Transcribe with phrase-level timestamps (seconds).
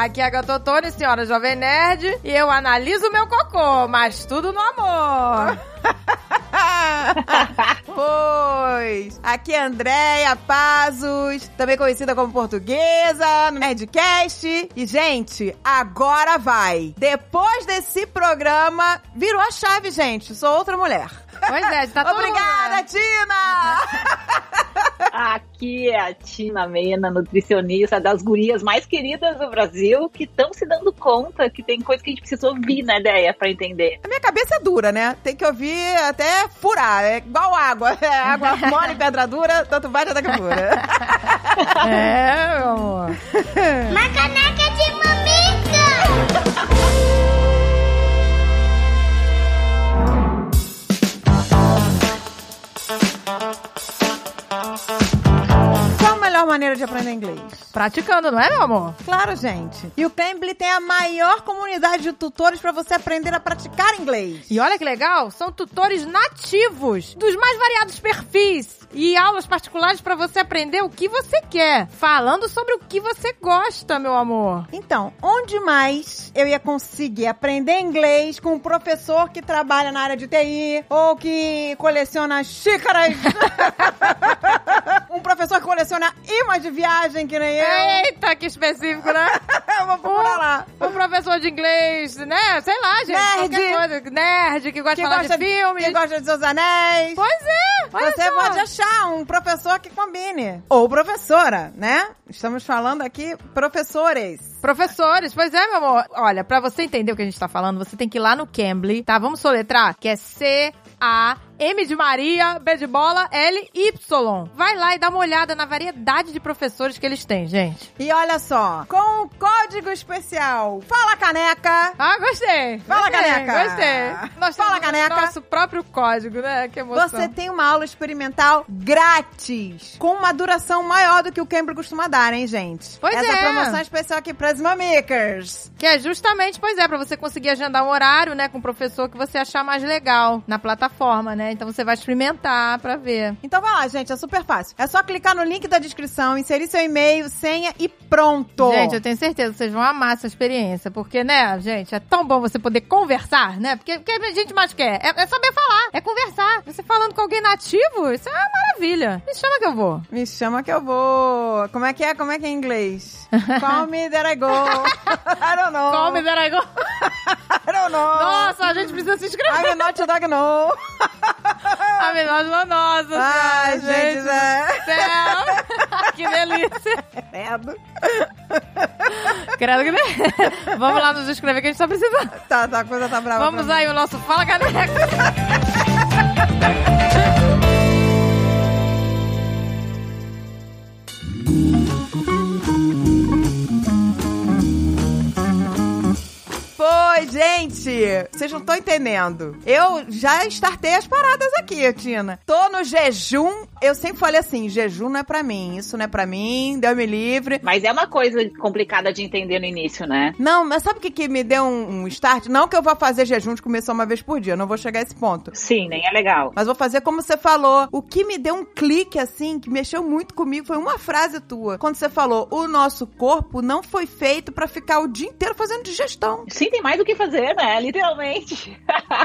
[0.00, 4.50] Aqui é a Gatotone, senhora Jovem Nerd, e eu analiso o meu cocô, mas tudo
[4.50, 5.58] no amor.
[7.84, 14.70] pois, aqui é Andréia Pazos, também conhecida como portuguesa, no Nerdcast.
[14.74, 16.94] E, gente, agora vai.
[16.96, 20.34] Depois desse programa, virou a chave, gente.
[20.34, 21.10] Sou outra mulher.
[21.46, 23.80] Pois é, tá todo Obrigada, mundo- Tina!
[25.12, 30.64] Aqui é a Tina Mena, nutricionista das gurias mais queridas do Brasil, que estão se
[30.66, 33.98] dando conta que tem coisa que a gente precisa ouvir na ideia pra entender.
[34.04, 35.16] A minha cabeça é dura, né?
[35.22, 37.04] Tem que ouvir até furar.
[37.04, 37.98] É igual água.
[38.10, 40.82] É água mole, pedra dura, tanto bate até que fura.
[41.86, 43.10] É, meu amor.
[43.90, 45.30] Uma caneca de mamica!
[56.40, 57.38] Melhor maneira de aprender inglês?
[57.70, 58.94] Praticando, não é, meu amor?
[59.04, 59.92] Claro, gente.
[59.94, 64.46] E o Cambly tem a maior comunidade de tutores para você aprender a praticar inglês.
[64.50, 70.14] E olha que legal, são tutores nativos dos mais variados perfis e aulas particulares pra
[70.14, 74.66] você aprender o que você quer, falando sobre o que você gosta, meu amor.
[74.72, 80.16] Então, onde mais eu ia conseguir aprender inglês com um professor que trabalha na área
[80.16, 83.14] de TI ou que coleciona xícaras?
[85.10, 87.66] um professor que coleciona imãs de viagem, que nem eu.
[88.04, 89.26] Eita, que específico, né?
[89.80, 90.66] Eu vou procurar lá.
[90.80, 92.60] Um professor de inglês, né?
[92.60, 93.56] Sei lá, gente.
[93.56, 93.76] Nerd.
[93.76, 94.10] Coisa.
[94.10, 95.84] Nerd, que gosta Que de falar gosta de filmes.
[95.84, 97.14] Que gosta de seus anéis.
[97.14, 98.32] Pois é, Você só.
[98.34, 100.62] pode achar um professor que combine.
[100.68, 102.08] Ou professora, né?
[102.28, 104.40] Estamos falando aqui professores.
[104.60, 106.04] Professores, pois é, meu amor.
[106.16, 108.36] Olha, pra você entender o que a gente tá falando, você tem que ir lá
[108.36, 109.18] no Cambly, tá?
[109.18, 114.44] Vamos soletrar, que é C A M de Maria, B de bola, L Y.
[114.54, 117.92] Vai lá e dá uma olhada na variedade de professores que eles têm, gente.
[117.98, 122.78] E olha só, com o código especial Fala Caneca, Ah, gostei.
[122.80, 123.64] Fala, gostei, caneca.
[123.64, 124.30] Gostei.
[124.40, 125.20] Nós Fala, caneca.
[125.20, 126.68] Nosso próprio código, né?
[126.68, 127.08] Que emoção.
[127.08, 132.06] você tem uma aula experimental grátis, com uma duração maior do que o Cambly costuma
[132.08, 132.98] dar, hein, gente?
[133.00, 133.42] Pois Essa é.
[133.52, 135.70] promoção especial aqui para as mamikers.
[135.78, 139.08] Que é justamente, pois é, pra você conseguir agendar um horário, né, com o professor
[139.08, 141.49] que você achar mais legal na plataforma, né?
[141.50, 143.36] Então você vai experimentar pra ver.
[143.42, 144.74] Então vai lá, gente, é super fácil.
[144.78, 148.70] É só clicar no link da descrição, inserir seu e-mail, senha e pronto.
[148.72, 152.24] Gente, eu tenho certeza que vocês vão amar essa experiência, porque, né, gente, é tão
[152.24, 153.76] bom você poder conversar, né?
[153.76, 156.62] Porque o que a gente mais quer é, é saber falar, é conversar.
[156.66, 159.22] Você falando com alguém nativo, isso é uma maravilha.
[159.26, 160.02] Me chama que eu vou.
[160.10, 161.68] Me chama que eu vou.
[161.70, 162.14] Como é que é?
[162.14, 163.28] Como é que é em inglês?
[163.60, 164.46] Call me that I go.
[164.50, 165.90] I don't know.
[165.90, 166.58] Call me that I go.
[166.60, 168.00] I don't know.
[168.00, 169.72] Nossa, a gente precisa se inscrever.
[169.72, 170.74] I'm not a dog, no.
[172.00, 174.66] A menor de nossa, Ai, senhora, gente, né?
[174.84, 175.44] Céu.
[176.14, 177.04] que delícia.
[177.30, 177.76] Credo.
[179.58, 180.76] Credo que delícia.
[180.78, 182.30] Vamos lá nos inscrever que a gente tá precisando.
[182.48, 183.44] Tá, tá, a coisa tá brava.
[183.44, 184.70] Vamos aí, o nosso Fala Caneca.
[196.80, 197.90] Pois, gente,
[198.32, 199.54] vocês não estão entendendo.
[199.66, 202.40] Eu já startei as paradas aqui, Tina.
[202.46, 203.66] Tô no jejum.
[203.82, 206.96] Eu sempre falei assim: jejum não é pra mim, isso não é pra mim, deu
[206.96, 207.60] me livre.
[207.62, 210.32] Mas é uma coisa complicada de entender no início, né?
[210.38, 212.46] Não, mas sabe o que, que me deu um, um start?
[212.46, 214.66] Não que eu vou fazer jejum de comer só uma vez por dia, eu não
[214.66, 215.50] vou chegar a esse ponto.
[215.52, 216.50] Sim, nem é legal.
[216.56, 217.88] Mas vou fazer como você falou.
[217.92, 221.76] O que me deu um clique assim, que mexeu muito comigo, foi uma frase tua.
[221.76, 225.82] Quando você falou: o nosso corpo não foi feito pra ficar o dia inteiro fazendo
[225.82, 226.46] digestão.
[226.48, 227.80] Sim, tem mais o que fazer, né?
[227.80, 228.76] Literalmente.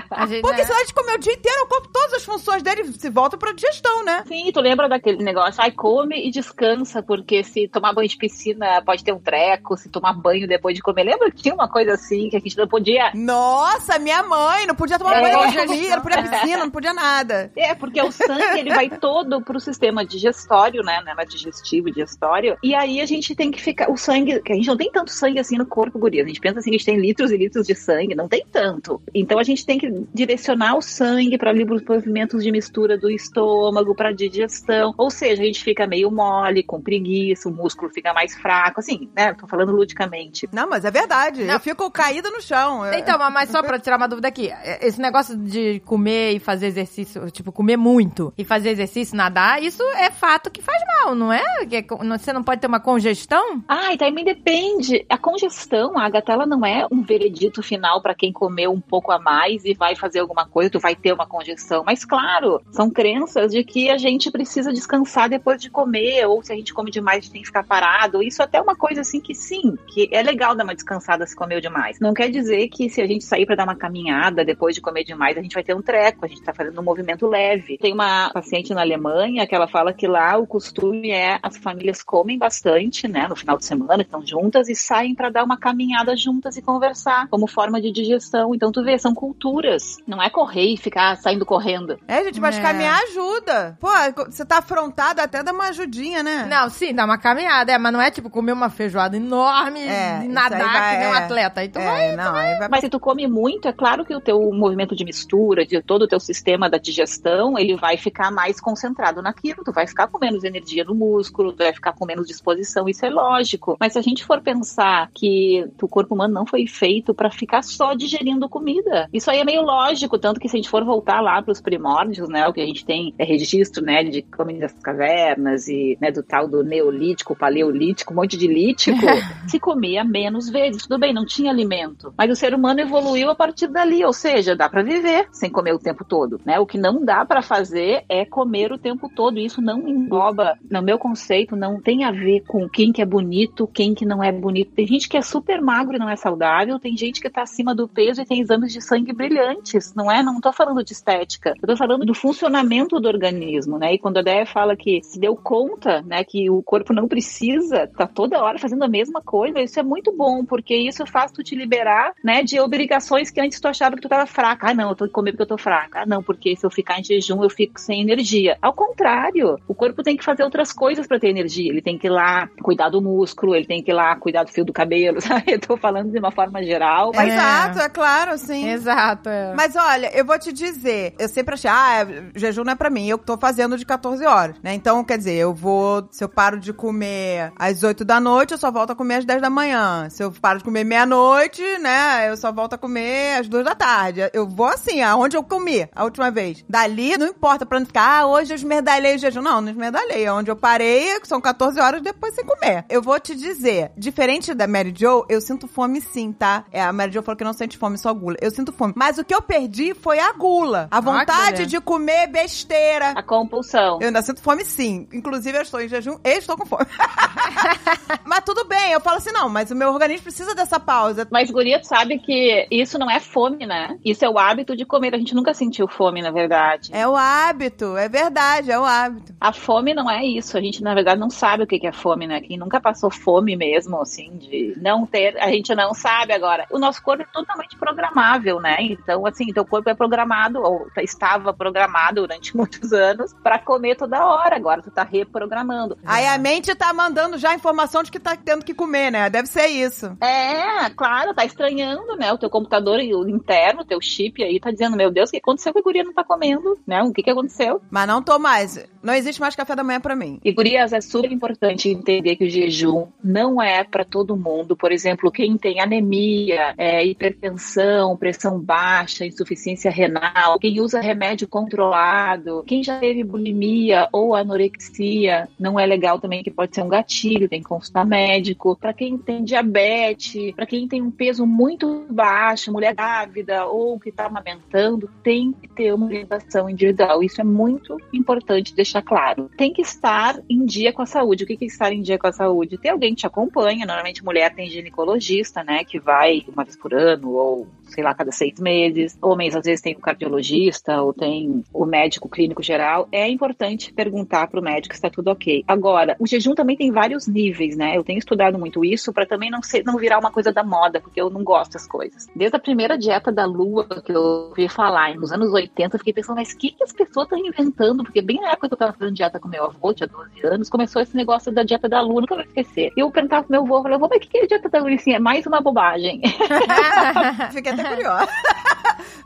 [0.10, 0.66] A gente, Porque né?
[0.66, 3.38] se a gente comer o dia inteiro, o corpo, todas as funções dele se voltam
[3.38, 4.24] pra digestão, né?
[4.28, 5.62] Sim, tu lembra daquele negócio?
[5.62, 9.90] Ai, come e descansa, porque se tomar banho de piscina pode ter um treco, se
[9.90, 11.04] tomar banho depois de comer.
[11.04, 13.12] Lembra que tinha uma coisa assim que a gente não podia.
[13.14, 15.22] Nossa, minha mãe, não podia tomar É.
[15.22, 17.52] banho depois de comida, não podia piscina, não podia nada.
[17.56, 21.02] É, porque o sangue ele vai todo pro sistema digestório, né?
[21.06, 22.58] Não é digestivo, digestório.
[22.64, 23.90] E aí a gente tem que ficar.
[23.92, 26.24] O sangue, que a gente não tem tanto sangue assim no corpo, guria.
[26.24, 28.44] A gente pensa assim que a gente tem litros e litros de sangue, não tem
[28.52, 29.02] tanto.
[29.14, 33.10] Então a gente tem que direcionar o sangue para ali os movimentos de mistura do
[33.10, 34.94] estômago, para digestão.
[34.98, 39.10] Ou seja, a gente fica meio mole, com preguiça, o músculo fica mais fraco, assim,
[39.16, 39.34] né?
[39.34, 40.48] Tô falando ludicamente.
[40.52, 41.44] Não, mas é verdade.
[41.44, 41.54] Não.
[41.54, 42.86] Eu fico caída no chão.
[42.86, 44.50] Eu- Então, mas só pra tirar uma dúvida aqui,
[44.82, 49.84] esse negócio de comer e fazer exercício, tipo, comer muito e fazer exercício, nadar, isso
[49.98, 51.44] é fato que faz mal, não é?
[51.70, 51.86] Que é
[52.16, 53.64] você não pode ter uma congestão?
[53.68, 55.06] Ah, e também depende.
[55.10, 59.12] A congestão, a Agatha, ela não é um veredito final para quem comeu um pouco
[59.12, 61.84] a mais e vai fazer alguma coisa, tu vai ter uma congestão.
[61.86, 66.54] Mas claro, são crenças de que a gente precisa descansar depois de comer, ou se
[66.54, 68.22] a gente come demais, tem que ficar parado.
[68.22, 71.36] Isso até é uma coisa assim que sim, que é legal dar uma descansada se
[71.36, 72.00] comeu demais.
[72.00, 75.04] Não quer dizer que se a gente sair para dar uma caminhada depois de comer
[75.04, 77.78] demais, a gente vai ter um treco, a gente tá fazendo um movimento leve.
[77.78, 82.04] Tem uma paciente na Alemanha que ela fala que lá o costume é as famílias
[82.04, 86.16] comem bastante, né, no final de semana, estão juntas e saem para dar uma caminhada
[86.16, 88.54] juntas e conversar, como forma de digestão.
[88.54, 89.98] Então tu vê, são culturas.
[90.08, 91.98] Não é correr e ficar saindo correndo.
[92.08, 92.62] É, gente, mas É.
[92.62, 93.78] caminhar ajuda.
[93.80, 93.88] Pô,
[94.30, 96.46] você tá afrontada, até dá uma ajudinha, né?
[96.50, 100.24] Não, sim, dá uma caminhada, é, mas não é tipo comer uma feijoada enorme É,
[100.24, 101.18] e nadar vai- que nem um é.
[101.18, 101.62] atleta.
[101.62, 102.16] Aí tu é, vai.
[102.16, 102.68] não, aí vai...
[102.70, 106.04] Mas se tu come muito, é claro que o teu movimento de mistura, de todo
[106.04, 110.18] o teu sistema da digestão, ele vai ficar mais concentrado naquilo, tu vai ficar com
[110.20, 113.78] menos energia no músculo, tu vai ficar com menos disposição, isso é lógico.
[113.80, 117.64] Mas se a gente for pensar que o corpo humano não foi feito para ficar
[117.64, 121.22] só digerindo comida, isso aí é meio lógico, tanto que se a gente for voltar
[121.22, 124.62] lá para os primórdios, né, o que a gente tem é registro, né, de comida
[124.62, 128.98] das cavernas e, né, do tal do neolítico, paleolítico, um monte de lítico,
[129.48, 130.84] se comia menos vezes.
[130.84, 134.56] Tudo bem, não tinha alimento, mas o ser humano evoluiu a partir dali, ou seja,
[134.56, 136.60] dá para viver sem comer o tempo todo, né?
[136.60, 139.40] O que não dá para fazer é comer o tempo todo.
[139.40, 143.68] Isso não engloba, no meu conceito, não tem a ver com quem que é bonito,
[143.68, 144.72] quem que não é bonito.
[144.72, 147.74] Tem gente que é super magro e não é saudável, tem gente que tá acima
[147.74, 150.22] do peso e tem exames de sangue brilhantes, não é?
[150.22, 153.96] Não tô falando de estética, eu tô falando do funcionamento do organismo, né?
[153.96, 157.88] E quando a Déia fala que se deu conta, né, que o corpo não precisa,
[157.88, 161.44] tá toda hora fazendo a mesma coisa, isso é muito bom, porque isso faz tu
[161.44, 164.70] te liberar, né, de obrigações que antes tu achava que tu tava fraca.
[164.70, 166.02] Ah, não, eu tô comendo porque eu tô fraca.
[166.02, 168.60] Ah, não, porque se eu ficar em jejum eu fico sem energia.
[168.62, 171.72] Ao contrário, o corpo tem que fazer outras coisas para ter energia.
[171.72, 174.52] Ele tem que ir lá cuidar do músculo, ele tem que ir lá cuidar do
[174.52, 175.54] fio do cabelo, sabe?
[175.54, 176.75] Eu tô falando de uma forma geral,
[177.16, 178.70] mas Exato, é claro, sim.
[178.70, 179.54] Exato, é.
[179.56, 182.06] Mas olha, eu vou te dizer, eu sempre achei, ah,
[182.36, 184.74] jejum não é pra mim, eu tô fazendo de 14 horas, né?
[184.74, 188.58] Então, quer dizer, eu vou, se eu paro de comer às 8 da noite, eu
[188.58, 190.08] só volto a comer às 10 da manhã.
[190.10, 193.76] Se eu paro de comer meia-noite, né, eu só volto a comer às 2 da
[193.76, 194.30] tarde.
[194.34, 196.64] Eu vou assim, aonde eu comi a última vez.
[196.68, 199.42] Dali, não importa pra não ficar, ah, hoje eu esmerdalhei o jejum.
[199.42, 200.30] Não, não esmerdalhei.
[200.30, 202.86] Onde eu parei, são 14 horas depois sem comer.
[202.90, 206.65] Eu vou te dizer, diferente da Mary Jo, eu sinto fome sim, tá?
[206.72, 208.36] É, a Mary Jo falou que não sente fome, só gula.
[208.42, 208.94] Eu sinto fome.
[208.96, 210.88] Mas o que eu perdi foi a gula.
[210.92, 211.66] A que vontade beleza.
[211.68, 213.12] de comer besteira.
[213.12, 214.00] a compulsão.
[214.02, 215.08] Eu ainda sinto fome sim.
[215.14, 216.86] Inclusive, eu estou em jejum e estou com fome.
[218.26, 221.28] mas tudo bem, eu falo assim, não, mas o meu organismo precisa dessa pausa.
[221.32, 223.98] Mas, Guria, tu sabe que isso não é fome, né?
[224.04, 225.16] Isso é o hábito de comer.
[225.16, 226.90] A gente nunca sentiu fome, na verdade.
[226.94, 229.34] É o hábito, é verdade, é o hábito.
[229.40, 230.58] A fome não é isso.
[230.58, 232.42] A gente, na verdade, não sabe o que que é fome, né?
[232.42, 236.55] Quem nunca passou fome mesmo, assim, de não ter, a gente não sabe agora.
[236.70, 238.78] O nosso corpo é totalmente programável, né?
[238.80, 244.26] Então, assim, teu corpo é programado, ou estava programado durante muitos anos, pra comer toda
[244.26, 244.56] hora.
[244.56, 245.98] Agora tu tá reprogramando.
[246.06, 249.30] Aí a mente tá mandando já a informação de que tá tendo que comer, né?
[249.30, 250.16] Deve ser isso.
[250.22, 252.32] É, claro, tá estranhando, né?
[252.32, 255.38] O teu computador o interno, o teu chip aí, tá dizendo, meu Deus, o que
[255.38, 257.04] aconteceu que a guria não tá comendo, né?
[257.04, 257.82] O que que aconteceu?
[257.90, 258.84] Mas não tô mais.
[259.04, 260.40] Não existe mais café da manhã pra mim.
[260.44, 264.76] E gurias, é super importante entender que o jejum não é para todo mundo.
[264.76, 272.64] Por exemplo, quem tem anemia, é, hipertensão, pressão baixa, insuficiência renal, quem usa remédio controlado,
[272.66, 277.50] quem já teve bulimia ou anorexia, não é legal também que pode ser um gatilho,
[277.50, 278.76] tem que consultar médico.
[278.76, 284.10] Para quem tem diabetes, para quem tem um peso muito baixo, mulher grávida ou que
[284.10, 287.24] está amamentando, tem que ter uma orientação individual.
[287.24, 289.50] Isso é muito importante deixar claro.
[289.58, 291.44] Tem que estar em dia com a saúde.
[291.44, 292.78] O que é estar em dia com a saúde?
[292.78, 293.86] Ter alguém que te acompanha.
[293.86, 295.84] Normalmente mulher tem ginecologista, né?
[295.84, 299.18] Que vai uma vez por ano ou sei lá, cada seis meses.
[299.22, 303.08] Homens, às vezes, tem o cardiologista ou tem o médico clínico geral.
[303.12, 305.64] É importante perguntar para o médico se está tudo ok.
[305.68, 307.98] Agora, o jejum também tem vários níveis, né?
[307.98, 311.00] Eu tenho estudado muito isso para também não, ser, não virar uma coisa da moda,
[311.00, 312.28] porque eu não gosto das coisas.
[312.36, 316.14] Desde a primeira dieta da lua que eu ouvi falar, nos anos 80, eu fiquei
[316.14, 318.04] pensando, mas o que, que as pessoas estão inventando?
[318.04, 320.70] Porque bem na época que eu estava fazendo dieta com meu avô, tinha 12 anos,
[320.70, 322.92] começou esse negócio da dieta da lua, nunca vou esquecer.
[322.96, 324.70] E eu perguntava pro meu avô, eu falei, avô, mas o que, que é dieta
[324.70, 324.92] da lua?
[324.92, 326.22] E assim, é mais uma bobagem.
[327.52, 328.30] Fiquei até curiosa.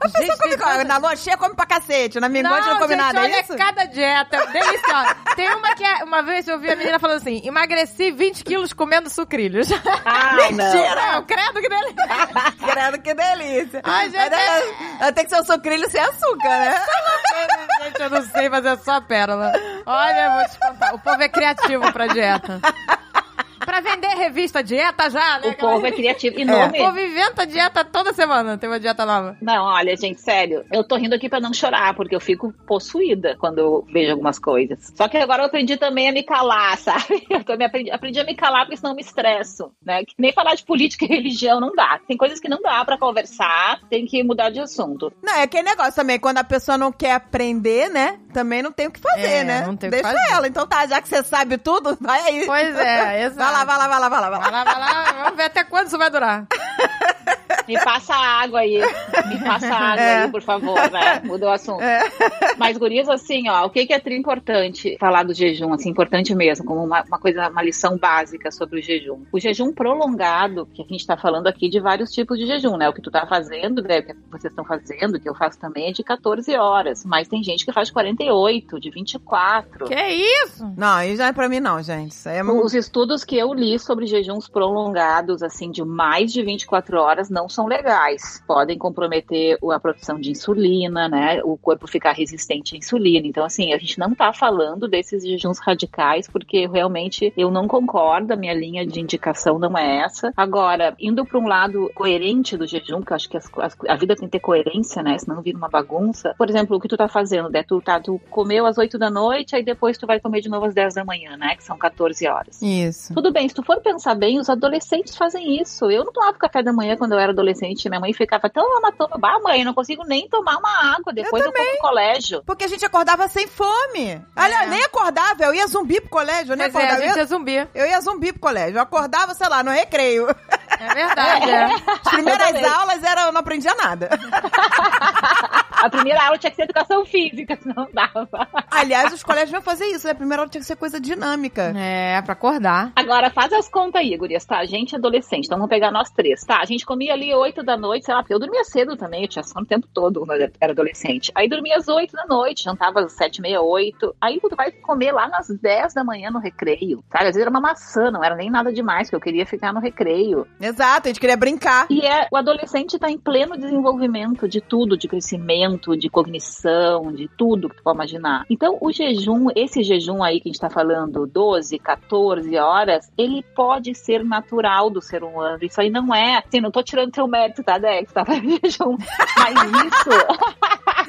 [0.01, 2.87] A pessoa Gente, come, tem na lua cheia come pra cacete, na minguante não, come
[2.89, 3.55] gente, nada, olha é isso?
[3.57, 5.15] cada dieta deliciosa.
[5.35, 8.71] Tem uma que é, uma vez eu ouvi a menina falando assim, emagreci 20 quilos
[8.73, 9.67] comendo sucrilhos.
[10.05, 10.73] Ai, não.
[10.73, 12.07] Não, credo que delícia.
[12.71, 13.81] Credo, que delícia.
[13.83, 14.63] Ai, gente, Mas
[15.01, 16.81] ela tem que ser um sucrilho sem açúcar, né?
[17.83, 19.51] Gente, eu não sei, mas é só pérola.
[19.85, 20.93] Olha, eu vou te contar.
[20.95, 22.61] O povo é criativo pra dieta.
[23.81, 25.49] Pra vender revista dieta já, né?
[25.49, 26.39] O povo é criativo.
[26.39, 26.77] E O nome.
[26.77, 28.57] povo inventa dieta toda semana.
[28.57, 29.37] Tem uma dieta nova.
[29.41, 33.35] Não, olha, gente, sério, eu tô rindo aqui pra não chorar, porque eu fico possuída
[33.39, 34.91] quando eu vejo algumas coisas.
[34.95, 37.25] Só que agora eu aprendi também a me calar, sabe?
[37.29, 40.03] Eu também aprendi, aprendi a me calar porque senão eu me estresso, né?
[40.05, 41.99] Que nem falar de política e religião não dá.
[42.07, 45.11] Tem coisas que não dá pra conversar, tem que mudar de assunto.
[45.23, 48.19] Não, é aquele negócio também, quando a pessoa não quer aprender, né?
[48.33, 49.63] Também não tem o que fazer, É, né?
[49.65, 50.33] não tem o que Deixa fazer.
[50.33, 50.47] ela.
[50.47, 52.45] Então tá, já que você sabe tudo, vai aí.
[52.45, 53.37] Pois é, exato.
[53.39, 54.63] Vai lá, vai lá, vai lá, vai lá, vai Vai lá.
[54.63, 55.23] lá, vai lá.
[55.23, 56.45] Vamos ver até quando isso vai durar.
[57.67, 58.79] Me passa água aí.
[59.27, 60.23] Me passa água É.
[60.23, 61.21] aí, por favor, né?
[61.23, 61.81] Muda o assunto.
[62.57, 66.33] Mas, gurias, assim, ó, o que que é tri importante falar do jejum, assim, importante
[66.35, 69.23] mesmo, como uma, uma coisa, uma lição básica sobre o jejum.
[69.31, 72.89] O jejum prolongado, que a gente tá falando aqui de vários tipos de jejum, né?
[72.89, 73.99] O que tu tá fazendo, né?
[73.99, 77.05] O que vocês estão fazendo, que eu faço também, é de 14 horas.
[77.05, 79.85] Mas tem gente que faz de 48, de 24.
[79.85, 79.95] Que
[80.43, 80.71] isso?
[80.77, 82.11] Não, já é pra mim não, gente.
[82.11, 82.43] Isso é.
[82.43, 87.38] Os estudos que eu li sobre jejuns prolongados, assim, de mais de 24 horas, não
[87.47, 88.43] são legais.
[88.47, 91.41] Podem comprometer a produção de insulina, né?
[91.43, 93.27] O corpo ficar resistente à insulina.
[93.27, 98.33] Então, assim, a gente não tá falando desses jejuns radicais, porque realmente eu não concordo,
[98.33, 100.33] a minha linha de indicação não é essa.
[100.35, 103.95] Agora, indo para um lado coerente do jejum, que eu acho que as- as- a
[103.95, 105.17] vida tem que ter coerência, né?
[105.17, 106.33] Senão vira uma bagunça.
[106.37, 107.63] Por exemplo, o que tu tá fazendo, né?
[107.63, 110.65] Tu, tá, tu comeu às 8 da noite, aí depois tu vai comer de novo
[110.65, 111.55] às 10 da manhã, né?
[111.55, 112.61] Que são 14 horas.
[112.61, 113.13] Isso.
[113.13, 115.89] Tudo bem, se tu for pensar bem, os adolescentes fazem isso.
[115.91, 117.87] Eu não tomava café da manhã quando eu era adolescente.
[117.89, 119.17] Minha mãe ficava, toma, toma.
[119.17, 121.11] Bah, mãe, eu não consigo nem tomar uma água.
[121.13, 122.43] Depois eu, pro colégio.
[122.45, 124.21] Porque a gente acordava sem fome.
[124.35, 124.69] Aliás, É.
[124.69, 127.07] nem acordava, eu ia zumbi pro colégio, eu nem Pois é, a acordava.
[127.07, 127.67] gente eu, é zumbi.
[127.75, 128.77] eu ia zumbi pro colégio.
[128.77, 130.27] Eu acordava, sei lá, no recreio.
[130.79, 131.65] É verdade, é.
[131.65, 134.09] As primeiras Eu aulas era, eu não aprendia nada.
[135.81, 138.47] A primeira aula tinha que ser educação física, senão não dava.
[138.69, 140.11] Aliás, os colégios vão fazer isso, né?
[140.11, 141.73] A primeira aula tinha que ser coisa dinâmica.
[141.75, 142.91] É, pra acordar.
[142.95, 144.59] Agora, faz as contas aí, gurias, tá?
[144.59, 146.59] A gente é adolescente, então vamos pegar nós três, tá?
[146.59, 149.27] A gente comia ali 8 da noite, sei lá, porque eu dormia cedo também, eu
[149.27, 151.31] tinha sono o tempo todo quando eu era adolescente.
[151.35, 154.15] Aí dormia às 8 da noite, jantava às 7, meia, 8.
[154.19, 157.25] Aí tu vai comer lá nas 10 da manhã no recreio, sabe?
[157.25, 159.79] Às vezes era uma maçã, não era nem nada demais, porque eu queria ficar no
[159.79, 160.47] recreio.
[160.59, 161.87] Exato, a gente queria brincar.
[161.89, 167.27] E é, o adolescente está em pleno desenvolvimento de tudo, de crescimento, de cognição, de
[167.37, 168.45] tudo que tu pode imaginar.
[168.49, 173.43] Então, o jejum, esse jejum aí que a gente tá falando, 12, 14 horas, ele
[173.55, 175.59] pode ser natural do ser humano.
[175.61, 178.11] Isso aí não é, assim, não tô tirando teu mérito, tá, Dex?
[178.11, 178.97] Tá fazendo jejum.
[179.37, 180.09] Mas isso,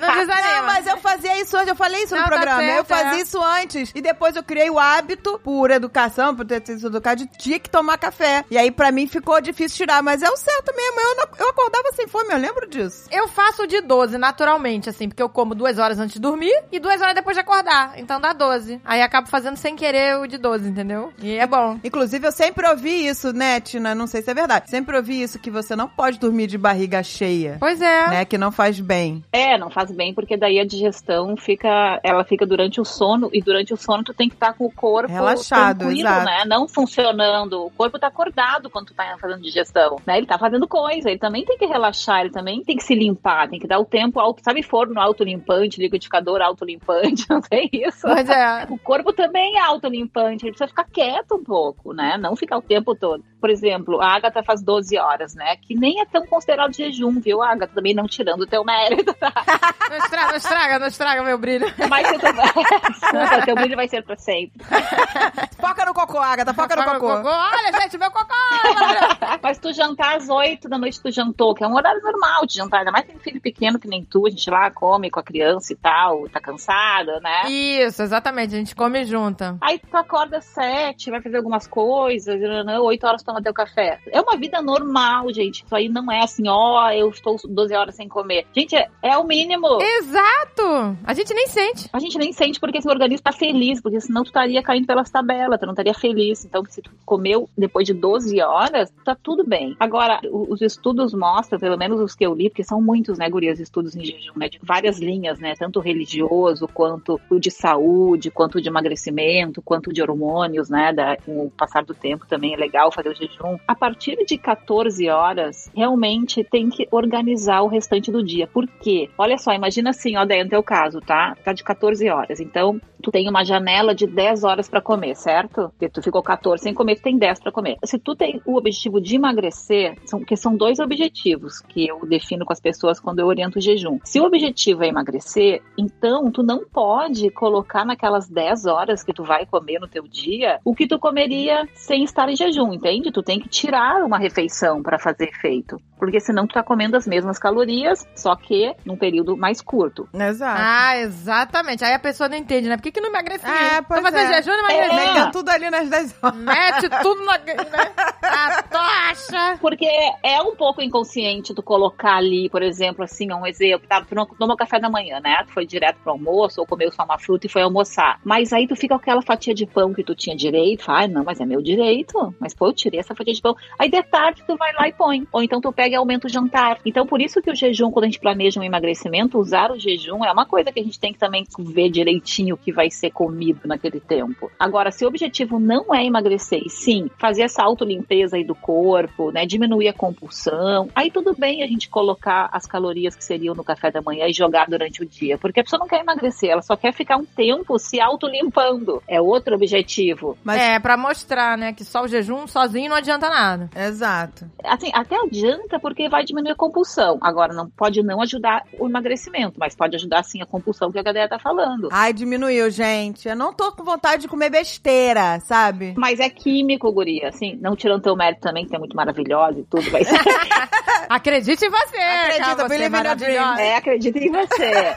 [0.01, 0.09] Não.
[0.27, 2.63] Não, mas eu fazia isso antes, eu falei isso Não, no tá programa.
[2.63, 3.23] eu certo, fazia é.
[3.23, 3.93] isso antes.
[3.95, 7.69] E depois eu criei o hábito, por educação, por ter sido educado, de tinha que
[7.69, 8.45] tomar café.
[8.51, 10.03] E aí, pra mim, ficou difícil tirar.
[10.03, 11.01] Mas é o certo mesmo.
[11.01, 13.09] Eu, não- eu acordava sem fome, eu lembro disso.
[13.11, 14.17] Eu faço de 12,
[14.51, 17.41] naturalmente, assim, porque eu como duas horas antes de dormir e duas horas depois de
[17.41, 17.95] acordar.
[17.97, 18.81] Então dá 12.
[18.85, 21.13] Aí acabo fazendo sem querer o de 12, entendeu?
[21.23, 21.79] E é bom.
[21.85, 23.95] Inclusive, eu sempre ouvi isso, né, Tina?
[23.95, 24.69] Não sei se é verdade.
[24.69, 27.57] Sempre ouvi isso, que você não pode dormir de barriga cheia.
[27.61, 28.09] Pois é.
[28.09, 29.23] Né, que não faz bem.
[29.33, 33.41] é, não faz bem, porque daí a digestão fica, ela fica durante o sono, e
[33.41, 36.25] durante o sono tu tem que estar com o corpo Relaxado, tranquilo, exato.
[36.25, 36.45] né?
[36.47, 37.67] Não funcionando.
[37.67, 40.19] O corpo tá acordado quando tu tá fazendo digestão, né?
[40.19, 43.49] Ele tá fazendo coisa, ele também tem que relaxar, ele também tem que se limpar,
[43.49, 48.03] tem que dar o tempo, auto, sabe forno autolimpante, liquidificador autolimpante, não tem isso?
[48.03, 48.67] Pois é.
[48.71, 52.17] O corpo também é autolimpante, ele precisa ficar quieto um pouco, né?
[52.19, 53.25] Não ficar o tempo todo.
[53.41, 55.57] Por exemplo, a Agatha faz 12 horas, né?
[55.57, 57.75] Que nem é tão considerado jejum, viu, Agatha?
[57.75, 59.33] Também não tirando o teu mérito, tá?
[59.89, 61.67] Não estraga, não estraga, não estraga meu brilho.
[61.89, 62.45] Mas eu também.
[62.45, 64.63] Desculpa, teu brilho vai ser pra sempre.
[65.59, 67.29] Foca no cocô, Agatha, foca no cocô.
[67.29, 68.35] Olha, gente, meu cocô!
[69.43, 72.55] Mas tu jantar às 8 da noite, tu jantou, que é um horário normal de
[72.55, 72.81] jantar.
[72.81, 75.73] Ainda mais tem filho pequeno que nem tu, a gente lá come com a criança
[75.73, 77.51] e tal, tá cansada, né?
[77.51, 78.55] Isso, exatamente.
[78.55, 79.57] A gente come junta.
[79.61, 83.99] Aí tu acorda às 7, vai fazer algumas coisas, 8 horas toma teu café.
[84.11, 85.65] É uma vida normal, gente.
[85.65, 88.47] Isso aí não é assim, ó, eu estou 12 horas sem comer.
[88.55, 89.79] Gente, é, é o mínimo.
[89.81, 90.97] Exato!
[91.05, 91.89] A gente nem sente.
[91.93, 95.11] A gente nem sente porque esse organismo tá feliz, porque senão tu estaria caindo pelas
[95.11, 96.45] tabelas, tu não estaria feliz.
[96.45, 99.77] Então, se tu comeu depois de 12 horas, tá tudo bem.
[99.79, 103.61] Agora, os estudos mostram, pelo menos os que eu li, porque são muitos, né, gurias,
[103.61, 108.57] estudos em jejum, né, de várias linhas, né, tanto religioso, quanto o de saúde, quanto
[108.59, 112.55] o de emagrecimento, quanto o de hormônios, né, da, com o passar do tempo também
[112.55, 113.59] é legal fazer o jejum.
[113.67, 118.47] A partir de 14 horas, realmente tem que organizar o restante do dia.
[118.47, 119.09] Por quê?
[119.17, 121.37] Olha só, imagina assim, ó, daí no teu caso, tá?
[121.45, 122.41] Tá de 14 horas.
[122.41, 125.71] Então, tu tem uma janela de 10 horas pra comer, certo?
[125.71, 127.77] Porque Tu ficou 14 sem comer, tu tem 10 para comer.
[127.85, 132.45] Se tu tem o objetivo de emagrecer, são, que são dois objetivos que eu defino
[132.45, 133.99] com as pessoas quando eu oriento o jejum.
[134.11, 139.23] Se o objetivo é emagrecer, então tu não pode colocar naquelas 10 horas que tu
[139.23, 143.13] vai comer no teu dia o que tu comeria sem estar em jejum, entende?
[143.13, 145.81] Tu tem que tirar uma refeição para fazer efeito.
[145.97, 150.09] Porque senão tu tá comendo as mesmas calorias, só que num período mais curto.
[150.13, 150.61] Exato.
[150.61, 151.85] Ah, exatamente.
[151.85, 152.77] Aí a pessoa não entende, né?
[152.77, 153.47] Por que, que não emagreci?
[153.47, 154.43] É, pois Tô fazendo é.
[154.43, 154.91] jejum e não emagreci.
[154.91, 155.07] É.
[155.07, 156.37] Metendo tudo ali nas 10 horas.
[156.39, 157.39] Mete tudo na...
[157.39, 157.93] Né?
[158.23, 159.59] A tocha.
[159.61, 159.87] Porque
[160.23, 164.00] é um pouco inconsciente tu colocar ali, por exemplo, assim, um exemplo, tá?
[164.09, 165.43] Tu não tomou café da manhã, né?
[165.47, 168.21] Tu foi direto pro almoço ou comeu só uma fruta e foi almoçar.
[168.25, 171.25] Mas aí tu fica com aquela fatia de pão que tu tinha direito, ah, não,
[171.25, 172.35] mas é meu direito.
[172.39, 173.57] Mas pô, eu tirei essa fatia de pão.
[173.79, 175.27] Aí de tarde tu vai lá e põe.
[175.33, 176.79] Ou então tu pega e aumenta o jantar.
[176.85, 180.25] Então por isso que o jejum, quando a gente planeja um emagrecimento, usar o jejum
[180.25, 183.11] é uma coisa que a gente tem que também ver direitinho o que vai ser
[183.11, 184.51] comido naquele tempo.
[184.59, 189.31] Agora, se o objetivo não é emagrecer, e sim fazer essa autolimpeza aí do corpo,
[189.31, 193.65] né, diminuir a compulsão, aí tudo bem a gente colocar as calorias que seriam no
[193.65, 196.63] café da manhã e jogar durante o dia, porque a pessoa não quer emagrecer, ela
[196.63, 199.03] só quer ficar um tempo se autolimpando.
[199.09, 200.37] É outro objetivo.
[200.45, 203.71] Mas- É, pra mostrar, né, que só o jejum sozinho não adianta nada.
[203.75, 204.47] Exato.
[204.65, 207.19] Assim, até adianta porque vai diminuir a compulsão.
[207.21, 211.03] Agora, não pode não ajudar o emagrecimento, mas pode ajudar sim a compulsão que a
[211.03, 211.89] galera tá falando.
[211.93, 213.29] Ai, diminuiu, gente.
[213.29, 215.95] Eu não tô com vontade de comer besteira, sabe?
[215.97, 219.65] Mas é químico, guria, assim, não tirando teu mérito também, que é muito maravilhosa e
[219.65, 220.09] tudo, mas
[221.09, 223.61] Acredite em você, Acredita, cara, você believe é in maravilhosa.
[223.77, 224.95] Acredito em você.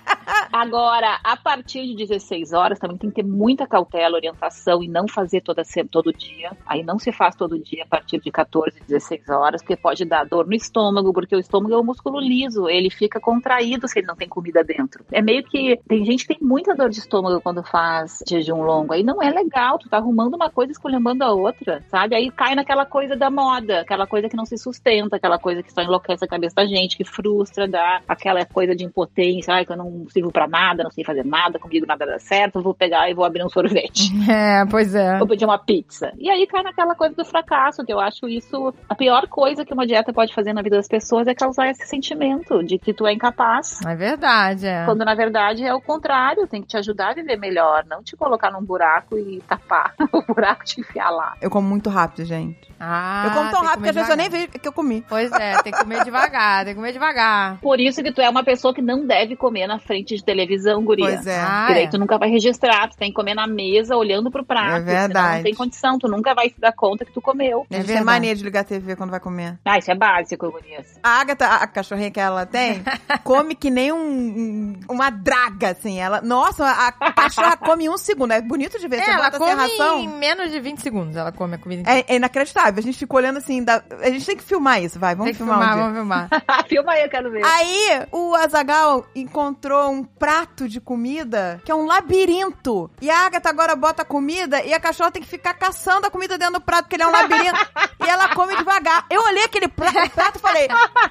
[0.52, 5.06] Agora, a partir de 16 horas, também tem que ter muita cautela, orientação e não
[5.08, 6.50] fazer toda se- todo dia.
[6.66, 10.24] Aí não se faz todo dia a partir de 14, 16 horas, porque pode dar
[10.24, 14.06] dor no estômago, porque o estômago é um músculo liso, ele fica contraído se ele
[14.06, 15.04] não tem comida dentro.
[15.12, 18.92] É meio que tem gente que tem muita dor de estômago quando faz jejum longo.
[18.92, 22.14] Aí não é legal, tu tá arrumando uma coisa e escolhendo a outra, sabe?
[22.14, 25.72] Aí cai naquela coisa da moda, aquela coisa que não se sustenta, aquela coisa que
[25.72, 29.72] só enlouquece a cabeça da gente, que frustra, dá aquela coisa de impotência, ai, que
[29.72, 33.10] eu não sirvo pra nada, não sei fazer nada, comigo nada dá certo, vou pegar
[33.10, 34.10] e vou abrir um sorvete.
[34.30, 35.18] É, pois é.
[35.18, 36.12] Vou pedir uma pizza.
[36.18, 39.72] E aí cai naquela coisa do fracasso, que eu acho isso a pior coisa que
[39.72, 43.06] uma dieta pode fazer na vida das pessoas é causar esse sentimento de que tu
[43.06, 43.80] é incapaz.
[43.84, 44.84] É verdade, é.
[44.84, 48.16] Quando na verdade é o contrário, tem que te ajudar a viver melhor, não te
[48.16, 51.34] colocar num buraco e tapar o buraco te enfiar lá.
[51.40, 52.70] Eu como muito rápido, gente.
[52.78, 55.04] Ah, eu como tão rápido que a comer pessoa nem vê que eu comi.
[55.08, 57.58] Pois é, tem que comer devagar, tem que comer devagar.
[57.60, 60.82] Por isso que tu é uma pessoa que não deve comer na frente de televisão,
[60.84, 61.06] guria.
[61.06, 61.40] Pois é.
[61.40, 61.88] Ah, Porque daí é.
[61.90, 64.76] tu nunca vai registrar, tu tem que comer na mesa, olhando pro prato.
[64.76, 65.12] É verdade.
[65.12, 67.66] senão Não tem condição, tu nunca vai se dar conta que tu comeu.
[67.70, 68.04] A É gente tem verdade.
[68.04, 69.58] mania de ligar a TV quando vai comer.
[69.64, 70.98] Ah, isso é básico, gurias.
[71.02, 72.82] A Agatha, a cachorrinha que ela tem,
[73.24, 75.98] come que nem um, um- uma draga, assim.
[75.98, 78.32] Ela, nossa, a cachorra come em um segundo.
[78.32, 78.96] É bonito de ver.
[79.00, 80.00] É, Você ela come ração.
[80.00, 82.04] em menos de 20 segundos, ela come a comida inteira.
[82.08, 82.78] É, é inacreditável.
[82.78, 83.62] A gente fica olhando assim.
[83.64, 85.14] da- A gente tem que filmar isso, vai.
[85.14, 86.28] Vamos tem que filmar, filmar, um vamos filmar.
[86.68, 87.44] Filma aí, eu quero ver.
[87.44, 92.90] Aí, o Azagal encontrou um prato de comida que é um labirinto.
[93.00, 96.10] E a Agatha agora bota a comida e a cachorra tem que ficar caçando a
[96.10, 97.58] comida dentro do prato, porque ele é um labirinto.
[98.04, 99.04] e ela come devagar.
[99.10, 100.68] Eu olhei aquele pra- prato e falei: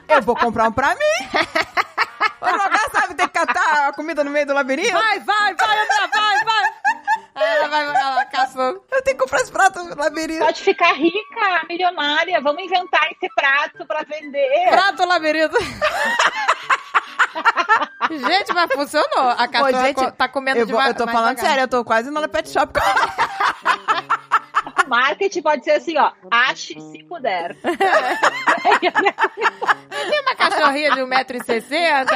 [0.07, 1.29] eu vou comprar um pra mim.
[2.41, 3.15] Vou jogar, sabe?
[3.15, 4.93] Tem que catar a comida no meio do labirinto.
[4.93, 6.69] Vai, vai, vai, André, vai, vai.
[7.35, 8.81] Aí ela vai ela caçando.
[8.89, 10.45] Eu tenho que comprar esse prato no labirinto.
[10.45, 12.39] Pode ficar rica, milionária.
[12.41, 14.69] Vamos inventar esse prato pra vender.
[14.69, 15.57] Prato labirinto.
[18.09, 19.29] Gente, mas funcionou.
[19.29, 21.45] A Pô, cachorra gente, co- tá comendo Eu, vou- eu tô falando devagar.
[21.51, 22.73] sério, eu tô quase indo na pet shop.
[24.87, 26.11] Marketing pode ser assim, ó.
[26.31, 27.55] Ache se puder.
[27.61, 27.71] Tem
[30.21, 32.07] uma cachorrinha de 1,60m?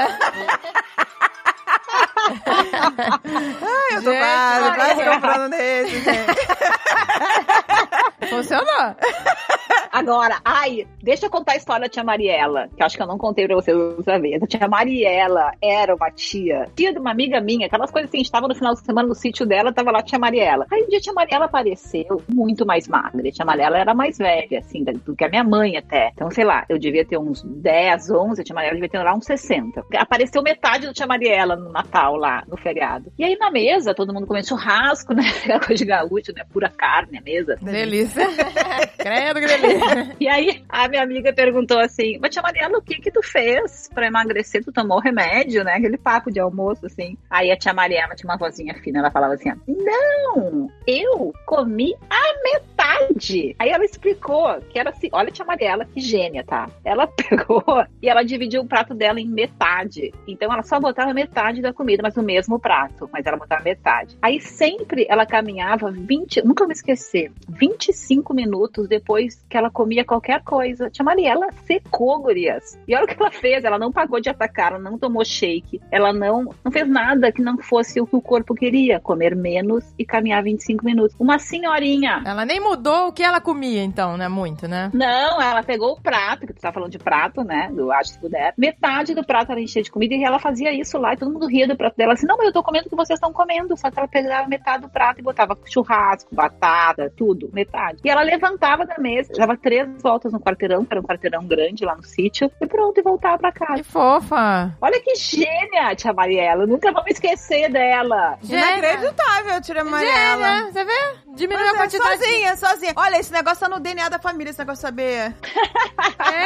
[3.91, 6.07] eu tô Gente, quase, quase comprando nesse, gente.
[8.27, 8.95] Funcionou.
[9.93, 13.05] Agora, ai, deixa eu contar a história da tia Mariela, que eu acho que eu
[13.05, 14.41] não contei pra vocês outra vez.
[14.41, 18.21] A tia Mariela era uma tia, tia de uma amiga minha, aquelas coisas assim, a
[18.23, 20.65] gente tava no final de semana no sítio dela, tava lá a tia Mariela.
[20.71, 23.21] Aí um dia a tia Mariela apareceu muito mais magra.
[23.27, 26.09] A tia Mariela era mais velha, assim, do que a minha mãe até.
[26.11, 29.13] Então, sei lá, eu devia ter uns 10, 11, a tia Mariela devia ter lá
[29.13, 29.83] uns 60.
[29.95, 33.13] Apareceu metade da tia Mariela no Natal lá, no feriado.
[33.15, 35.23] E aí na mesa, todo mundo comendo churrasco, né?
[35.43, 36.43] Aquela coisa de gaúcho, né?
[36.51, 37.57] Pura carne, a mesa.
[37.61, 38.12] Delícia.
[38.97, 40.15] Credo que delícia.
[40.19, 43.89] E aí, a minha amiga perguntou assim: Mas tia Mariela, o que que tu fez
[43.93, 44.63] pra emagrecer?
[44.63, 45.73] Tu tomou remédio, né?
[45.73, 47.17] Aquele papo de almoço, assim.
[47.29, 52.43] Aí a tia Mariela tinha uma vozinha fina, ela falava assim: Não, eu comi a
[52.43, 53.55] metade.
[53.59, 56.69] Aí ela explicou que era assim: Olha a tia Mariela, que gênia, tá?
[56.83, 57.63] Ela pegou
[58.01, 60.13] e ela dividiu o prato dela em metade.
[60.27, 63.09] Então ela só botava metade da comida, mas no mesmo prato.
[63.11, 64.17] Mas ela botava metade.
[64.21, 67.73] Aí sempre ela caminhava 20, nunca me esquecer, 25
[68.33, 70.89] minutos depois que ela comia qualquer coisa.
[70.89, 72.79] Tia Mariela secou, gurias.
[72.87, 75.81] E olha o que ela fez, ela não pagou de atacar, ela não tomou shake,
[75.91, 79.93] ela não, não fez nada que não fosse o que o corpo queria, comer menos
[79.97, 81.15] e caminhar 25 minutos.
[81.19, 82.21] Uma senhorinha.
[82.25, 84.27] Ela nem mudou o que ela comia, então, né?
[84.27, 84.89] Muito, né?
[84.93, 87.69] Não, ela pegou o prato, que tu tá falando de prato, né?
[87.73, 88.53] Do acho se puder.
[88.57, 91.47] Metade do prato ela enchia de comida e ela fazia isso lá e todo mundo
[91.47, 93.75] ria do prato dela assim: não, mas eu tô comendo o que vocês estão comendo.
[93.77, 97.92] Só que ela pegava metade do prato e botava churrasco, batata, tudo, metade.
[98.03, 101.85] E ela levantava da mesa, dava três voltas no quarteirão, que era um quarteirão grande
[101.85, 103.75] lá no sítio, e pronto, e voltava pra casa.
[103.75, 104.75] Que fofa.
[104.81, 106.65] Olha que gênia, tia Mariela.
[106.65, 108.37] Nunca vamos esquecer dela.
[108.41, 108.77] Gênia.
[108.77, 110.47] Inacreditável, tia Mariela.
[110.57, 111.23] Gênia, você vê?
[111.35, 112.17] Diminuiu a é, quantidade.
[112.19, 112.93] sozinha, sozinha.
[112.95, 115.33] Olha, esse negócio tá no DNA da família, esse negócio de saber.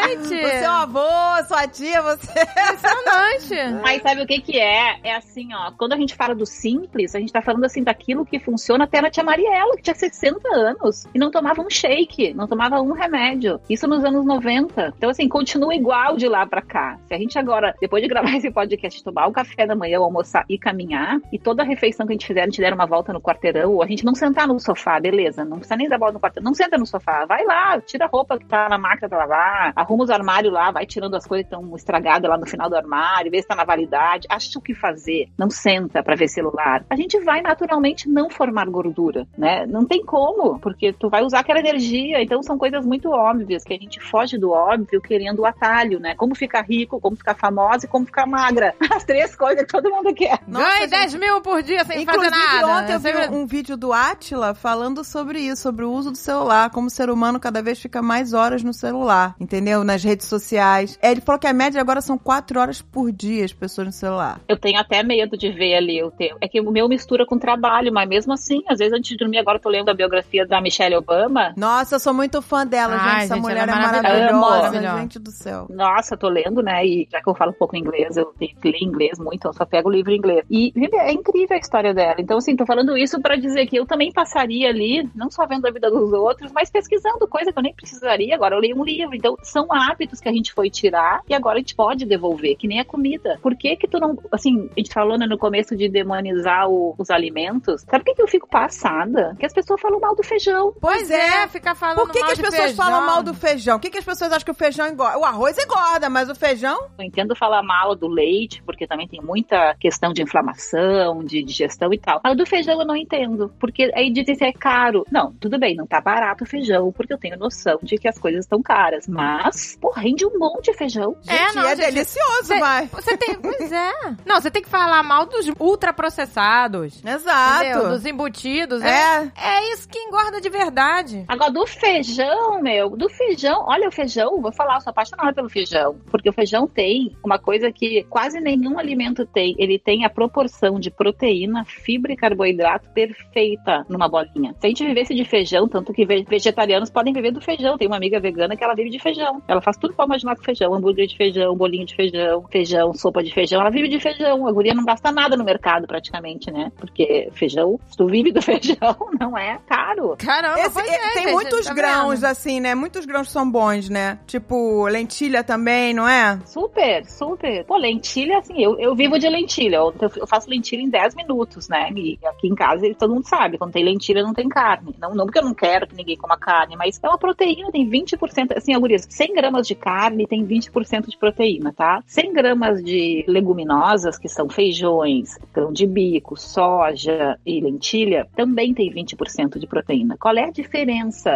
[0.07, 2.41] Gente, Você é o avô, sua tia, você.
[2.41, 3.73] impressionante.
[3.83, 4.99] Mas sabe o que que é?
[5.03, 8.25] É assim, ó, quando a gente fala do simples, a gente tá falando assim daquilo
[8.25, 12.33] que funciona até na tia Mariela, que tinha 60 anos e não tomava um shake,
[12.33, 13.59] não tomava um remédio.
[13.69, 14.93] Isso nos anos 90.
[14.97, 16.97] Então, assim, continua igual de lá pra cá.
[17.07, 20.45] Se a gente agora, depois de gravar esse podcast, tomar o café da manhã, almoçar
[20.49, 23.13] e caminhar, e toda a refeição que a gente fizer, a gente der uma volta
[23.13, 26.13] no quarteirão, ou a gente não sentar no sofá, beleza, não precisa nem dar volta
[26.13, 29.07] no quarteirão, não senta no sofá, vai lá, tira a roupa que tá na máquina
[29.07, 32.47] pra lavar, arruma os armários lá, vai tirando as coisas que estão estragadas lá no
[32.47, 36.15] final do armário, vê se tá na validade, acha o que fazer, não senta pra
[36.15, 36.83] ver celular.
[36.89, 39.67] A gente vai naturalmente não formar gordura, né?
[39.67, 43.73] Não tem como, porque tu vai usar aquela energia, então são coisas muito óbvias, que
[43.73, 46.15] a gente foge do óbvio querendo o atalho, né?
[46.15, 48.73] Como ficar rico, como ficar famosa e como ficar magra.
[48.91, 50.39] As três coisas que todo mundo quer.
[50.47, 50.89] Nossa, Ganhe gente.
[50.89, 52.81] 10 mil por dia sem Inclusive, fazer nada.
[52.81, 56.17] ontem eu vi um, um vídeo do Atila falando sobre isso, sobre o uso do
[56.17, 59.83] celular, como o ser humano cada vez fica mais horas no celular, entendeu?
[59.83, 60.97] Nas redes sociais.
[61.01, 63.93] É, Ele falou que a média agora são quatro horas por dia as pessoas no
[63.93, 64.39] celular.
[64.47, 66.37] Eu tenho até medo de ver ali o teu.
[66.41, 69.37] É que o meu mistura com trabalho, mas mesmo assim, às vezes antes de dormir,
[69.39, 71.16] agora eu tô lendo a biografia da Michelle Obama.
[71.57, 73.23] Nossa, eu sou muito fã dela, Ai, gente.
[73.25, 74.37] Essa gente, mulher ela é é maravilhosa.
[74.61, 74.97] Maravilhosa.
[75.01, 75.67] gente do céu.
[75.69, 76.85] Nossa, tô lendo, né?
[76.85, 79.53] E já que eu falo um pouco inglês, eu tenho que ler inglês muito, eu
[79.53, 80.45] só pego o livro em inglês.
[80.49, 82.15] E gente, é incrível a história dela.
[82.19, 85.65] Então, assim, tô falando isso pra dizer que eu também passaria ali, não só vendo
[85.67, 88.35] a vida dos outros, mas pesquisando coisa que eu nem precisaria.
[88.35, 89.15] Agora eu leio um livro.
[89.15, 92.67] Então, são hábitos que a gente foi tirar e agora a gente pode devolver, que
[92.67, 93.39] nem a comida.
[93.41, 94.17] Por que que tu não.
[94.31, 97.81] Assim, a gente falou né, no começo de demonizar o- os alimentos.
[97.89, 99.35] Sabe o que, que eu fico passada?
[99.39, 100.73] Que as pessoas falam mal do feijão.
[100.79, 102.85] Pois é, ficar falando Por que, mal que as de pessoas feijão.
[102.85, 103.77] falam mal do feijão?
[103.77, 105.17] O que, que as pessoas acham que o feijão engorda?
[105.17, 106.87] O arroz engorda, mas o feijão?
[106.97, 111.93] Eu entendo falar mal do leite, porque também tem muita questão de inflamação, de digestão
[111.93, 112.21] e tal.
[112.23, 115.05] Mas do feijão eu não entendo, porque aí dizem que é caro.
[115.11, 118.17] Não, tudo bem, não tá barato o feijão, porque eu tenho noção de que as
[118.17, 119.07] coisas estão caras.
[119.07, 121.15] Mas, pô, rende um monte de feijão.
[121.27, 122.87] É, Gente, não, é gente, delicioso, Você, vai.
[122.87, 123.35] você tem.
[123.35, 123.91] Pois é.
[124.25, 126.97] Não, você tem que falar mal dos ultraprocessados.
[126.97, 127.15] Entendeu?
[127.15, 127.89] Exato.
[127.89, 128.81] Dos embutidos.
[128.81, 129.31] É.
[129.35, 130.86] É isso que engorda de verdade.
[131.27, 135.49] Agora, do feijão, meu, do feijão, olha o feijão, vou falar, eu sou apaixonada pelo
[135.49, 140.09] feijão, porque o feijão tem uma coisa que quase nenhum alimento tem, ele tem a
[140.09, 144.53] proporção de proteína, fibra e carboidrato perfeita numa bolinha.
[144.59, 147.87] Se a gente vivesse de feijão, tanto que ve- vegetarianos podem viver do feijão, tem
[147.87, 150.73] uma amiga vegana que ela vive de feijão, ela faz tudo pra imaginar com feijão,
[150.73, 154.51] hambúrguer de feijão, bolinho de feijão, feijão, sopa de feijão, ela vive de feijão, a
[154.51, 158.95] guria não gasta nada no mercado praticamente, né, porque feijão, se tu vive do feijão,
[159.19, 160.15] não é caro.
[160.17, 162.29] Caramba, Esse- pois é, é, tem gente, muitos tá grãos, vendo?
[162.29, 162.75] assim, né?
[162.75, 164.19] Muitos grãos são bons, né?
[164.27, 166.39] Tipo, lentilha também, não é?
[166.45, 167.63] Super, super.
[167.65, 169.77] Pô, lentilha, assim, eu, eu vivo de lentilha.
[169.77, 171.89] Eu, eu faço lentilha em 10 minutos, né?
[171.95, 174.95] E aqui em casa todo mundo sabe, quando tem lentilha não tem carne.
[174.99, 177.89] Não, não porque eu não quero que ninguém coma carne, mas é uma proteína, tem
[177.89, 178.55] 20%.
[178.55, 182.01] Assim, Agurias, 100 gramas de carne tem 20% de proteína, tá?
[182.05, 188.91] 100 gramas de leguminosas, que são feijões, grão de bico, soja e lentilha, também tem
[188.91, 190.17] 20% de proteína.
[190.19, 190.66] Qual é a diferença?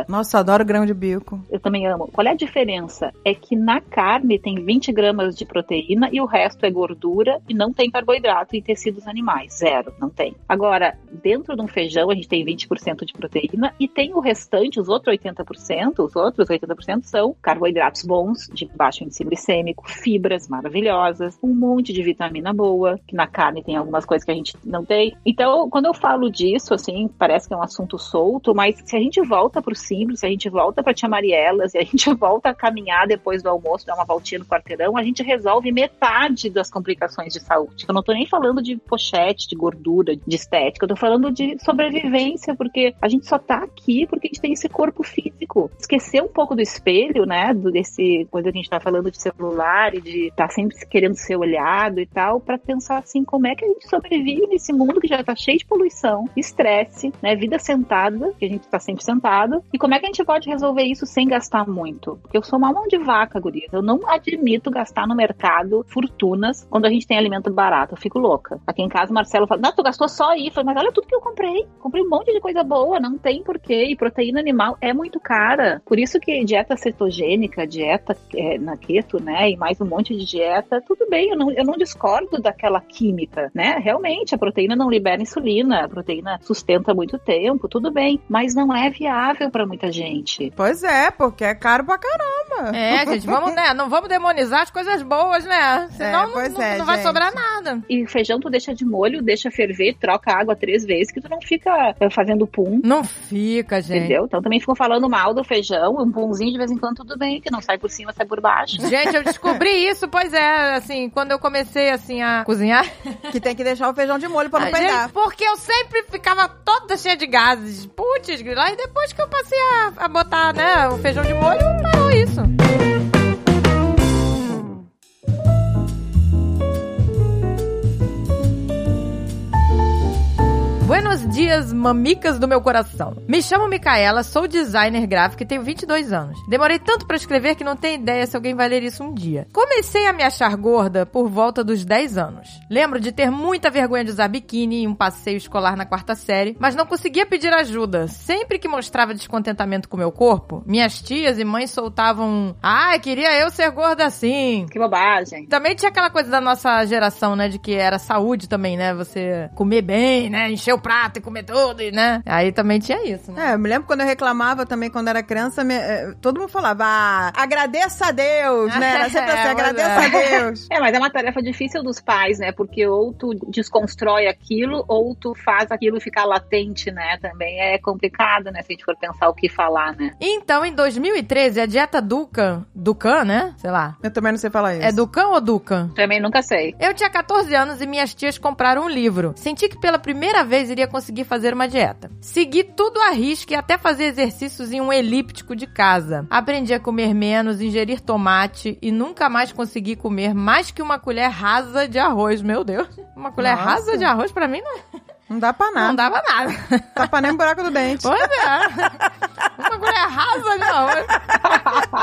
[0.07, 1.39] Nossa, adoro grão de bico.
[1.49, 2.09] eu também amo.
[2.11, 3.13] Qual é a diferença?
[3.25, 7.53] É que na carne tem 20 gramas de proteína e o resto é gordura e
[7.53, 9.57] não tem carboidrato e tecidos animais.
[9.57, 10.35] Zero, não tem.
[10.47, 14.19] Agora, dentro de um feijão a gente tem 20% 20% de proteína e tem o
[14.19, 20.47] restante, os outros 80%, os outros 80% são carboidratos bons, de baixo índice glicêmico, fibras
[20.47, 24.55] maravilhosas, um monte de vitamina boa, que na carne tem algumas coisas que a gente
[24.63, 25.15] não tem.
[25.25, 28.99] Então, quando eu falo disso, assim, parece que é um assunto solto, mas se a
[28.99, 32.49] gente volta pro simples, se a gente volta pra Tia Mariela, se a gente volta
[32.49, 36.69] a caminhar depois do almoço, dar uma voltinha no quarteirão, a gente resolve metade das
[36.69, 37.85] complicações de saúde.
[37.87, 41.57] Eu não tô nem falando de pochete, de gordura, de estética, eu tô falando de
[41.63, 45.71] sobrevivência, porque a gente só tá aqui porque a gente tem esse corpo físico.
[45.79, 49.21] Esquecer um pouco do espelho, né, do, desse coisa que a gente tá falando de
[49.21, 53.47] celular e de estar tá sempre querendo ser olhado e tal, para pensar assim, como
[53.47, 57.35] é que a gente sobrevive nesse mundo que já tá cheio de poluição, estresse, né,
[57.35, 59.10] vida sentada, que a gente tá sempre sentado,
[59.73, 62.17] e como é que a gente pode resolver isso sem gastar muito?
[62.21, 63.67] Porque eu sou uma mão de vaca, guria.
[63.71, 67.93] Eu não admito gastar no mercado fortunas quando a gente tem alimento barato.
[67.93, 68.59] Eu fico louca.
[68.65, 70.47] Aqui em casa, o Marcelo fala: Não, tu gastou só aí.
[70.47, 71.65] Eu falei, mas olha tudo que eu comprei.
[71.79, 73.85] Comprei um monte de coisa boa, não tem porquê.
[73.85, 75.81] E proteína animal é muito cara.
[75.85, 79.49] Por isso que dieta cetogênica, dieta é, na keto, né?
[79.49, 83.51] E mais um monte de dieta, tudo bem, eu não, eu não discordo daquela química,
[83.53, 83.77] né?
[83.81, 88.19] Realmente, a proteína não libera insulina, a proteína sustenta muito tempo, tudo bem.
[88.29, 90.53] Mas não é viável para muita gente.
[90.55, 92.77] Pois é, porque é caro pra caramba.
[92.77, 93.73] É, gente, vamos, né?
[93.73, 95.89] Não vamos demonizar as coisas boas, né?
[95.97, 97.07] Senão É, pois não, é, não vai gente.
[97.07, 97.81] sobrar nada.
[97.89, 101.41] E feijão tu deixa de molho, deixa ferver, troca água três vezes, que tu não
[101.41, 102.79] fica eh, fazendo pum.
[102.83, 103.97] Não fica, gente.
[104.05, 104.25] Entendeu?
[104.25, 107.41] Então também ficam falando mal do feijão, um pãozinho de vez em quando tudo bem,
[107.41, 108.75] que não sai por cima, sai por baixo.
[108.87, 112.85] Gente, eu descobri isso, pois é, assim, quando eu comecei, assim, a cozinhar.
[113.31, 115.03] Que tem que deixar o feijão de molho pra não pegar.
[115.03, 117.87] gente, porque eu sempre ficava toda cheia de gases.
[117.87, 121.59] Putz, lá e depois que eu passei a, a botar, né, o feijão de molho,
[121.81, 122.41] parou isso.
[131.41, 133.17] Dias, mamicas do meu coração.
[133.27, 136.37] Me chamo Micaela, sou designer gráfico e tenho 22 anos.
[136.47, 139.47] Demorei tanto pra escrever que não tenho ideia se alguém vai ler isso um dia.
[139.51, 142.47] Comecei a me achar gorda por volta dos 10 anos.
[142.69, 146.55] Lembro de ter muita vergonha de usar biquíni em um passeio escolar na quarta série,
[146.59, 148.07] mas não conseguia pedir ajuda.
[148.07, 153.35] Sempre que mostrava descontentamento com meu corpo, minhas tias e mães soltavam um, Ai, queria
[153.39, 154.67] eu ser gorda assim.
[154.69, 155.47] Que bobagem.
[155.47, 157.49] Também tinha aquela coisa da nossa geração, né?
[157.49, 158.93] De que era saúde também, né?
[158.93, 160.51] Você comer bem, né?
[160.51, 162.21] Encher o prato e comer tudo, e, né?
[162.25, 163.49] Aí também tinha isso, né?
[163.49, 166.49] É, eu me lembro quando eu reclamava também, quando era criança, me- eh, todo mundo
[166.49, 168.95] falava, ah, agradeça a Deus, né?
[168.95, 170.67] Era sempre assim, É, agradeça pois a Deus.
[170.71, 172.51] É, mas é uma tarefa difícil dos pais, né?
[172.51, 177.17] Porque ou tu desconstrói aquilo, ou tu faz aquilo ficar latente, né?
[177.21, 178.61] Também é complicado, né?
[178.61, 180.11] Se a gente for pensar o que falar, né?
[180.19, 183.53] Então, em 2013, a dieta Dukan, Dukan, né?
[183.57, 183.95] Sei lá.
[184.03, 184.85] Eu também não sei falar isso.
[184.85, 185.89] É Dukan ou Dukan?
[185.95, 186.75] Também nunca sei.
[186.79, 189.33] Eu tinha 14 anos e minhas tias compraram um livro.
[189.35, 192.11] Senti que pela primeira vez iria conseguir fazer uma dieta.
[192.19, 196.25] Segui tudo à risca e até fazer exercícios em um elíptico de casa.
[196.29, 201.29] Aprendi a comer menos, ingerir tomate e nunca mais consegui comer mais que uma colher
[201.29, 202.41] rasa de arroz.
[202.41, 202.87] Meu Deus.
[203.15, 203.69] Uma colher Nossa.
[203.69, 204.99] rasa de arroz pra mim não,
[205.31, 205.95] Não dá pra não nada.
[205.95, 206.79] dava nada.
[206.93, 208.03] Tapa nem um buraco do dente.
[208.03, 208.67] Pois é.
[209.57, 211.05] Uma colher rasa arroz.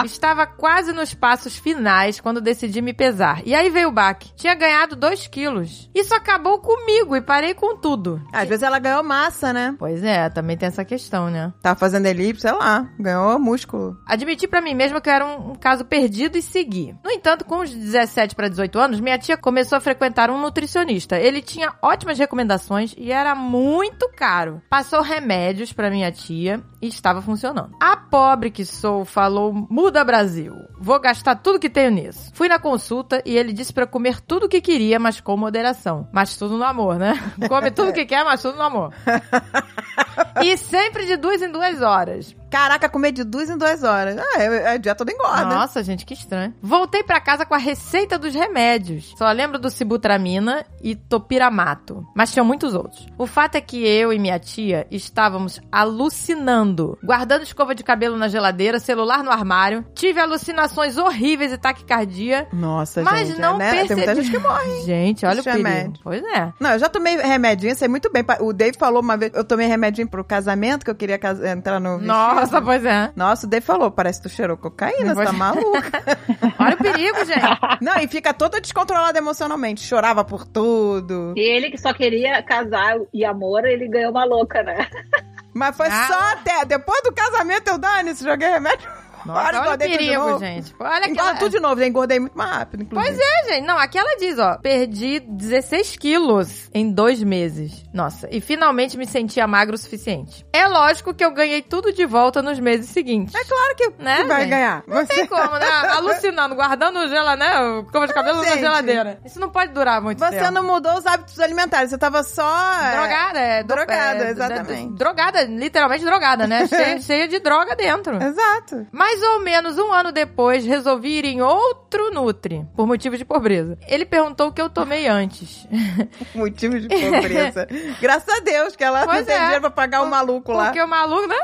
[0.06, 3.42] Estava quase nos passos finais quando decidi me pesar.
[3.44, 4.32] E aí veio o baque.
[4.34, 5.90] Tinha ganhado 2 quilos.
[5.94, 8.22] Isso acabou comigo e parei com tudo.
[8.32, 9.74] Às vezes ela ganhou massa, né?
[9.78, 11.52] Pois é, também tem essa questão, né?
[11.60, 13.98] Tava fazendo elipse, sei lá, ganhou músculo.
[14.06, 16.96] Admiti pra mim mesma que eu era um, um caso perdido e segui.
[17.04, 21.18] No entanto, com os 17 para 18 anos, minha tia começou a frequentar um nutricionista.
[21.18, 24.62] Ele tinha ótimas recomendações e era muito caro.
[24.70, 27.76] Passou remédios pra minha tia e estava funcionando.
[27.80, 30.54] A pobre que sou falou: "Muda Brasil.
[30.78, 32.30] Vou gastar tudo que tenho nisso".
[32.34, 36.08] Fui na consulta e ele disse pra comer tudo o que queria, mas com moderação.
[36.12, 37.14] Mas tudo no amor, né?
[37.48, 38.92] Come tudo que quer, mas tudo no amor.
[40.42, 42.34] E sempre de duas em duas horas.
[42.50, 44.16] Caraca, comer de duas em duas horas.
[44.18, 45.44] Ah, é, é dieta toda engorda.
[45.44, 46.54] Nossa, gente, que estranho.
[46.62, 49.14] Voltei pra casa com a receita dos remédios.
[49.16, 53.06] Só lembro do sibutramina e topiramato, mas tinham muitos outros.
[53.16, 58.28] O fato é que eu e minha tia estávamos alucinando, guardando escova de cabelo na
[58.28, 59.84] geladeira, celular no armário.
[59.94, 62.48] Tive alucinações horríveis e taquicardia.
[62.52, 63.40] Nossa, Mas gente.
[63.40, 63.70] não né?
[63.70, 63.88] percebi.
[63.88, 64.80] Tem muita gente que morre.
[64.82, 65.68] Gente, olha o Isso é perigo.
[65.68, 66.00] remédio.
[66.02, 66.52] Pois é.
[66.58, 68.24] Não, eu já tomei remedinho, sei muito bem.
[68.40, 71.18] O Dave falou uma vez, eu tomei remedinho pro casamento, que eu queria
[71.52, 72.08] entrar no vestido.
[72.40, 73.10] Nossa, pois é.
[73.16, 76.02] Nossa, o Dave falou, parece que tu cheirou cocaína, você Pois- tá maluca.
[76.58, 77.80] Olha o perigo, gente.
[77.80, 79.84] Não, e fica toda descontrolada emocionalmente.
[79.84, 81.34] Chorava por tudo.
[81.36, 84.86] E ele que só queria casar e amor, ele ganhou uma louca, né?
[85.54, 86.06] Mas foi Ah.
[86.06, 86.64] só até.
[86.64, 88.88] Depois do casamento eu dane-se, joguei remédio
[89.24, 90.38] Nossa, Olha, olha, o perigo, novo.
[90.38, 90.74] gente.
[90.78, 91.34] Olha aquela...
[91.34, 93.16] tudo de novo, já engordei muito mais rápido, inclusive.
[93.16, 93.66] Pois é, gente.
[93.66, 94.56] Não, aqui ela diz, ó.
[94.58, 97.84] Perdi 16 quilos em dois meses.
[97.92, 100.46] Nossa, e finalmente me sentia magro o suficiente.
[100.52, 103.34] É lógico que eu ganhei tudo de volta nos meses seguintes.
[103.34, 104.50] É claro que, Né, vai gente?
[104.50, 104.82] ganhar.
[104.86, 105.66] Não tem como, né?
[105.96, 107.60] Alucinando, guardando o gela, né?
[107.60, 108.60] O cova de cabelo na Gente.
[108.60, 109.18] geladeira.
[109.24, 110.50] Isso não pode durar muito Você tempo.
[110.52, 112.48] não mudou os hábitos alimentares, você tava só...
[112.82, 113.62] é, Drogada, é.
[113.62, 114.94] Drogada, é, exatamente.
[114.94, 116.66] Drogada, literalmente drogada, né?
[116.68, 118.16] cheia, cheia de droga dentro.
[118.22, 118.86] Exato.
[119.08, 123.78] Mais ou menos um ano depois, resolvi ir em outro Nutri, por motivo de pobreza.
[123.88, 125.66] Ele perguntou o que eu tomei antes.
[126.34, 127.66] Motivo de pobreza.
[128.02, 129.38] Graças a Deus que ela Pois não tem é.
[129.38, 130.66] dinheiro pra pagar o maluco lá.
[130.66, 131.38] Porque o maluco, né?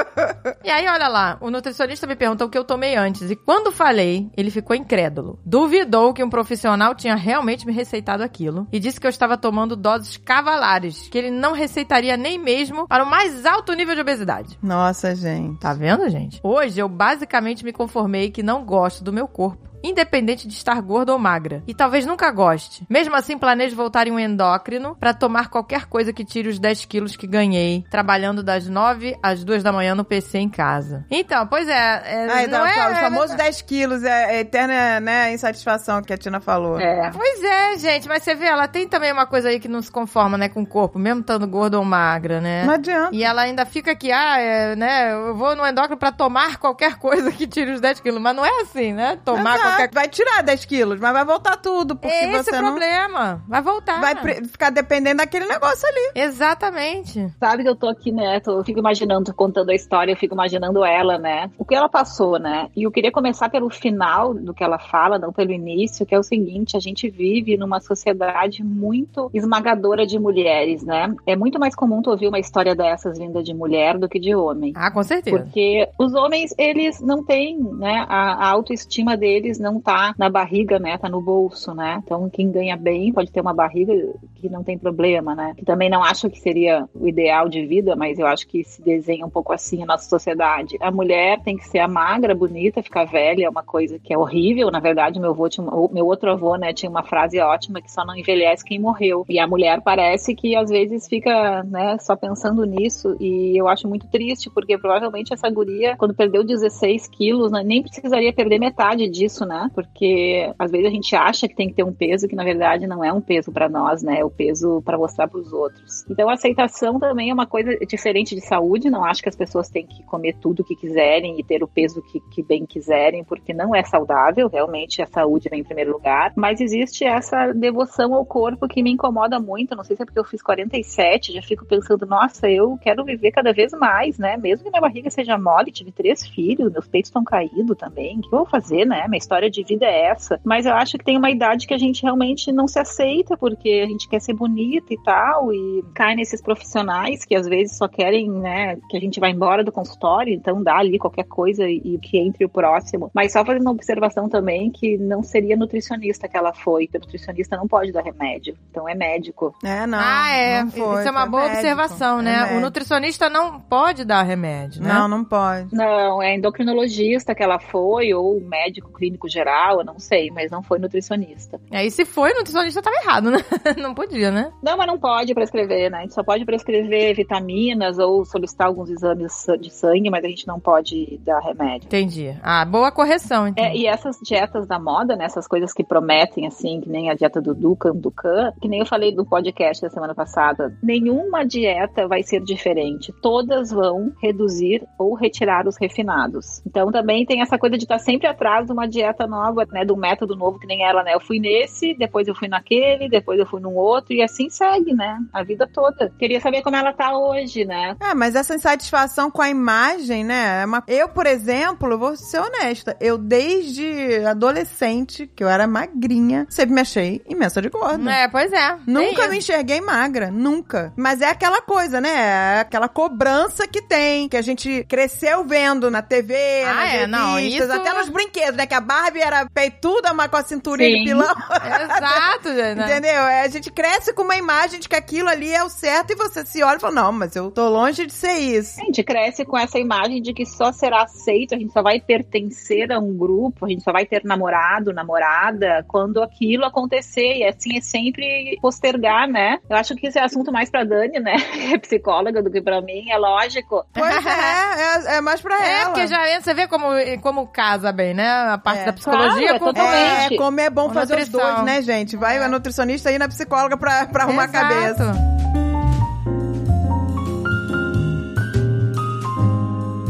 [0.62, 3.30] e aí, olha lá, o nutricionista me perguntou o que eu tomei antes.
[3.30, 5.38] E quando falei, ele ficou incrédulo.
[5.46, 8.68] Duvidou que um profissional tinha realmente me receitado aquilo.
[8.70, 13.02] E disse que eu estava tomando doses cavalares, que ele não receitaria nem mesmo para
[13.02, 14.58] o mais alto nível de obesidade.
[14.62, 15.58] Nossa, gente.
[15.58, 16.38] Tá vendo, gente?
[16.42, 19.67] Hoje eu basicamente me conformei que não gosto do meu corpo.
[19.82, 21.62] Independente de estar gorda ou magra.
[21.66, 22.84] E talvez nunca goste.
[22.88, 26.84] Mesmo assim, planejo voltar em um endócrino pra tomar qualquer coisa que tire os 10
[26.84, 31.06] quilos que ganhei, trabalhando das 9 às 2 da manhã no PC em casa.
[31.10, 31.72] Então, pois é.
[31.72, 36.12] é Ai, não não, é, os famosos 10 quilos, é, é eterna né, insatisfação que
[36.12, 36.78] a Tina falou.
[36.78, 37.10] É.
[37.10, 39.90] Pois é, gente, mas você vê, ela tem também uma coisa aí que não se
[39.90, 42.64] conforma, né, com o corpo, mesmo estando gorda ou magra, né?
[42.64, 43.14] Não adianta.
[43.14, 46.96] E ela ainda fica aqui, ah, é, né, eu vou no endócrino pra tomar qualquer
[46.98, 48.20] coisa que tire os 10 quilos.
[48.20, 49.18] Mas não é assim, né?
[49.24, 49.67] Tomar Exato.
[49.68, 52.68] Qualquer Vai tirar 10 quilos, mas vai voltar tudo, porque É esse você o não
[52.70, 53.42] problema.
[53.48, 54.00] Vai voltar.
[54.00, 56.10] vai pre- ficar dependendo daquele negócio ali.
[56.14, 57.32] Exatamente.
[57.38, 58.40] Sabe que eu tô aqui, né?
[58.40, 61.50] Tô, eu fico imaginando, tô contando a história, eu fico imaginando ela, né?
[61.58, 62.68] O que ela passou, né?
[62.76, 66.18] E eu queria começar pelo final do que ela fala, não pelo início, que é
[66.18, 71.14] o seguinte: a gente vive numa sociedade muito esmagadora de mulheres, né?
[71.26, 74.34] É muito mais comum tu ouvir uma história dessas vinda de mulher do que de
[74.34, 74.72] homem.
[74.76, 75.38] Ah, com certeza.
[75.38, 78.04] Porque os homens, eles não têm, né?
[78.08, 80.96] A, a autoestima deles não tá na barriga, né?
[80.98, 82.00] Tá no bolso, né?
[82.04, 83.92] Então, quem ganha bem pode ter uma barriga
[84.36, 85.54] que não tem problema, né?
[85.56, 88.82] Que também não acho que seria o ideal de vida, mas eu acho que se
[88.82, 90.76] desenha um pouco assim a nossa sociedade.
[90.80, 94.18] A mulher tem que ser a magra, bonita, ficar velha, é uma coisa que é
[94.18, 94.70] horrível.
[94.70, 98.04] Na verdade, meu avô tinha meu outro avô, né, tinha uma frase ótima que só
[98.04, 99.24] não envelhece quem morreu.
[99.28, 103.16] E a mulher parece que às vezes fica, né, só pensando nisso.
[103.20, 107.82] E eu acho muito triste, porque provavelmente essa guria, quando perdeu 16 quilos, né, nem
[107.82, 109.70] precisaria perder metade disso, né?
[109.74, 112.86] Porque às vezes a gente acha que tem que ter um peso que na verdade
[112.86, 114.20] não é um peso pra nós, né?
[114.20, 116.04] É o peso pra mostrar pros outros.
[116.08, 118.90] Então a aceitação também é uma coisa diferente de saúde.
[118.90, 121.68] Não acho que as pessoas têm que comer tudo o que quiserem e ter o
[121.68, 124.48] peso que, que bem quiserem, porque não é saudável.
[124.48, 126.32] Realmente a saúde vem em primeiro lugar.
[126.36, 129.74] Mas existe essa devoção ao corpo que me incomoda muito.
[129.74, 133.30] Não sei se é porque eu fiz 47, já fico pensando, nossa, eu quero viver
[133.30, 134.36] cada vez mais, né?
[134.36, 138.18] Mesmo que minha barriga seja mole, tive três filhos, meus peitos estão caídos também.
[138.18, 139.06] O que eu vou fazer, né?
[139.08, 140.40] Minha história de vida é essa.
[140.44, 143.82] Mas eu acho que tem uma idade que a gente realmente não se aceita, porque
[143.84, 147.86] a gente quer ser bonita e tal, e cai nesses profissionais que às vezes só
[147.86, 151.80] querem, né, que a gente vá embora do consultório, então dá ali qualquer coisa e,
[151.84, 153.10] e que entre o próximo.
[153.14, 157.56] Mas só fazendo uma observação também que não seria nutricionista que ela foi, porque nutricionista
[157.56, 159.54] não pode dar remédio, então é médico.
[159.62, 159.98] É, não.
[160.00, 160.62] ah, é.
[160.62, 161.58] não foi, Isso é uma boa médico.
[161.58, 162.36] observação, É né?
[162.36, 162.60] o médico.
[162.60, 164.92] nutricionista não pode dar remédio, né?
[164.92, 165.74] Não, não pode.
[165.74, 170.62] Não, é endocrinologista que ela foi, ou médico clínico geral, eu não sei, mas não
[170.62, 171.60] foi nutricionista.
[171.70, 173.38] Aí se foi, nutricionista tava errado, né?
[173.78, 174.52] não podia, né?
[174.62, 175.98] Não, mas não pode prescrever, né?
[175.98, 180.46] A gente só pode prescrever vitaminas ou solicitar alguns exames de sangue, mas a gente
[180.46, 181.86] não pode dar remédio.
[181.86, 182.34] Entendi.
[182.42, 183.64] Ah, boa correção, então.
[183.64, 187.14] É, e essas dietas da moda, né, essas coisas que prometem, assim, que nem a
[187.14, 192.06] dieta do Dukan, Dukan, que nem eu falei no podcast da semana passada, nenhuma dieta
[192.06, 193.12] vai ser diferente.
[193.20, 196.62] Todas vão reduzir ou retirar os refinados.
[196.66, 199.92] Então também tem essa coisa de estar sempre atrás de uma dieta nova, né, de
[199.92, 201.14] um método novo que nem ela, né?
[201.14, 204.94] Eu fui nesse, depois eu fui naquele, depois eu fui num outro, e assim segue,
[204.94, 205.18] né?
[205.32, 206.12] A vida toda.
[206.18, 207.96] Queria saber como ela tá hoje, né?
[208.00, 210.62] É, mas essa insatisfação com a imagem, né?
[210.62, 212.96] é uma- Eu, por exemplo, vou ser honesta.
[213.00, 218.10] Eu, desde adolescente, que eu era magrinha, sempre me achei imensa de gorda.
[218.10, 218.76] É, pois é.
[218.86, 220.92] Nunca Tem me enxerguei magra, nunca.
[220.96, 222.08] Mas é aquela coisa, né?
[222.56, 226.34] É aquela cobrança que tem, que a gente cresceu vendo na TV,
[226.66, 228.66] Ah, nas é, não, revistas, isso- até nos brinquedos, né?
[228.66, 230.98] Que a barra Barbie era peituda, mas com a cinturinha Sim.
[230.98, 231.34] de pilão.
[231.82, 232.72] Exato, né?
[232.72, 233.10] Entendeu?
[233.22, 236.16] É, A gente cresce com uma imagem de que aquilo ali é o certo e
[236.16, 238.80] você se olha e fala, não, mas eu tô longe de ser isso.
[238.80, 242.00] A gente cresce com essa imagem de que só será aceito, a gente só vai
[242.00, 247.38] pertencer a um grupo, a gente só vai ter namorado, namorada, quando aquilo acontecer.
[247.38, 249.58] E assim é sempre postergar, né?
[249.68, 251.36] Eu acho que esse é assunto mais pra Dani, né?
[251.40, 253.84] Que é psicóloga do que pra mim, é lógico.
[253.92, 255.90] Pois é, é, é mais pra É, ela.
[255.90, 256.86] porque já entra, você vê como,
[257.22, 258.28] como casa bem, né?
[258.28, 258.84] A parte É.
[258.86, 260.34] da psicologia Claro, é com totalmente.
[260.34, 262.16] É, como é bom fazer os dois, né, gente?
[262.16, 264.56] Vai a nutricionista e na psicóloga pra, pra arrumar Exato.
[264.56, 265.57] a cabeça.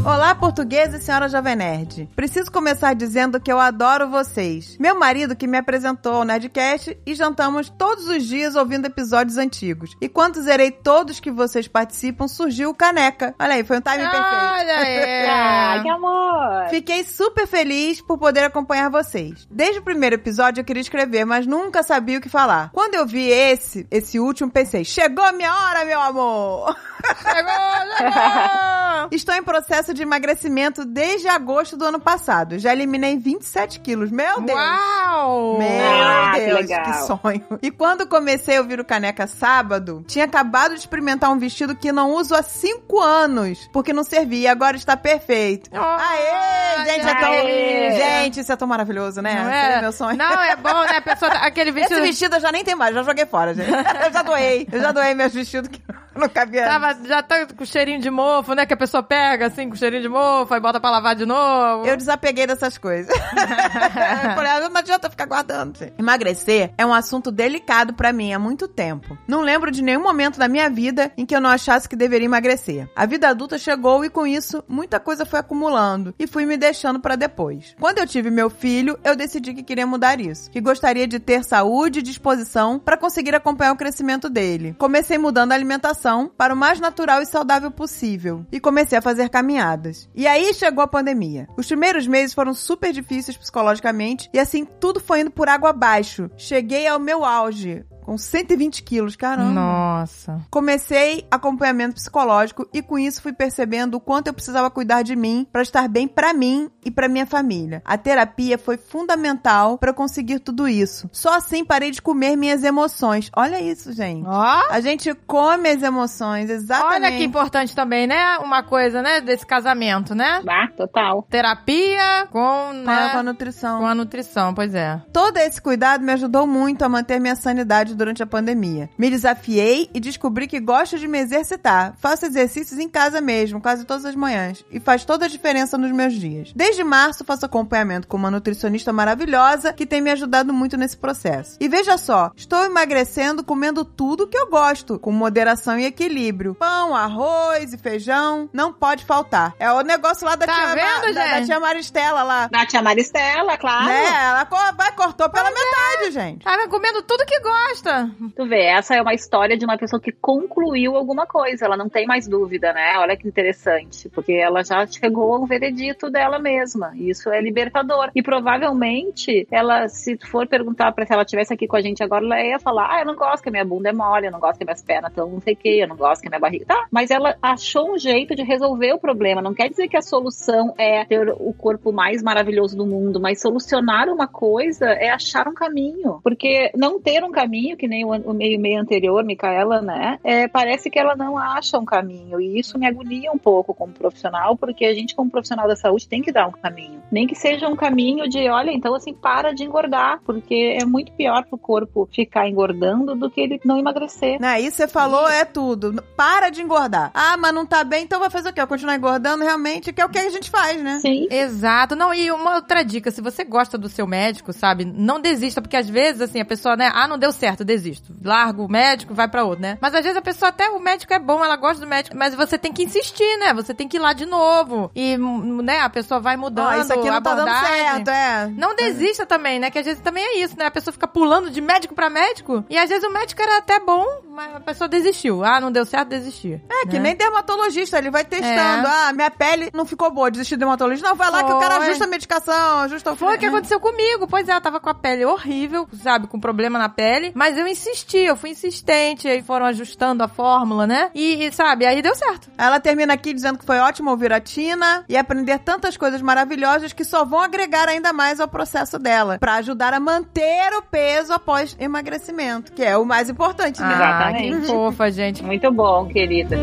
[0.05, 2.09] Olá, portuguesa e senhora Jovem Nerd.
[2.15, 4.77] Preciso começar dizendo que eu adoro vocês.
[4.79, 9.95] Meu marido que me apresentou ao Nerdcast e jantamos todos os dias ouvindo episódios antigos.
[10.01, 13.35] E quando zerei todos que vocês participam, surgiu o Caneca.
[13.37, 14.35] Olha aí, foi um timing perfeito.
[14.35, 15.29] Olha aí.
[15.71, 16.69] Ah, que amor!
[16.69, 19.47] Fiquei super feliz por poder acompanhar vocês.
[19.51, 22.71] Desde o primeiro episódio eu queria escrever, mas nunca sabia o que falar.
[22.73, 26.75] Quando eu vi esse, esse último, pensei: chegou a minha hora, meu amor!
[27.21, 29.09] Chegou, chegou!
[29.11, 32.57] Estou em processo de emagrecimento desde agosto do ano passado.
[32.59, 34.11] Já eliminei 27 quilos.
[34.11, 34.57] Meu Deus!
[34.59, 35.57] Uau!
[35.57, 36.83] Meu Ah, que Deus, legal.
[36.83, 37.59] que sonho.
[37.61, 41.91] E quando comecei a ouvir o Caneca sábado, tinha acabado de experimentar um vestido que
[41.91, 45.69] não uso há 5 anos, porque não servia e agora está perfeito.
[45.73, 47.29] Aê, gente, é tão...
[47.31, 47.91] Aê.
[47.97, 49.33] Gente, isso é tão maravilhoso, né?
[49.35, 49.81] Não Seria é?
[49.81, 50.17] meu sonho.
[50.17, 50.97] Não, é bom, né?
[50.97, 52.01] A pessoa, tá- aquele Esse vestido...
[52.01, 53.69] vestido eu já nem tenho mais, já joguei fora, gente.
[54.09, 54.67] Eu já doei.
[54.71, 55.81] Eu já doei meus vestidos que
[56.19, 56.65] não cabia.
[56.65, 58.65] Tava, já tá com cheirinho de mofo, né?
[58.65, 61.85] Que a pessoa pega, assim, com cheirinho de mofo, aí bota pra lavar de novo.
[61.85, 63.09] Eu desapeguei dessas coisas.
[63.15, 65.77] Eu Falei, ah, não adianta ficar guardando.
[65.77, 65.93] gente.
[65.97, 69.17] Emagrecer é um assunto delicado pra mim há muito tempo.
[69.27, 72.25] Não lembro de nenhum momento da minha vida em que eu não achasse que deveria
[72.25, 72.89] emagrecer.
[72.95, 76.99] A vida adulta chegou e com isso muita coisa foi acumulando e fui me deixando
[76.99, 77.75] pra depois.
[77.79, 81.43] Quando eu tive meu filho, eu decidi que queria mudar isso, que gostaria de ter
[81.43, 84.75] saúde e disposição pra conseguir acompanhar o crescimento dele.
[84.77, 89.29] Comecei mudando a alimentação para o mais natural e saudável possível e comecei a fazer
[89.29, 90.09] caminhadas.
[90.15, 91.47] E aí chegou a pandemia.
[91.57, 96.29] Os primeiros meses foram super difíceis psicologicamente e assim tudo foi indo por água abaixo.
[96.35, 97.85] Cheguei ao meu auge.
[98.09, 99.51] Com 120 quilos, caramba.
[99.51, 100.41] Nossa.
[100.49, 105.45] Comecei acompanhamento psicológico e com isso fui percebendo o quanto eu precisava cuidar de mim
[105.51, 107.83] para estar bem pra mim e pra minha família.
[107.85, 111.07] A terapia foi fundamental para conseguir tudo isso.
[111.13, 113.29] Só assim parei de comer minhas emoções.
[113.35, 114.25] Olha isso, gente.
[114.25, 114.63] Ó.
[114.71, 116.95] A gente come as emoções, exatamente.
[117.03, 118.39] Olha que importante também, né?
[118.39, 119.21] Uma coisa, né?
[119.21, 120.41] Desse casamento, né?
[120.49, 121.27] Ah, total.
[121.29, 123.09] Terapia com, Com a- né?
[123.11, 123.79] com a nutrição.
[123.81, 124.99] Com a nutrição, pois é.
[125.13, 128.89] Todo esse cuidado me ajudou muito a manter minha sanidade durante a pandemia.
[128.97, 131.95] Me desafiei e descobri que gosto de me exercitar.
[131.99, 134.65] Faço exercícios em casa mesmo, quase todas as manhãs.
[134.71, 136.51] E faz toda a diferença nos meus dias.
[136.55, 141.57] Desde março, faço acompanhamento com uma nutricionista maravilhosa que tem me ajudado muito nesse processo.
[141.59, 146.55] E veja só, estou emagrecendo comendo tudo que eu gosto, com moderação e equilíbrio.
[146.55, 149.53] Pão, arroz e feijão, não pode faltar.
[149.59, 152.47] É o negócio lá da, Tá tia, vendo, da, da tia Maristela lá.
[152.47, 153.85] Da tia Maristela, claro.
[153.85, 154.05] Né?
[154.05, 156.43] Ela vai, cortou pela metade, gente.
[156.43, 157.88] Tava comendo tudo que gosta.
[158.35, 161.89] Tu vê, essa é uma história de uma pessoa que concluiu alguma coisa, ela não
[161.89, 162.93] tem mais dúvida, né?
[162.97, 166.91] Olha que interessante, porque ela já chegou ao veredito dela mesma.
[166.95, 168.11] Isso é libertador.
[168.15, 172.25] E provavelmente, ela, se for perguntar pra se ela estivesse aqui com a gente agora,
[172.25, 174.39] ela ia falar: Ah, eu não gosto que a minha bunda é mole, eu não
[174.39, 176.65] gosto que minhas pernas estão não sei o que, eu não gosto que minha barriga.
[176.65, 179.41] Tá, mas ela achou um jeito de resolver o problema.
[179.41, 183.41] Não quer dizer que a solução é ter o corpo mais maravilhoso do mundo, mas
[183.41, 186.19] solucionar uma coisa é achar um caminho.
[186.23, 190.19] Porque não ter um caminho, que nem o, o meio meio anterior, Micaela, né?
[190.23, 192.39] É, parece que ela não acha um caminho.
[192.39, 196.07] E isso me agonia um pouco como profissional, porque a gente, como profissional da saúde,
[196.07, 197.01] tem que dar um caminho.
[197.11, 201.11] Nem que seja um caminho de, olha, então assim, para de engordar, porque é muito
[201.13, 204.39] pior pro corpo ficar engordando do que ele não emagrecer.
[204.39, 204.61] Né?
[204.61, 206.03] Isso você falou é tudo.
[206.15, 207.11] Para de engordar.
[207.13, 208.65] Ah, mas não tá bem, então vai fazer o quê?
[208.65, 210.99] Continuar engordando realmente, que é o que a gente faz, né?
[210.99, 211.27] Sim.
[211.29, 211.95] Exato.
[211.95, 215.77] Não, e uma outra dica, se você gosta do seu médico, sabe, não desista, porque
[215.77, 218.13] às vezes, assim, a pessoa, né, ah, não deu certo, desisto.
[218.23, 219.77] Larga o médico, vai pra outro, né?
[219.79, 222.33] Mas às vezes a pessoa até, o médico é bom, ela gosta do médico, mas
[222.33, 223.53] você tem que insistir, né?
[223.53, 224.89] Você tem que ir lá de novo.
[224.95, 228.47] E, né, a pessoa vai mudando Ó, isso aqui não tá dando certo, é.
[228.47, 229.69] Não desista também, né?
[229.69, 230.65] Que às vezes também é isso, né?
[230.65, 232.63] A pessoa fica pulando de médico pra médico.
[232.69, 235.43] E às vezes o médico era até bom, mas a pessoa desistiu.
[235.43, 236.61] Ah, não deu certo, desistir.
[236.69, 236.99] É, que né?
[236.99, 238.87] nem dermatologista, ele vai testando.
[238.87, 239.09] É.
[239.09, 241.07] Ah, minha pele não ficou boa, desistir do dermatologista.
[241.07, 241.85] Não, vai lá que o cara Foi.
[241.85, 244.27] ajusta a medicação, ajusta o Foi o que aconteceu comigo.
[244.27, 246.27] Pois é, eu tava com a pele horrível, sabe?
[246.27, 247.31] Com problema na pele.
[247.35, 251.09] Mas Mas eu insisti, eu fui insistente, aí foram ajustando a fórmula, né?
[251.15, 252.47] E, e, sabe, aí deu certo.
[252.55, 256.93] Ela termina aqui dizendo que foi ótimo ouvir a Tina e aprender tantas coisas maravilhosas
[256.93, 261.33] que só vão agregar ainda mais ao processo dela, pra ajudar a manter o peso
[261.33, 263.95] após emagrecimento, que é o mais importante, né?
[263.95, 264.67] Ah, que Exatamente.
[264.67, 265.43] fofa, gente.
[265.43, 266.55] Muito bom, querida.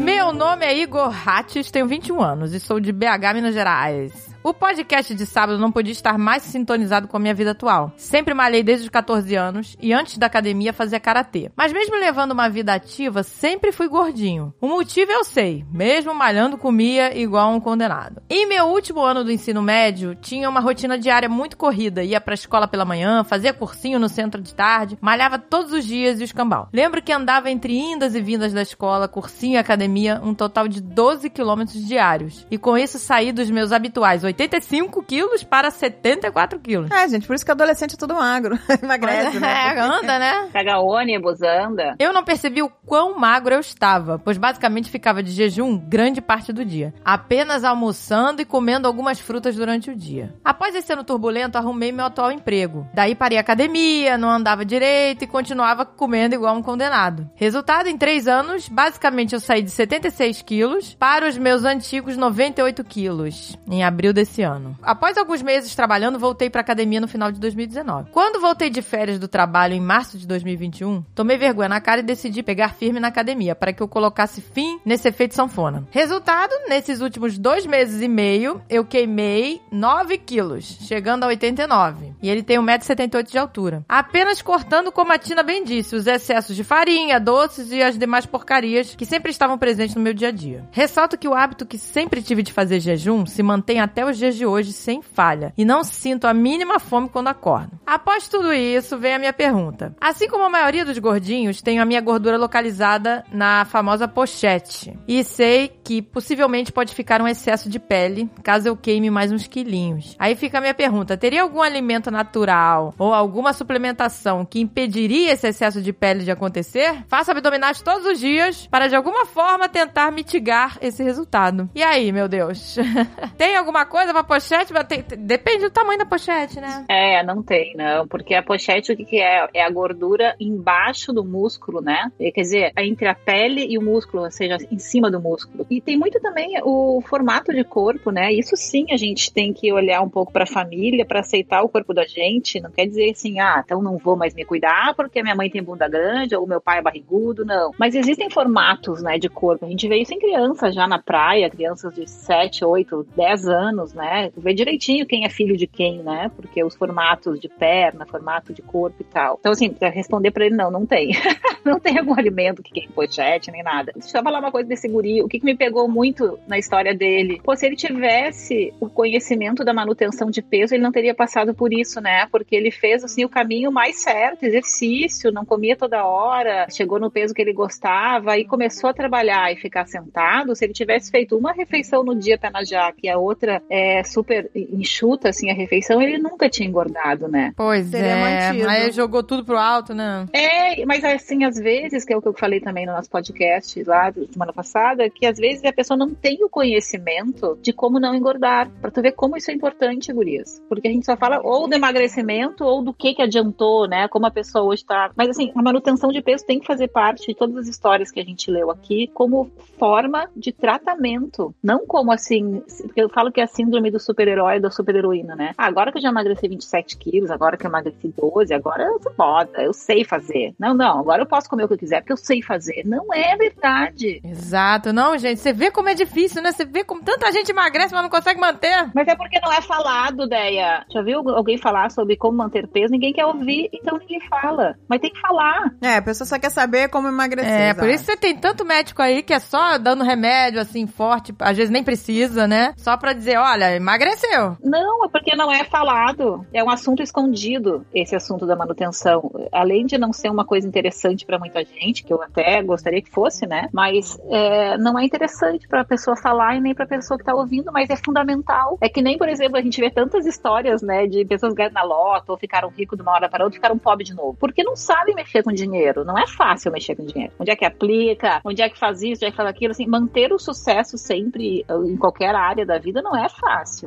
[0.00, 4.31] Meu nome é Igor Hattes, tenho 21 anos e sou de BH, Minas Gerais.
[4.44, 7.92] O podcast de sábado não podia estar mais sintonizado com a minha vida atual.
[7.96, 11.52] Sempre malhei desde os 14 anos e antes da academia fazia karatê.
[11.56, 14.52] Mas mesmo levando uma vida ativa, sempre fui gordinho.
[14.60, 18.20] O motivo eu sei, mesmo malhando comia igual um condenado.
[18.28, 22.02] Em meu último ano do ensino médio, tinha uma rotina diária muito corrida.
[22.02, 26.18] Ia pra escola pela manhã, fazia cursinho no centro de tarde, malhava todos os dias
[26.18, 26.68] e o escambau.
[26.72, 30.80] Lembro que andava entre indas e vindas da escola, cursinho e academia, um total de
[30.80, 32.44] 12 quilômetros diários.
[32.50, 36.90] E com isso saí dos meus habituais 85 quilos para 74 quilos.
[36.90, 38.58] É, gente, por isso que adolescente é tudo magro.
[38.82, 39.74] Emagrece, né?
[39.76, 40.48] É, anda, né?
[40.52, 41.94] Pega ônibus, anda.
[41.98, 46.52] Eu não percebi o quão magro eu estava, pois basicamente ficava de jejum grande parte
[46.52, 50.34] do dia, apenas almoçando e comendo algumas frutas durante o dia.
[50.44, 52.86] Após esse ano turbulento, arrumei meu atual emprego.
[52.94, 57.28] Daí parei a academia, não andava direito e continuava comendo igual um condenado.
[57.34, 62.84] Resultado, em três anos, basicamente eu saí de 76 quilos para os meus antigos 98
[62.84, 64.76] quilos, em abril desse ano.
[64.82, 68.10] Após alguns meses trabalhando, voltei para academia no final de 2019.
[68.10, 72.04] Quando voltei de férias do trabalho em março de 2021, tomei vergonha na cara e
[72.04, 75.86] decidi pegar firme na academia para que eu colocasse fim nesse efeito sanfona.
[75.90, 82.12] Resultado, nesses últimos dois meses e meio, eu queimei 9 quilos, chegando a 89.
[82.22, 83.84] E ele tem 1,78m de altura.
[83.88, 88.26] Apenas cortando, como a Tina bem disse, os excessos de farinha, doces e as demais
[88.26, 90.64] porcarias que sempre estavam presentes no meu dia a dia.
[90.70, 94.36] Ressalto que o hábito que sempre tive de fazer jejum se mantém até os dias
[94.36, 97.78] de hoje sem falha e não sinto a mínima fome quando acordo.
[97.86, 99.94] Após tudo isso, vem a minha pergunta.
[100.00, 105.22] Assim como a maioria dos gordinhos, tenho a minha gordura localizada na famosa pochete e
[105.24, 110.16] sei que possivelmente pode ficar um excesso de pele caso eu queime mais uns quilinhos.
[110.18, 115.46] Aí fica a minha pergunta: teria algum alimento natural ou alguma suplementação que impediria esse
[115.48, 117.04] excesso de pele de acontecer?
[117.06, 121.68] Faço abdominais todos os dias para de alguma forma tentar mitigar esse resultado.
[121.74, 122.76] E aí, meu Deus?
[123.38, 124.72] tem alguma coisa pra pochete?
[124.88, 126.84] Tem- depende do tamanho da pochete, né?
[126.88, 128.06] É, não tem, não.
[128.08, 129.46] Porque a pochete, o que, que é?
[129.54, 132.10] É a gordura embaixo do músculo, né?
[132.18, 135.66] Quer dizer, entre a pele e o músculo, ou seja, em cima do músculo.
[135.70, 138.32] E tem muito também o formato de corpo, né?
[138.32, 141.92] Isso sim a gente tem que olhar um pouco pra família, pra aceitar o corpo
[141.92, 142.60] da gente.
[142.60, 145.62] Não quer dizer assim, ah, então não vou mais me cuidar porque minha mãe tem
[145.62, 147.70] bunda grande ou meu pai é barrigudo, não.
[147.78, 149.64] Mas existem formatos, né, de corpo.
[149.64, 153.81] A gente vê isso em crianças já na praia, crianças de 7, 8, 10 anos,
[153.92, 154.30] né?
[154.30, 156.30] Tu vê direitinho quem é filho de quem, né?
[156.36, 159.36] Porque os formatos de perna, formato de corpo e tal.
[159.40, 161.10] Então, assim, pra responder pra ele, não, não tem.
[161.64, 163.92] não tem algum alimento que quem pochete, nem nada.
[163.94, 165.22] Deixa eu falar uma coisa desse guri.
[165.22, 167.40] O que, que me pegou muito na história dele?
[167.42, 171.72] Pô, se ele tivesse o conhecimento da manutenção de peso, ele não teria passado por
[171.72, 172.26] isso, né?
[172.30, 177.10] Porque ele fez, assim, o caminho mais certo, exercício, não comia toda hora, chegou no
[177.10, 180.54] peso que ele gostava e começou a trabalhar e ficar sentado.
[180.54, 184.04] Se ele tivesse feito uma refeição no dia pé na jaca e a outra é
[184.04, 187.54] super enxuta, assim, a refeição, ele nunca tinha engordado, né?
[187.56, 188.50] Pois é.
[188.50, 188.68] mantido.
[188.68, 190.26] Aí jogou tudo pro alto, né?
[190.30, 193.82] É, mas assim, às vezes, que é o que eu falei também no nosso podcast
[193.84, 197.98] lá da semana passada, que às vezes a pessoa não tem o conhecimento de como
[197.98, 198.70] não engordar.
[198.80, 200.60] Pra tu ver como isso é importante, gurias.
[200.68, 204.06] Porque a gente só fala ou do emagrecimento ou do que que adiantou, né?
[204.08, 205.10] Como a pessoa hoje tá.
[205.16, 208.20] Mas assim, a manutenção de peso tem que fazer parte de todas as histórias que
[208.20, 211.54] a gente leu aqui como forma de tratamento.
[211.62, 212.62] Não como assim.
[212.82, 215.54] Porque eu falo que é a síndrome do super-herói da super-heroína, né?
[215.56, 219.00] Ah, agora que eu já emagreci 27 quilos, agora que eu emagreci 12, agora eu
[219.00, 220.54] sou foda, eu sei fazer.
[220.58, 222.82] Não, não, agora eu posso comer o que eu quiser porque eu sei fazer.
[222.84, 224.20] Não é verdade.
[224.24, 224.92] Exato.
[224.92, 226.52] Não, gente, você vê como é difícil, né?
[226.52, 228.90] Você vê como tanta gente emagrece, mas não consegue manter.
[228.94, 230.84] Mas é porque não é falado, Deia.
[230.90, 232.92] Já viu alguém falar sobre como manter peso?
[232.92, 234.74] Ninguém quer ouvir, então ninguém fala.
[234.88, 235.72] Mas tem que falar.
[235.80, 237.50] É, a pessoa só quer saber como emagrecer.
[237.50, 237.80] É, exato.
[237.80, 241.56] por isso você tem tanto médico aí que é só dando remédio, assim, forte, às
[241.56, 242.74] vezes nem precisa, né?
[242.76, 244.56] Só pra dizer, olha, emagreceu.
[244.62, 246.44] Não, é porque não é falado.
[246.52, 249.30] É um assunto escondido, esse assunto da manutenção.
[249.52, 253.10] Além de não ser uma coisa interessante pra muita gente, que eu até gostaria que
[253.10, 253.68] fosse, né?
[253.72, 257.70] Mas é, não é interessante pra pessoa falar e nem pra pessoa que tá ouvindo,
[257.72, 258.78] mas é fundamental.
[258.80, 261.82] É que nem, por exemplo, a gente vê tantas histórias, né, de pessoas ganhando na
[261.82, 264.36] loto ou ficaram ricos de uma hora para outra, ficaram pobres de novo.
[264.38, 266.04] Porque não sabem mexer com dinheiro.
[266.04, 267.32] Não é fácil mexer com dinheiro.
[267.38, 268.40] Onde é que aplica?
[268.44, 269.18] Onde é que faz isso?
[269.22, 269.72] Onde é que faz aquilo?
[269.72, 273.41] Assim, manter o sucesso sempre em qualquer área da vida não é fácil,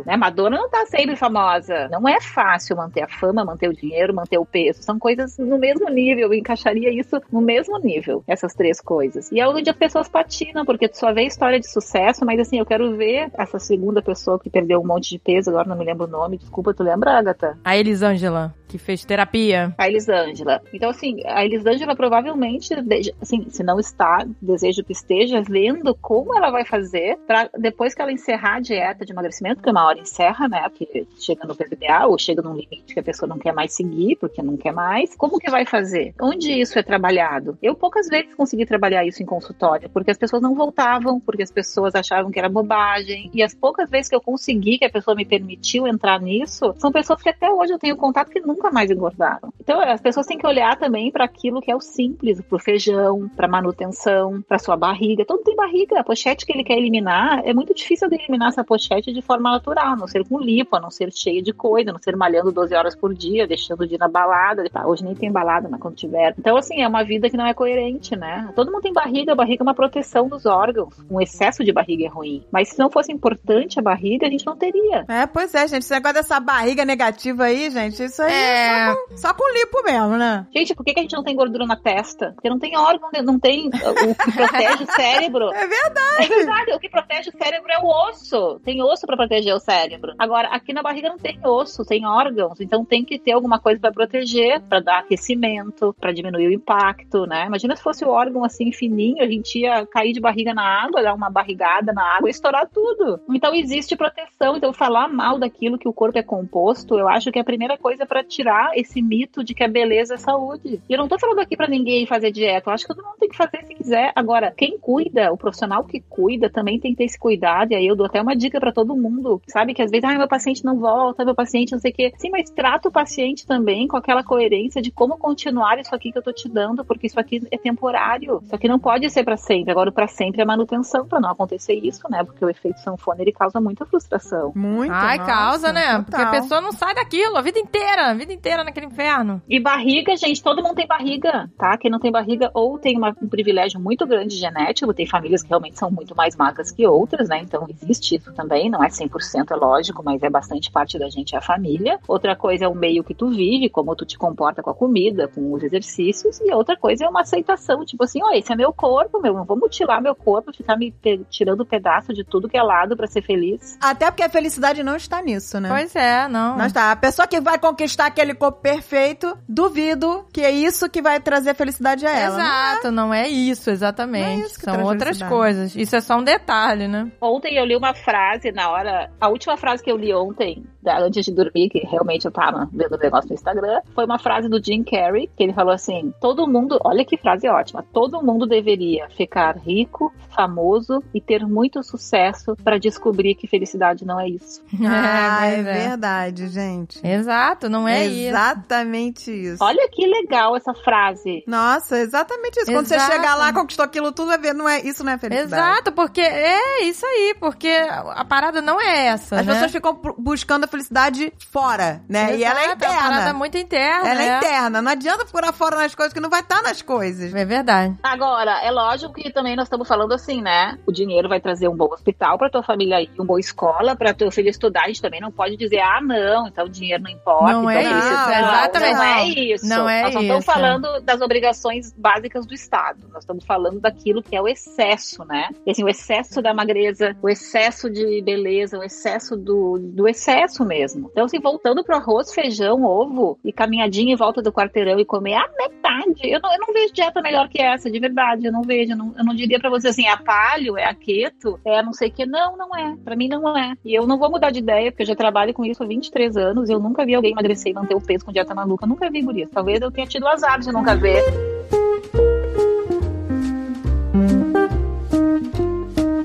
[0.06, 0.18] né?
[0.18, 1.88] Madonna não tá sempre famosa.
[1.90, 4.84] Não é fácil manter a fama, manter o dinheiro, manter o peso.
[4.84, 6.28] São coisas no mesmo nível.
[6.28, 9.32] Eu encaixaria isso no mesmo nível, essas três coisas.
[9.32, 12.60] E é onde as pessoas patinam, porque tu só vê história de sucesso, mas assim,
[12.60, 15.86] eu quero ver essa segunda pessoa que perdeu um monte de peso, agora não me
[15.86, 16.38] lembro o nome.
[16.38, 17.58] Desculpa, tu lembra, Agatha?
[17.64, 19.74] A Elisângela, que fez terapia.
[19.78, 20.62] A Elisângela.
[20.74, 22.74] Então, assim, a Elisângela provavelmente,
[23.22, 28.02] assim, se não está, desejo que esteja vendo como ela vai fazer para depois que
[28.02, 30.68] ela encerrar a dieta de emagrecimento, que uma hora encerra, né?
[30.70, 34.18] Porque chega no PPDA ou chega num limite que a pessoa não quer mais seguir,
[34.18, 35.16] porque não quer mais.
[35.16, 36.14] Como que vai fazer?
[36.22, 37.58] Onde isso é trabalhado?
[37.62, 41.52] Eu poucas vezes consegui trabalhar isso em consultório, porque as pessoas não voltavam, porque as
[41.52, 43.30] pessoas achavam que era bobagem.
[43.34, 46.92] E as poucas vezes que eu consegui, que a pessoa me permitiu entrar nisso, são
[46.92, 49.54] pessoas que até hoje eu tenho contato que nunca mais engordaram.
[49.60, 53.30] Então, as pessoas têm que olhar também para aquilo que é o simples, pro feijão,
[53.36, 55.26] para manutenção, para sua barriga.
[55.26, 56.00] Todo tem barriga.
[56.00, 59.52] A pochete que ele quer eliminar, é muito difícil de eliminar essa pochete de forma
[59.52, 62.16] natural, a não ser com lipo, a não ser cheia de coisa, a não ser
[62.16, 64.64] malhando 12 horas por dia, deixando de ir na balada.
[64.86, 66.36] Hoje nem tem balada, mas quando tiver.
[66.38, 68.50] Então, assim, é uma vida que não é coerente, né?
[68.56, 70.94] Todo mundo tem barriga, a barriga é uma proteção dos órgãos.
[71.10, 72.44] Um excesso de barriga é ruim.
[72.52, 75.06] Mas se não fosse importante a barriga, a gente não teria.
[75.08, 75.84] É, pois é, gente.
[75.84, 79.54] Esse negócio dessa barriga negativa aí, gente, isso aí é, é só, com, só, com,
[79.54, 80.48] lipo mesmo, né?
[80.56, 82.32] Gente, por que, que a gente não tem gordura na testa?
[82.34, 85.46] Porque não tem órgão, não tem o que protege o cérebro.
[85.56, 86.26] É verdade.
[86.26, 86.74] É verdade.
[86.74, 88.60] O que protege o cérebro é o osso.
[88.64, 90.14] Tem osso para proteger o cérebro.
[90.20, 92.60] Agora, aqui na barriga não tem osso, tem órgãos.
[92.60, 97.26] Então tem que ter alguma coisa para proteger, para dar aquecimento, para diminuir o impacto,
[97.26, 97.46] né?
[97.48, 101.02] Imagina se fosse o órgão assim fininho, a gente ia cair de barriga na água,
[101.02, 103.20] dar uma barrigada na água e estourar tudo.
[103.30, 104.58] Então existe proteção.
[104.58, 107.78] Então falar mal daquilo que o corpo é composto, eu acho que é a primeira
[107.78, 110.82] coisa para tirar esse mito de que a beleza é saúde.
[110.90, 112.70] E eu não tô falando aqui para ninguém fazer dieta.
[112.70, 114.12] Eu acho que todo mundo tem que fazer se quiser.
[114.16, 117.72] Agora, quem cuida, o profissional que cuida também tem que ter esse cuidado.
[117.72, 119.42] E aí eu dou até uma dica para todo mundo.
[119.48, 122.14] Sabe que às vezes, ah, meu paciente não volta, meu paciente não sei o quê.
[122.18, 126.18] Sim, mas trata o paciente também com aquela coerência de como continuar isso aqui que
[126.18, 128.42] eu tô te dando, porque isso aqui é temporário.
[128.44, 129.72] Isso aqui não pode ser para sempre.
[129.72, 132.24] Agora, para sempre é manutenção para não acontecer isso, né?
[132.24, 134.52] Porque o efeito sanfona ele causa muita frustração.
[134.56, 134.92] Muito.
[134.92, 135.86] Ai, nossa, causa, né?
[135.86, 136.04] Total.
[136.06, 139.42] Porque a pessoa não sai daquilo a vida inteira, a vida inteira naquele inferno.
[139.48, 141.78] E barriga, gente, todo mundo tem barriga, tá?
[141.78, 145.50] Quem não tem barriga ou tem uma, um privilégio muito grande genético, tem famílias que
[145.50, 147.40] realmente são muito mais magras que outras, né?
[147.42, 151.36] Então existe isso também, não é 100% é lógico, mas é bastante parte da gente
[151.36, 152.00] é a família.
[152.08, 155.28] Outra coisa é o meio que tu vive, como tu te comporta com a comida,
[155.28, 158.56] com os exercícios, e outra coisa é uma aceitação, tipo assim, ó, oh, esse é
[158.56, 160.94] meu corpo, meu, não vou mutilar meu corpo, ficar me
[161.30, 163.78] tirando pedaço de tudo que é lado para ser feliz.
[163.82, 165.70] Até porque a felicidade não está nisso, né?
[165.70, 166.58] Pois é, não.
[166.58, 166.92] Não está.
[166.92, 171.54] A pessoa que vai conquistar aquele corpo perfeito, duvido que é isso que vai trazer
[171.54, 172.40] felicidade a ela.
[172.40, 174.24] Exato, não é, não é isso, exatamente.
[174.24, 175.76] Não é isso São outras coisas.
[175.76, 177.12] Isso é só um detalhe, né?
[177.22, 179.12] Ontem eu li uma frase na hora.
[179.20, 182.94] A última frase que eu li ontem, antes de dormir, que realmente eu tava vendo
[182.94, 186.48] o negócio no Instagram, foi uma frase do Jim Carrey, que ele falou assim: todo
[186.48, 192.56] mundo, olha que frase ótima, todo mundo deveria ficar rico, famoso e ter muito sucesso
[192.64, 194.64] para descobrir que felicidade não é isso.
[194.88, 197.06] Ah, é, é verdade, gente.
[197.06, 198.30] Exato, não é, é isso.
[198.30, 199.64] Exatamente isso.
[199.64, 201.44] Olha que legal essa frase.
[201.48, 202.72] Nossa, exatamente isso.
[202.72, 202.78] Exato.
[202.78, 205.72] Quando você chegar lá, conquistou aquilo tudo, vai ver, não é, isso não é felicidade.
[205.72, 209.40] Exato, porque é isso aí, porque a parada não é essa.
[209.40, 209.54] As né?
[209.54, 212.36] pessoas ficam buscando a felicidade fora, né?
[212.36, 212.96] Exato, e ela é interna.
[212.96, 214.10] É uma parada muito interna.
[214.10, 214.38] Ela é né?
[214.38, 214.82] interna.
[214.82, 217.34] Não adianta procurar fora nas coisas que não vai estar nas coisas.
[217.34, 217.96] É verdade.
[218.04, 220.78] Agora, é lógico que também nós estamos falando assim, né?
[220.86, 224.14] O dinheiro vai trazer um bom hospital para tua família ir, uma boa escola para
[224.14, 224.84] teu filho estudar.
[224.84, 227.54] A gente também não pode dizer, ah, não, então o dinheiro não importa.
[227.54, 228.94] Não então é isso, não, exatamente.
[228.94, 229.68] Não é isso.
[229.68, 230.34] Não é nós não isso.
[230.34, 233.08] estamos falando das obrigações básicas do Estado.
[233.12, 235.50] Nós estamos falando daquilo que é o excesso, né?
[235.66, 240.66] E, assim, o excesso da magreza, o excesso de beleza, o excesso do, do excesso
[240.66, 241.10] mesmo.
[241.12, 245.36] Então, assim, voltando pro arroz, feijão, ovo e caminhadinha em volta do quarteirão e comer
[245.36, 246.22] a metade.
[246.24, 248.46] Eu não, eu não vejo dieta melhor que essa, de verdade.
[248.46, 248.94] Eu não vejo.
[248.94, 251.80] Eu não, eu não diria para você assim, é a palho, é a keto, é
[251.80, 252.26] a não sei o que.
[252.26, 252.96] Não, não é.
[253.04, 253.74] Para mim não é.
[253.84, 256.38] E eu não vou mudar de ideia, porque eu já trabalho com isso há 23
[256.38, 256.70] anos.
[256.70, 258.88] Eu nunca vi alguém emagrecer e manter o peso com dieta maluca.
[258.88, 259.48] Nunca vi, guria.
[259.54, 261.24] Talvez eu tenha tido azar de nunca ver.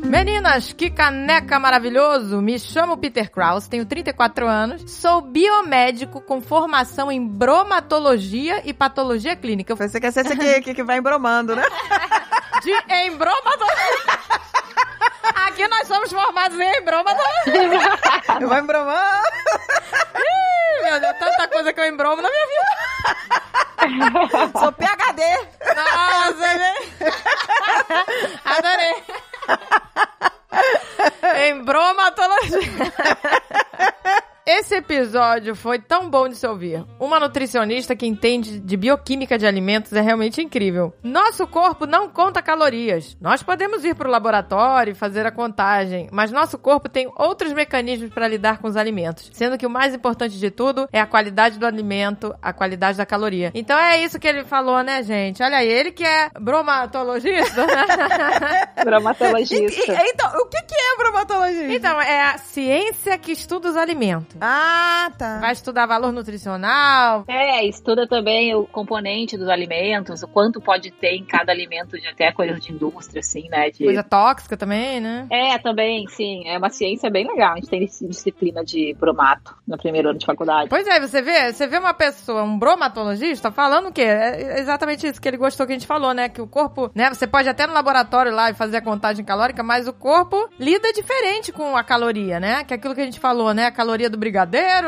[0.09, 2.43] Meninas, que caneca maravilhoso!
[2.43, 9.37] Me chamo Peter Kraus, tenho 34 anos, sou biomédico com formação em bromatologia e patologia
[9.37, 9.75] clínica.
[9.77, 11.63] Você quer ser esse aqui que, que vai embromando, né?
[12.63, 12.71] De
[13.07, 14.50] embromatologia.
[15.23, 17.99] Aqui nós somos formados em embromatologia.
[18.41, 19.23] Eu vou embromar.
[20.17, 22.71] Ih, meu Deus, tanta coisa que eu embromo na minha vida.
[24.59, 25.23] Sou PHD.
[25.75, 26.75] Nossa, né?
[28.45, 29.05] Adorei.
[31.49, 31.65] em
[34.51, 34.77] bromatologia.
[34.81, 36.85] episódio foi tão bom de se ouvir.
[36.99, 40.93] Uma nutricionista que entende de bioquímica de alimentos é realmente incrível.
[41.03, 43.17] Nosso corpo não conta calorias.
[43.21, 47.53] Nós podemos ir para o laboratório e fazer a contagem, mas nosso corpo tem outros
[47.53, 51.07] mecanismos para lidar com os alimentos, sendo que o mais importante de tudo é a
[51.07, 53.51] qualidade do alimento, a qualidade da caloria.
[53.55, 55.43] Então é isso que ele falou, né, gente?
[55.43, 57.67] Olha aí, ele que é bromatologista.
[58.85, 59.55] Bromatologista.
[59.93, 61.75] E- e- então, o que, que é bromatologia?
[61.75, 64.37] então, é a ciência que estuda os alimentos.
[64.41, 65.39] Ah, tá.
[65.41, 67.25] Vai estudar valor nutricional.
[67.29, 72.07] É, estuda também o componente dos alimentos, o quanto pode ter em cada alimento, de
[72.07, 73.71] até coisas de indústria, assim, né?
[73.71, 73.85] De...
[73.85, 75.27] Coisa tóxica também, né?
[75.31, 76.49] É, também, sim.
[76.49, 77.53] É uma ciência bem legal.
[77.53, 80.69] A gente tem disciplina de bromato no primeiro ano de faculdade.
[80.71, 84.03] Pois é, você vê, você vê uma pessoa, um bromatologista, falando o quê?
[84.03, 86.29] É exatamente isso que ele gostou que a gente falou, né?
[86.29, 87.09] Que o corpo, né?
[87.13, 90.93] Você pode até no laboratório lá e fazer a contagem calórica, mas o corpo lida
[90.93, 92.65] diferente com a caloria, né?
[92.65, 93.67] Que é aquilo que a gente falou, né?
[93.67, 94.30] A caloria do brigadeiro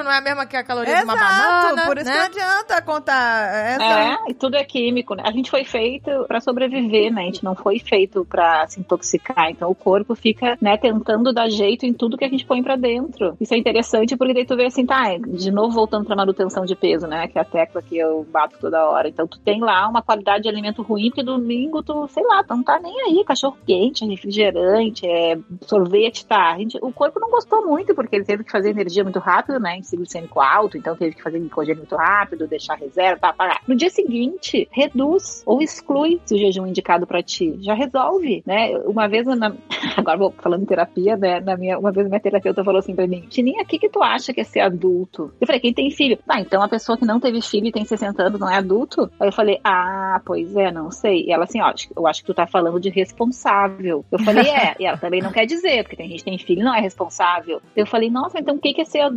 [0.03, 2.13] não é a mesma que a caloria de uma Exato, banana, por isso né?
[2.13, 3.85] que não adianta contar essa...
[3.85, 5.23] É, e tudo é químico, né?
[5.27, 7.23] A gente foi feito pra sobreviver, né?
[7.23, 9.51] A gente não foi feito pra se intoxicar.
[9.51, 12.77] Então o corpo fica, né, tentando dar jeito em tudo que a gente põe pra
[12.77, 13.37] dentro.
[13.41, 16.75] Isso é interessante porque daí tu vê assim, tá, de novo voltando pra manutenção de
[16.75, 17.29] peso, né?
[17.29, 19.09] Que é a tecla que eu bato toda hora.
[19.09, 22.55] Então tu tem lá uma qualidade de alimento ruim que domingo tu, sei lá, tu
[22.55, 23.25] não tá nem aí.
[23.25, 26.53] Cachorro quente, refrigerante, é, sorvete, tá.
[26.53, 29.59] A gente, o corpo não gostou muito porque ele teve que fazer energia muito rápido,
[29.59, 29.79] né?
[29.79, 33.61] Índice glicêmico alto, então teve que fazer glicogênio muito rápido, deixar reserva, tá, parar.
[33.67, 37.57] No dia seguinte, reduz ou exclui se o jejum indicado pra ti.
[37.61, 38.77] Já resolve, né?
[38.85, 39.55] Uma vez, na...
[39.97, 41.41] agora vou falando em terapia, né?
[41.41, 44.03] Na minha, uma vez minha terapeuta falou assim pra mim, Tininha, o que que tu
[44.03, 45.33] acha que é ser adulto?
[45.41, 46.19] Eu falei, quem tem filho?
[46.29, 49.11] Ah, então a pessoa que não teve filho e tem 60 anos não é adulto?
[49.19, 51.25] Aí eu falei, ah, pois é, não sei.
[51.27, 54.05] E ela assim, ó, eu acho que tu tá falando de responsável.
[54.11, 54.75] Eu falei, é.
[54.79, 57.61] E ela também não quer dizer, porque tem gente que tem filho não é responsável.
[57.77, 59.12] Eu falei, nossa, então o que que é ser adulto?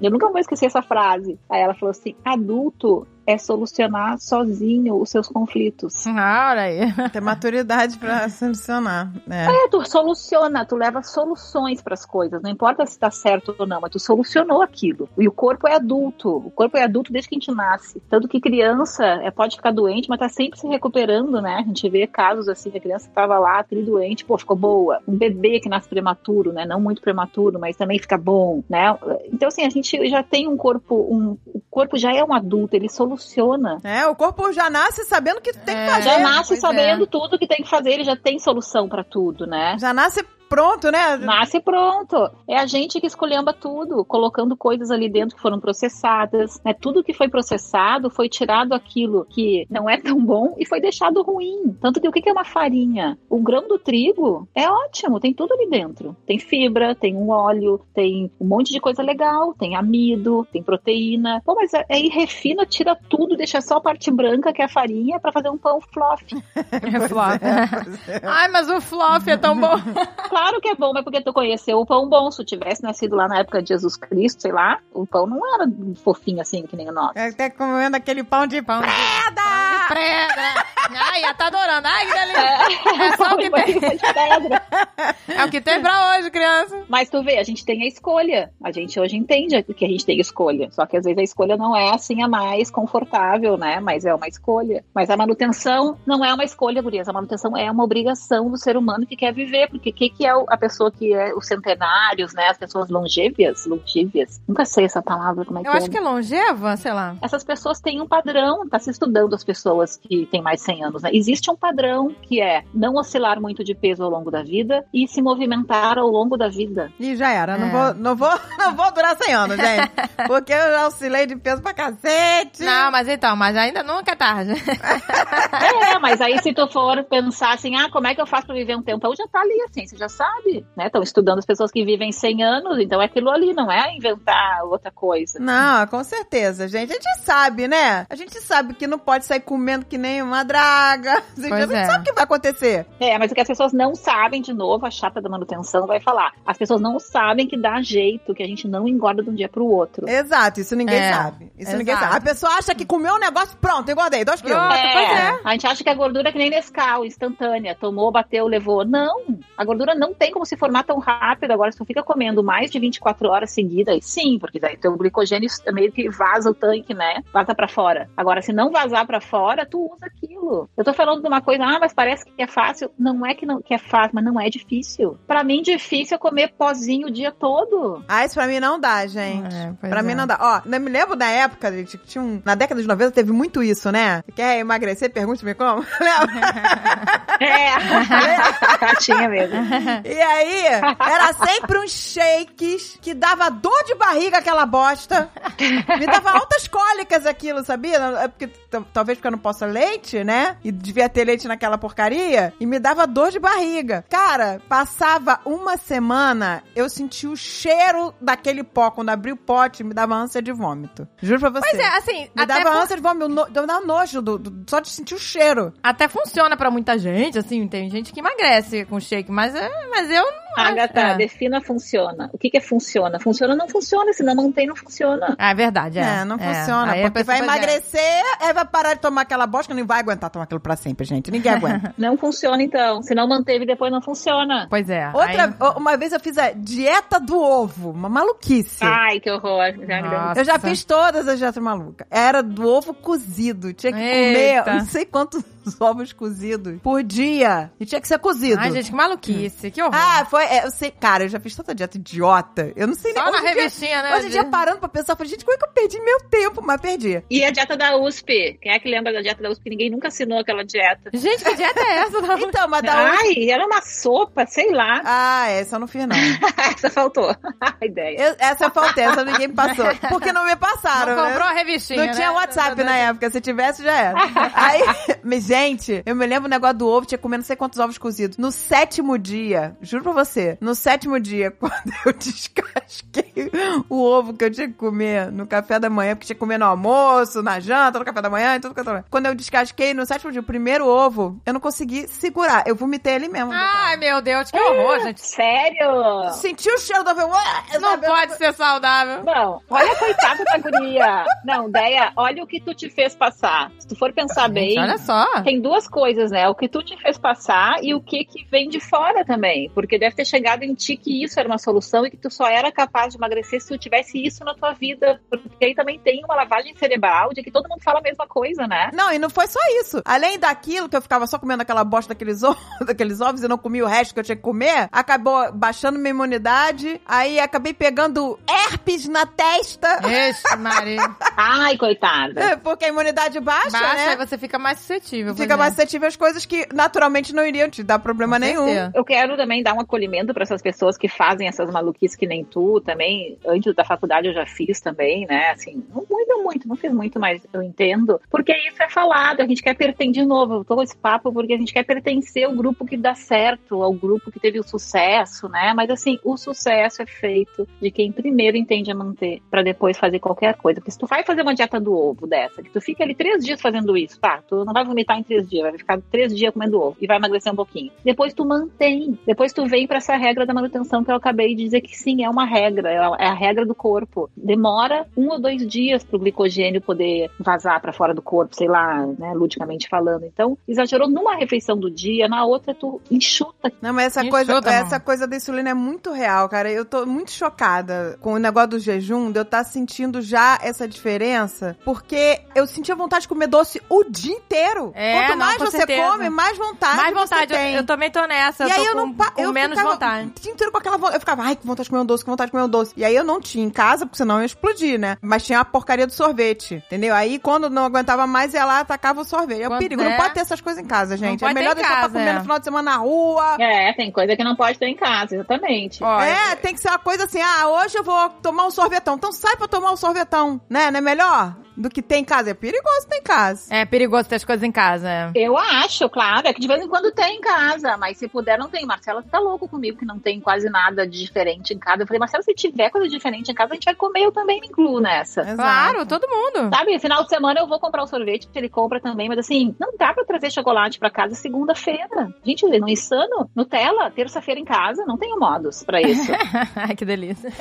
[0.00, 1.38] Eu nunca vou esquecer essa frase.
[1.48, 6.06] Aí ela falou assim, adulto é solucionar sozinho os seus conflitos.
[6.06, 6.78] Ah, olha aí.
[7.10, 9.12] Ter maturidade pra solucionar.
[9.28, 9.46] É.
[9.46, 13.80] É, tu soluciona, tu leva soluções pras coisas, não importa se tá certo ou não,
[13.80, 15.08] mas tu solucionou aquilo.
[15.18, 18.00] E o corpo é adulto, o corpo é adulto desde que a gente nasce.
[18.08, 21.56] Tanto que criança é, pode ficar doente, mas tá sempre se recuperando, né?
[21.56, 25.00] A gente vê casos assim, a criança tava lá, tri doente, pô, ficou boa.
[25.06, 26.64] Um bebê que nasce prematuro, né?
[26.64, 28.96] Não muito prematuro, mas também fica bom, né?
[29.32, 32.76] Então, assim, a gente já tem um corpo, um, o corpo já é um adulto,
[32.76, 33.15] ele soluciona.
[33.84, 35.84] É, o corpo já nasce sabendo que tem É.
[35.86, 36.08] que fazer.
[36.10, 39.46] Já nasce pois sabendo tudo que tem que fazer, ele já tem solução pra tudo,
[39.46, 39.76] né?
[39.78, 41.16] Já nasce pronto, né?
[41.16, 42.30] Nasce pronto.
[42.48, 46.60] É a gente que escolhamba tudo, colocando coisas ali dentro que foram processadas.
[46.64, 46.74] Né?
[46.74, 51.22] Tudo que foi processado foi tirado aquilo que não é tão bom e foi deixado
[51.22, 51.76] ruim.
[51.80, 53.18] Tanto que o que que é uma farinha?
[53.28, 56.16] O grão do trigo é ótimo, tem tudo ali dentro.
[56.26, 61.40] Tem fibra, tem um óleo, tem um monte de coisa legal, tem amido, tem proteína.
[61.44, 65.20] Pô, mas aí refina, tira tudo, deixa só a parte branca, que é a farinha,
[65.20, 66.24] pra fazer um pão fluff.
[66.86, 67.40] É flop.
[67.40, 68.20] Pois é.
[68.22, 69.76] Ai, mas o flop é tão bom.
[70.36, 72.30] Claro que é bom, mas porque tu conheceu o pão bom.
[72.30, 75.40] Se tu tivesse nascido lá na época de Jesus Cristo, sei lá, o pão não
[75.54, 75.64] era
[76.04, 77.16] fofinho assim que nem o nosso.
[77.18, 78.92] É até comendo aquele pão de Pão pedra.
[79.34, 80.66] pão de prega.
[80.88, 81.88] Ai, já tá adorando.
[81.88, 83.04] Ai, que delícia.
[83.04, 83.80] É só o que tem.
[83.80, 84.62] de pedra.
[85.28, 86.84] É o que tem pra hoje, criança.
[86.86, 88.50] Mas tu vê, a gente tem a escolha.
[88.62, 90.70] A gente hoje entende que a gente tem escolha.
[90.70, 93.80] Só que às vezes a escolha não é assim a mais confortável, né?
[93.80, 94.84] Mas é uma escolha.
[94.94, 97.08] Mas a manutenção não é uma escolha, gurias.
[97.08, 99.68] A manutenção é uma obrigação do ser humano que quer viver.
[99.70, 102.48] Porque o que, que é o- a pessoa que é os centenários, né?
[102.48, 104.40] As pessoas longêvias, longíveas.
[104.46, 105.76] Nunca sei essa palavra, como é que Eu é.
[105.76, 107.16] acho que é longeva, sei lá.
[107.22, 110.84] essas pessoas têm um padrão, tá se estudando as pessoas que têm mais de 100
[110.84, 111.10] anos, né?
[111.12, 115.06] Existe um padrão que é não oscilar muito de peso ao longo da vida e
[115.08, 116.92] se movimentar ao longo da vida.
[116.98, 117.56] E já era.
[117.56, 117.70] Não, É.
[117.70, 119.90] vou, não, vou, não vou durar 100 anos, gente.
[120.26, 122.62] Porque eu já oscilei de peso pra cacete.
[122.64, 124.52] Não, mas então, mas ainda nunca é tarde.
[125.52, 128.54] É, mas aí se tu for pensar assim, ah, como é que eu faço pra
[128.54, 129.14] viver um tempão?
[129.16, 130.86] Já tá ali, assim, você já sabe, né?
[130.86, 134.62] Estão estudando as pessoas que vivem 100 anos, então é aquilo ali, não é inventar
[134.64, 135.38] outra coisa.
[135.38, 136.90] Não, com certeza, gente.
[136.90, 138.06] A gente sabe, né?
[138.08, 141.22] A gente sabe que não pode sair comendo que nem uma draga.
[141.36, 141.84] A gente Pois é.
[141.84, 142.86] sabe o que vai acontecer.
[142.98, 146.00] É, mas o que as pessoas não sabem, de novo, a chata da manutenção vai
[146.00, 146.32] falar.
[146.46, 149.48] As pessoas não sabem que dá jeito, que a gente não engorda de um dia
[149.48, 150.08] pro outro.
[150.08, 151.52] Exato, isso ninguém É, sabe.
[151.58, 152.12] Isso ninguém exato.
[152.12, 152.16] sabe.
[152.16, 154.56] A pessoa acha que comeu um negócio, pronto, engordei, dois quilos.
[154.58, 155.38] Pois é.
[155.44, 157.74] A gente acha que a gordura é que nem Nescau, instantânea.
[157.78, 158.84] Tomou, bateu, levou.
[158.84, 159.24] Não!
[159.56, 161.50] A gordura não tem como se formar tão rápido.
[161.50, 165.48] Agora, se tu fica comendo mais de 24 horas seguidas, sim, porque daí teu glicogênio
[165.72, 167.22] meio que vaza o tanque, né?
[167.32, 168.08] Vaza pra fora.
[168.16, 170.68] Agora, se não vazar pra fora, tu usa aquilo.
[170.76, 172.90] Eu tô falando de uma coisa, ah, mas parece que é fácil.
[172.98, 175.18] Não é que, não, que é fácil, mas não é difícil.
[175.26, 178.04] Pra mim, difícil é comer pozinho o dia todo.
[178.08, 179.54] Ah, isso pra mim não dá, gente.
[179.54, 180.02] É, pra é.
[180.02, 180.38] mim não dá.
[180.40, 182.40] Ó, eu me lembro da época, gente, que tinha um...
[182.44, 184.22] Na década de 90 teve muito isso, né?
[184.34, 185.10] Quer emagrecer?
[185.12, 185.84] Pergunte-me como.
[186.00, 187.26] Lembra?
[187.38, 187.76] É,
[189.00, 189.56] tinha mesmo.
[190.04, 195.30] E aí, era sempre uns shakes que dava dor de barriga aquela bosta.
[195.98, 197.96] Me dava altas cólicas aquilo, sabia?
[197.96, 198.48] É porque,
[198.92, 200.56] talvez porque eu não possa leite, né?
[200.64, 202.52] E devia ter leite naquela porcaria.
[202.60, 204.04] E me dava dor de barriga.
[204.08, 208.90] Cara, passava uma semana, eu sentia o cheiro daquele pó.
[208.90, 211.06] Quando abri o pote, me dava ânsia de vômito.
[211.22, 211.68] Juro pra você.
[211.70, 214.70] Pois é, assim, Me até, dava ânsia de vômito, no, me dava nojo do, do-
[214.70, 215.72] só de sentir o cheiro.
[215.82, 220.10] até funciona pra muita gente, assim, tem gente que emagrece com shake, mas, é, mas
[220.10, 220.45] eu não.
[220.56, 221.16] Agatha, é.
[221.16, 222.30] defina funciona.
[222.32, 223.18] O que, que é funciona?
[223.20, 225.34] Funciona ou não funciona, se não mantém, não funciona.
[225.38, 226.02] Ah, é verdade, é.
[226.02, 226.92] É, não funciona.
[226.92, 227.42] Aí porque vai é.
[227.42, 231.04] emagrecer, aí vai parar de tomar aquela bosta, não vai aguentar tomar aquilo pra sempre,
[231.06, 231.30] gente.
[231.30, 231.94] Ninguém aguenta.
[231.98, 233.02] Não funciona, então.
[233.02, 234.66] Se não manteve, depois não funciona.
[234.68, 235.08] Pois é.
[235.08, 238.84] Outra, aí- uma vez eu fiz a dieta do ovo, uma maluquice.
[238.84, 239.74] Ai, que horror.
[239.86, 240.40] Já Nossa.
[240.40, 242.06] Eu já fiz todas as dietas malucas.
[242.10, 243.72] Era do ovo cozido.
[243.72, 244.62] Tinha que Eita.
[244.64, 245.04] comer não sei
[245.66, 247.70] quantos ovos cozidos por dia.
[247.80, 248.60] E tinha que ser cozido.
[248.60, 249.94] Ai, gente, que maluquice, que horror.
[249.94, 250.44] Ah, foi.
[250.44, 252.72] é, eu sei, cara, eu já fiz tanta dieta idiota.
[252.76, 253.32] Eu não sei Só nem.
[253.32, 254.16] na hoje em dia- revistinha, né?
[254.16, 256.20] Hoje em dia, parando pra pensar, eu falei, gente, como é que eu perdi meu
[256.28, 256.62] tempo?
[256.64, 257.22] Mas perdi.
[257.30, 258.58] E a dieta da USP?
[258.62, 259.68] Quem é que lembra da dieta da USP?
[259.70, 261.10] Ninguém nunca assinou aquela dieta.
[261.12, 262.20] Gente, que dieta é essa?
[262.20, 262.38] Não?
[262.38, 262.94] Então, mas da.
[262.94, 265.00] Ai, era uma sopa, sei lá.
[265.04, 266.16] Ah, essa eu não fiz, não.
[266.76, 267.28] Essa faltou.
[267.60, 268.16] A ideia.
[268.20, 269.86] Eu- essa eu faltei, essa ninguém me passou.
[270.08, 271.28] Porque não me passaram, Não né?
[271.30, 272.34] comprou a revistinha, Não tinha né?
[272.34, 274.18] WhatsApp na época, se tivesse já era.
[274.54, 274.82] Aí,
[275.22, 277.78] mas, gente, eu me lembro o negócio do ovo, tinha que comer não sei quantos
[277.78, 278.36] ovos cozidos.
[278.36, 283.50] No sétimo dia, juro pra você, no sétimo dia, quando eu descasquei
[283.88, 286.58] o ovo que eu tinha que comer no café da manhã, porque tinha que comer
[286.58, 289.02] no almoço, na janta, no café da manhã e tudo que eu tô...
[289.10, 292.64] Quando eu descasquei no sétimo dia, o primeiro ovo, eu não consegui segurar.
[292.66, 293.52] Eu vomitei ele mesmo.
[293.52, 295.20] Ai, meu Deus, que horror, gente.
[295.20, 296.30] Sério?
[296.32, 297.36] Senti o cheiro do ovo.
[297.80, 299.24] Não pode ser saudável.
[299.24, 301.24] Não, olha a coitada da guria.
[301.44, 303.70] Não, Deia, olha o que tu te fez passar.
[303.78, 305.26] Se tu for pensar bem, olha só.
[305.46, 306.48] Tem duas coisas, né?
[306.48, 309.70] O que tu te fez passar e o que que vem de fora também.
[309.72, 312.48] Porque deve ter chegado em ti que isso era uma solução e que tu só
[312.48, 315.20] era capaz de emagrecer se tu tivesse isso na tua vida.
[315.30, 318.66] Porque aí também tem uma lavagem cerebral de que todo mundo fala a mesma coisa,
[318.66, 318.90] né?
[318.92, 320.02] Não, e não foi só isso.
[320.04, 323.56] Além daquilo que eu ficava só comendo aquela bosta daqueles ovos, daqueles ovos e não
[323.56, 327.00] comia o resto que eu tinha que comer, acabou baixando minha imunidade.
[327.06, 330.00] Aí acabei pegando herpes na testa.
[330.28, 331.14] Ixi, Maria.
[331.38, 332.56] Ai, coitada.
[332.64, 334.08] Porque a imunidade baixa, Baixa, né?
[334.08, 335.35] aí você fica mais suscetível.
[335.36, 338.66] Fica mais suscetível às coisas que naturalmente não iriam te dar problema nenhum.
[338.94, 342.44] Eu quero também dar um acolhimento para essas pessoas que fazem essas maluquices que nem
[342.44, 343.38] tu também.
[343.46, 345.50] Antes da faculdade eu já fiz também, né?
[345.50, 348.20] Assim, não muito, muito, não fiz muito, mas eu entendo.
[348.30, 351.32] Porque isso é falado, a gente quer pertencer, de novo, eu tô com esse papo
[351.32, 354.62] porque a gente quer pertencer ao grupo que dá certo, ao grupo que teve o
[354.62, 355.72] sucesso, né?
[355.74, 360.18] Mas assim, o sucesso é feito de quem primeiro entende a manter, para depois fazer
[360.18, 360.80] qualquer coisa.
[360.80, 363.44] Porque se tu vai fazer uma dieta do ovo dessa, que tu fica ali três
[363.44, 364.42] dias fazendo isso, tá?
[364.48, 367.16] Tu não vai vomitar em três dias, vai ficar três dias comendo ovo e vai
[367.16, 367.92] emagrecer um pouquinho.
[368.04, 369.18] Depois tu mantém.
[369.26, 372.24] Depois tu vem pra essa regra da manutenção que eu acabei de dizer que sim,
[372.24, 374.30] é uma regra, é a regra do corpo.
[374.36, 379.06] Demora um ou dois dias pro glicogênio poder vazar pra fora do corpo, sei lá,
[379.18, 380.24] né, ludicamente falando.
[380.24, 383.72] Então, exagerou numa refeição do dia, na outra tu enxuta.
[383.80, 386.70] Não, mas essa coisa, essa coisa da insulina é muito real, cara.
[386.70, 390.86] Eu tô muito chocada com o negócio do jejum, de eu estar sentindo já essa
[390.88, 394.92] diferença, porque eu sentia vontade de comer doce o dia inteiro.
[394.94, 396.02] É, Quanto não, mais com você certeza.
[396.10, 397.74] come, mais vontade Mais vontade, você eu, tem.
[397.74, 398.64] eu também tô nessa.
[398.66, 400.32] e eu aí tô eu não com, eu menos ficava vontade.
[400.36, 401.16] o dia inteiro com aquela vontade.
[401.16, 402.92] Eu ficava, ai, que vontade de comer um doce, que vontade de comer um doce.
[402.96, 405.16] E aí eu não tinha em casa, porque senão eu ia explodir, né?
[405.20, 407.14] Mas tinha a porcaria do sorvete, entendeu?
[407.14, 409.62] Aí quando não aguentava mais, ia lá, atacava o sorvete.
[409.62, 410.02] É o perigo.
[410.02, 411.44] é- Não pode ter essas coisas em casa, gente.
[411.44, 412.32] é melhor deixar pra casa, comer é.
[412.34, 413.56] no final de semana na rua.
[413.60, 416.02] É, tem coisa que não pode ter em casa, exatamente.
[416.02, 419.14] Ó, É, tem que ser uma coisa assim, ah, hoje eu vou tomar um sorvetão.
[419.16, 420.90] Então sai pra tomar um sorvetão, né?
[420.90, 422.50] Não é melhor do que tem em casa?
[422.50, 423.74] É perigoso ter em casa.
[423.74, 425.30] É perigoso ter as coisas em casa, é.
[425.34, 428.58] Eu acho, claro, é que de vez em quando tem em casa, mas se puder,
[428.58, 428.86] não tem.
[428.86, 432.02] Marcela tá louco comigo que não tem quase nada de diferente em casa.
[432.02, 434.60] Eu falei, Marcela, se tiver coisa diferente em casa, a gente vai comer, eu também
[434.60, 435.42] me incluo nessa.
[435.42, 435.56] Exato.
[435.56, 436.70] Claro, todo mundo.
[436.74, 439.92] Sabe, final de semana eu vou comprar o sorvete, ele compra também, mas assim, não
[439.98, 442.34] dá pra trazer chocolate pra casa segunda-feira.
[442.44, 443.50] Gente, não é insano?
[443.54, 446.30] Nutella, terça-feira em casa, não tenho modos pra isso.
[446.74, 447.52] Ai, que delícia.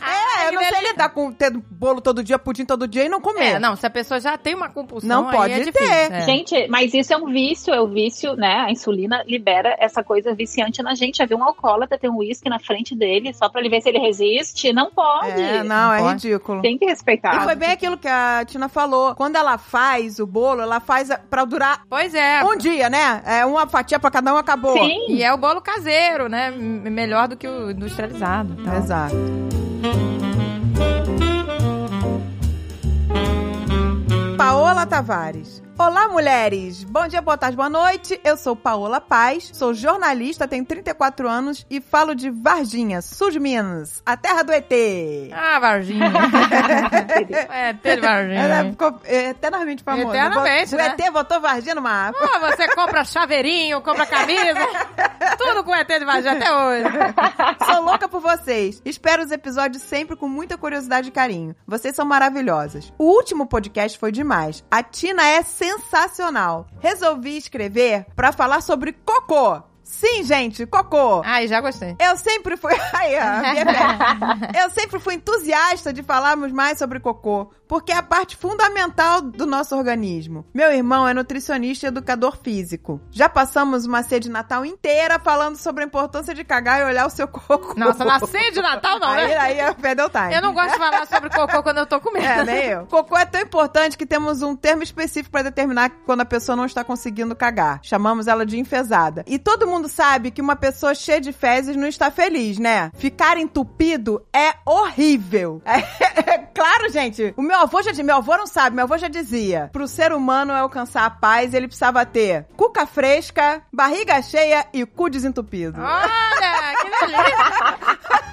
[0.00, 0.92] É, eu não sei delícia.
[0.92, 3.54] lidar com ter bolo todo dia, pudim todo dia e não comer.
[3.54, 5.64] É, não, se a pessoa já tem uma compulsão, Não aí pode é ter.
[5.72, 6.14] difícil.
[6.14, 6.20] é.
[6.22, 8.64] Gente, mas isso é um vício, é o vício, né?
[8.66, 11.18] A insulina libera essa coisa viciante na gente.
[11.18, 13.88] Já viu um alcoólatra ter um uísque na frente dele só pra ele ver se
[13.88, 14.72] ele resiste?
[14.72, 15.40] Não pode.
[15.40, 16.28] É, não, é pode.
[16.28, 16.62] ridículo.
[16.62, 17.36] Tem que respeitar.
[17.36, 19.14] E foi bem aquilo que a Tina falou.
[19.14, 22.44] Quando ela faz o bolo, ela faz pra durar Pois é.
[22.44, 23.22] um dia, né?
[23.24, 24.76] É uma fatia pra cada um, acabou.
[24.76, 25.06] Sim.
[25.08, 26.48] E é o bolo caseiro, né?
[26.48, 28.56] M- Melhor do que o industrializado.
[28.60, 28.76] Então.
[28.76, 29.14] Exato.
[34.38, 35.67] Paola Tavares.
[35.80, 36.82] Olá, mulheres!
[36.82, 38.20] Bom dia, boa tarde, boa noite.
[38.24, 43.38] Eu sou Paola Paz, sou jornalista, tenho 34 anos e falo de Varginha, sul de
[43.38, 44.72] Minas, a terra do ET.
[45.32, 46.10] Ah, Varginha.
[47.48, 48.40] é, ter Varginha.
[48.40, 50.08] Ela ficou eternamente famosa.
[50.08, 50.96] Eternamente, o né?
[50.98, 52.18] ET botou Varginha no mapa.
[52.18, 54.58] Pô, você compra chaveirinho, compra camisa,
[55.38, 56.88] tudo com ET de Varginha até hoje.
[57.64, 58.82] Sou louca por vocês.
[58.84, 61.54] Espero os episódios sempre com muita curiosidade e carinho.
[61.64, 62.92] Vocês são maravilhosas.
[62.98, 64.64] O último podcast foi demais.
[64.68, 66.66] A Tina é sensacional.
[66.80, 69.62] Resolvi escrever pra falar sobre cocô.
[69.88, 71.22] Sim, gente, cocô.
[71.24, 71.96] Ai, já gostei.
[71.98, 72.74] Eu sempre fui.
[72.92, 73.12] Aí,
[73.52, 74.62] minha velha.
[74.62, 79.46] Eu sempre fui entusiasta de falarmos mais sobre cocô, porque é a parte fundamental do
[79.46, 80.44] nosso organismo.
[80.54, 83.00] Meu irmão é nutricionista e educador físico.
[83.10, 87.06] Já passamos uma ceia de Natal inteira falando sobre a importância de cagar e olhar
[87.06, 87.74] o seu cocô.
[87.74, 89.38] Nossa, na ceia de Natal não, Aí, né?
[89.38, 90.34] aí é perdeu time.
[90.34, 92.26] Eu não gosto de falar sobre cocô quando eu tô comendo.
[92.26, 92.86] É, nem eu.
[92.86, 96.66] Cocô é tão importante que temos um termo específico pra determinar quando a pessoa não
[96.66, 97.80] está conseguindo cagar.
[97.82, 99.24] Chamamos ela de enfesada.
[99.26, 102.90] E todo mundo sabe que uma pessoa cheia de fezes não está feliz, né?
[102.96, 105.62] Ficar entupido é horrível.
[106.28, 107.32] É, claro, gente.
[107.38, 109.70] O meu avô já dizia, meu avô não sabe, meu avô já dizia.
[109.72, 115.08] Pro ser humano alcançar a paz, ele precisava ter cuca fresca, barriga cheia e cu
[115.08, 115.80] desentupido.
[115.80, 118.18] Olha, que delícia.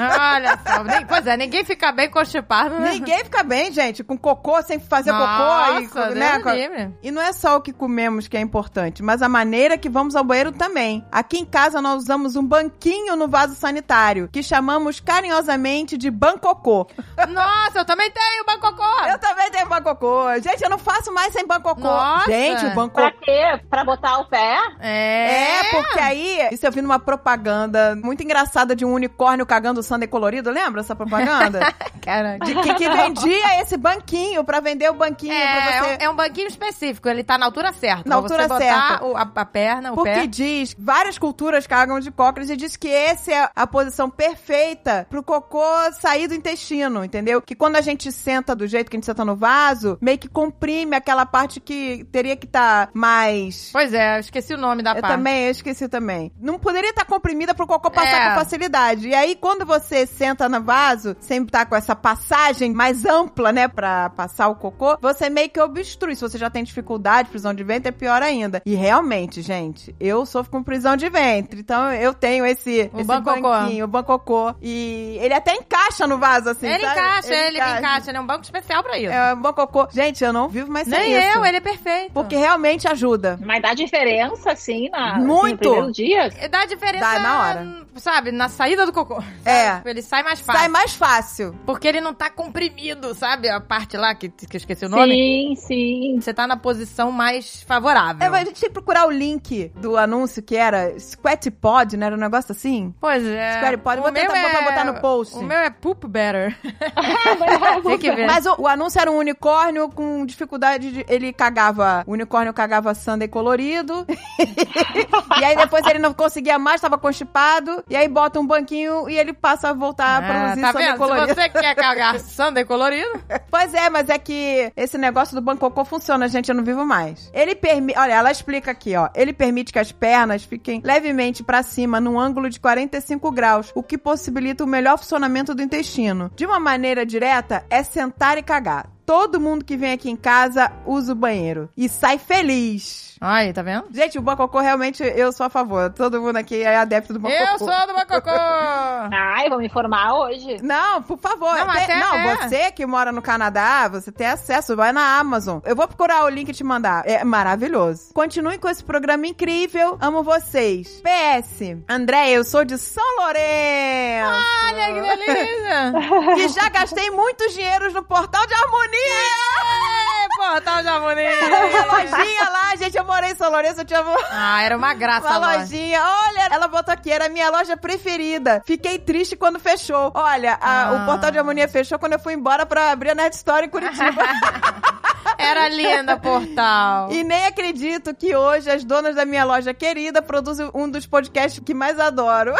[0.00, 0.84] Olha só.
[0.84, 2.92] Nem, pois é, ninguém fica bem constipado, né?
[2.92, 5.24] Ninguém fica bem, gente, com cocô, sem fazer cocô.
[5.24, 6.94] Nossa, E, Deus né, livre.
[7.02, 10.14] e não é só o que comemos que é importante, mas a maneira que vamos
[10.16, 11.04] ao banheiro também.
[11.10, 16.86] Aqui em casa nós usamos um banquinho no vaso sanitário, que chamamos carinhosamente de bancocô.
[17.28, 19.04] Nossa, eu também tenho bacocô.
[19.10, 20.32] Eu também tenho bancocô.
[20.42, 21.80] Gente, eu não faço mais sem bancocô.
[21.80, 22.30] Nossa.
[22.30, 23.10] Gente, o Pra bancocô...
[23.22, 23.60] quê?
[23.68, 24.58] Pra botar o pé?
[24.80, 25.58] É.
[25.58, 30.06] É, porque aí, isso eu vi numa propaganda muito engraçada de um unicórnio cagando sundae
[30.08, 31.60] colorido, lembra essa propaganda?
[32.04, 35.42] Cara, De que, que vendia esse banquinho pra vender o banquinho É,
[35.78, 35.90] é você.
[35.90, 38.08] um, é um banquinho específico, ele tá na altura certa.
[38.08, 39.04] Na altura certa.
[39.04, 40.26] o- a, a perna, o Porque pé.
[40.26, 45.22] diz, várias culturas cagam de cócoras e diz que essa é a posição perfeita pro
[45.22, 45.62] cocô
[46.00, 47.40] sair do intestino, entendeu?
[47.42, 50.28] Que quando a gente senta do jeito que a gente senta no vaso, meio que
[50.28, 53.70] comprime aquela parte que teria que estar mais.
[53.72, 55.14] Pois é, eu esqueci o nome da Eu parte.
[55.14, 56.32] também, eu esqueci também.
[56.40, 58.28] Não poderia estar comprimida pro cocô passar É.
[58.30, 59.08] com facilidade.
[59.08, 63.68] E aí, quando você senta no vaso, sempre tá com essa passagem mais ampla, né,
[63.68, 66.14] pra passar o cocô, você meio que obstrui.
[66.14, 68.62] Se você já tem dificuldade, prisão de ventre, é pior ainda.
[68.64, 71.60] E realmente, gente, eu sofro com prisão de ventre.
[71.60, 73.40] Então, eu tenho esse, O esse bancocô.
[73.42, 74.54] banquinho, o bancocô.
[74.62, 77.00] E ele até encaixa no vaso, assim, Ele sabe?
[77.00, 78.10] encaixa, ele, encaixa.
[78.10, 79.12] Ele é um banco especial pra isso.
[79.12, 79.88] É um bancocô.
[79.90, 81.38] Gente, eu não vivo mais sem Nem isso.
[81.38, 82.12] eu, ele é perfeito.
[82.12, 83.38] Porque realmente ajuda.
[83.44, 85.44] Mas dá diferença, assim, na, Muito.
[85.44, 86.48] assim, no primeiro dia?
[86.50, 87.66] Dá diferença, Dá na hora.
[87.96, 89.22] sabe, na saída do cocô.
[89.44, 89.57] É.
[89.66, 89.90] Sabe?
[89.90, 90.60] Ele sai mais fácil.
[90.60, 91.54] Sai mais fácil.
[91.66, 93.48] Porque ele não tá comprimido, sabe?
[93.48, 95.12] A parte lá que, que eu esqueci o nome.
[95.12, 96.20] Sim, sim.
[96.20, 98.26] Você tá na posição mais favorável.
[98.26, 101.96] É, mas a gente tem que procurar o link do anúncio que era Squat Pod,
[101.96, 102.06] né?
[102.06, 102.94] Era um negócio assim.
[103.00, 103.56] Pois é.
[103.58, 105.36] Square Pod, O vou tentar meu botar- botar no post.
[105.36, 106.56] O meu é poop better.
[107.82, 108.26] Tem que ver.
[108.26, 111.06] Mas o, o anúncio era um unicórnio com dificuldade de.
[111.08, 112.02] Ele cagava.
[112.06, 114.06] O unicórnio cagava sundae colorido.
[115.40, 117.84] e aí depois ele não conseguia mais, tava constipado.
[117.88, 120.22] E aí bota um banquinho e ele passa a voltar a Ah,
[120.52, 120.98] produzir tá vendo?
[120.98, 121.28] colorido.
[121.28, 123.08] Se você quer cagar sundae colorido,
[123.50, 127.30] Pois é, mas é que esse negócio do bancocô funciona, gente, eu não vivo mais.
[127.32, 129.08] Ele permite, olha, ela explica aqui, ó.
[129.14, 133.82] Ele permite que as pernas fiquem levemente pra cima num ângulo de 45 graus, o
[133.82, 136.30] que possibilita o melhor funcionamento do intestino.
[136.36, 138.86] De uma maneira direta, é sentar e cagar.
[139.08, 143.16] Todo mundo que vem aqui em casa usa o banheiro e sai feliz.
[143.18, 143.86] Aí, tá vendo?
[143.90, 145.90] Gente, o Bacocô realmente eu sou a favor.
[145.90, 147.42] Todo mundo aqui é adepto do Bacocô.
[147.42, 148.30] Eu sou do Bacocô!
[149.10, 150.58] Ai, vou me informar hoje.
[150.62, 151.54] Não, por favor.
[151.54, 152.36] Não, até não é.
[152.36, 155.58] você que mora no Canadá, você tem acesso, vai na Amazon.
[155.64, 157.02] Eu vou procurar o link e te mandar.
[157.06, 158.12] É maravilhoso.
[158.12, 159.96] Continue com esse programa incrível.
[160.02, 161.02] Amo vocês.
[161.02, 161.78] PS.
[161.88, 164.44] André, eu sou de São Lourenço.
[164.66, 166.38] Olha que delícia!
[166.38, 168.97] E já gastei muitos dinheiros no Portal de Harmonia.
[168.98, 169.94] 爹
[170.38, 170.88] Portal de.
[170.88, 174.94] A lojinha lá, gente, eu morei em São Lourenço, eu tinha uma Ah, era uma
[174.94, 175.58] graça a loja.
[175.58, 176.00] lojinha.
[176.00, 178.62] Olha, ela botou aqui, era a minha loja preferida.
[178.64, 180.12] Fiquei triste quando fechou.
[180.14, 180.92] Olha, a- Ah.
[180.92, 183.68] o Portal de Harmonia fechou quando eu fui embora pra abrir a Nerd Store em
[183.68, 184.22] Curitiba.
[185.36, 187.12] Era linda, portal.
[187.12, 191.62] E nem acredito que hoje as donas da minha loja querida produzem um dos podcasts
[191.64, 192.54] que mais adoro.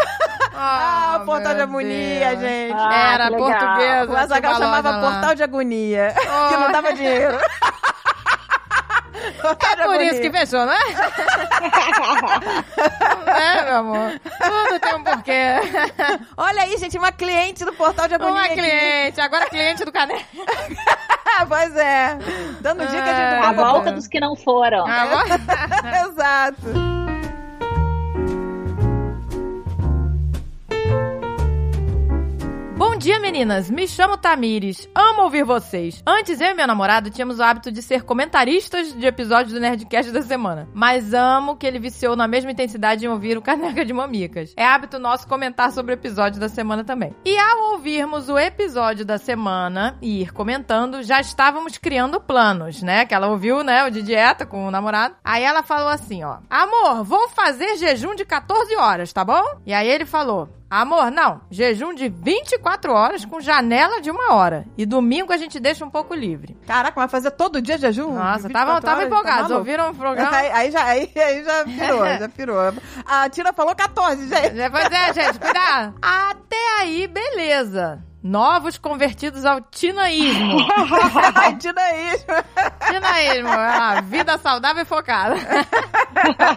[0.55, 2.41] Ah, o Portal de Harmonia, Deus.
[2.41, 2.77] gente.
[2.79, 4.05] Ah, Era portuguesa.
[4.07, 5.01] O uma chamava.
[5.01, 6.15] Portal de Agonia,
[6.49, 7.39] que não dava dinheiro.
[9.79, 10.77] É por isso que fechou, né?
[13.27, 14.21] é, meu amor.
[14.21, 15.57] Tudo tem um porquê.
[16.37, 18.35] Olha aí, gente, uma cliente do Portal de Agonia.
[18.35, 18.55] Uma aqui.
[18.55, 20.25] cliente, agora cliente do Caneca.
[21.49, 22.17] pois é.
[22.61, 24.85] Dando dicas de Ah, A volta dos que não foram.
[26.09, 27.18] Exato.
[32.99, 33.71] Dia, meninas.
[33.71, 34.89] Me chamo Tamires.
[34.93, 36.03] Amo ouvir vocês.
[36.05, 40.11] Antes, eu e meu namorado tínhamos o hábito de ser comentaristas de episódios do Nerdcast
[40.11, 40.69] da semana.
[40.75, 44.53] Mas amo que ele viciou na mesma intensidade em ouvir o Caneca de Mamicas.
[44.57, 47.15] É hábito nosso comentar sobre o episódio da semana também.
[47.25, 53.07] E ao ouvirmos o episódio da semana e ir comentando, já estávamos criando planos, né?
[53.07, 53.87] Que ela ouviu, né?
[53.87, 55.15] O de dieta com o namorado.
[55.23, 56.39] Aí ela falou assim, ó.
[56.51, 59.45] Amor, vou fazer jejum de 14 horas, tá bom?
[59.65, 60.58] E aí ele falou.
[60.71, 61.41] Amor, não.
[61.51, 64.67] Jejum de 24 horas com janela de uma hora.
[64.77, 66.57] E domingo a gente deixa um pouco livre.
[66.67, 68.13] Caraca, mas fazer todo dia jejum?
[68.13, 69.49] Nossa, 24 tava, tava empolgados.
[69.49, 69.57] tá?
[69.57, 70.29] Ouviram o programa?
[70.37, 72.73] Aí, aí já, aí, aí já pirou, já pirou.
[73.07, 74.71] A Tina falou 14, gente.
[74.71, 75.95] Pois é, gente, cuidado.
[76.03, 78.03] Até aí, beleza.
[78.23, 80.59] Novos convertidos ao tinaísmo.
[81.37, 82.27] Ai, Tina isso.
[82.87, 85.37] tinaísmo, é a vida saudável e focada.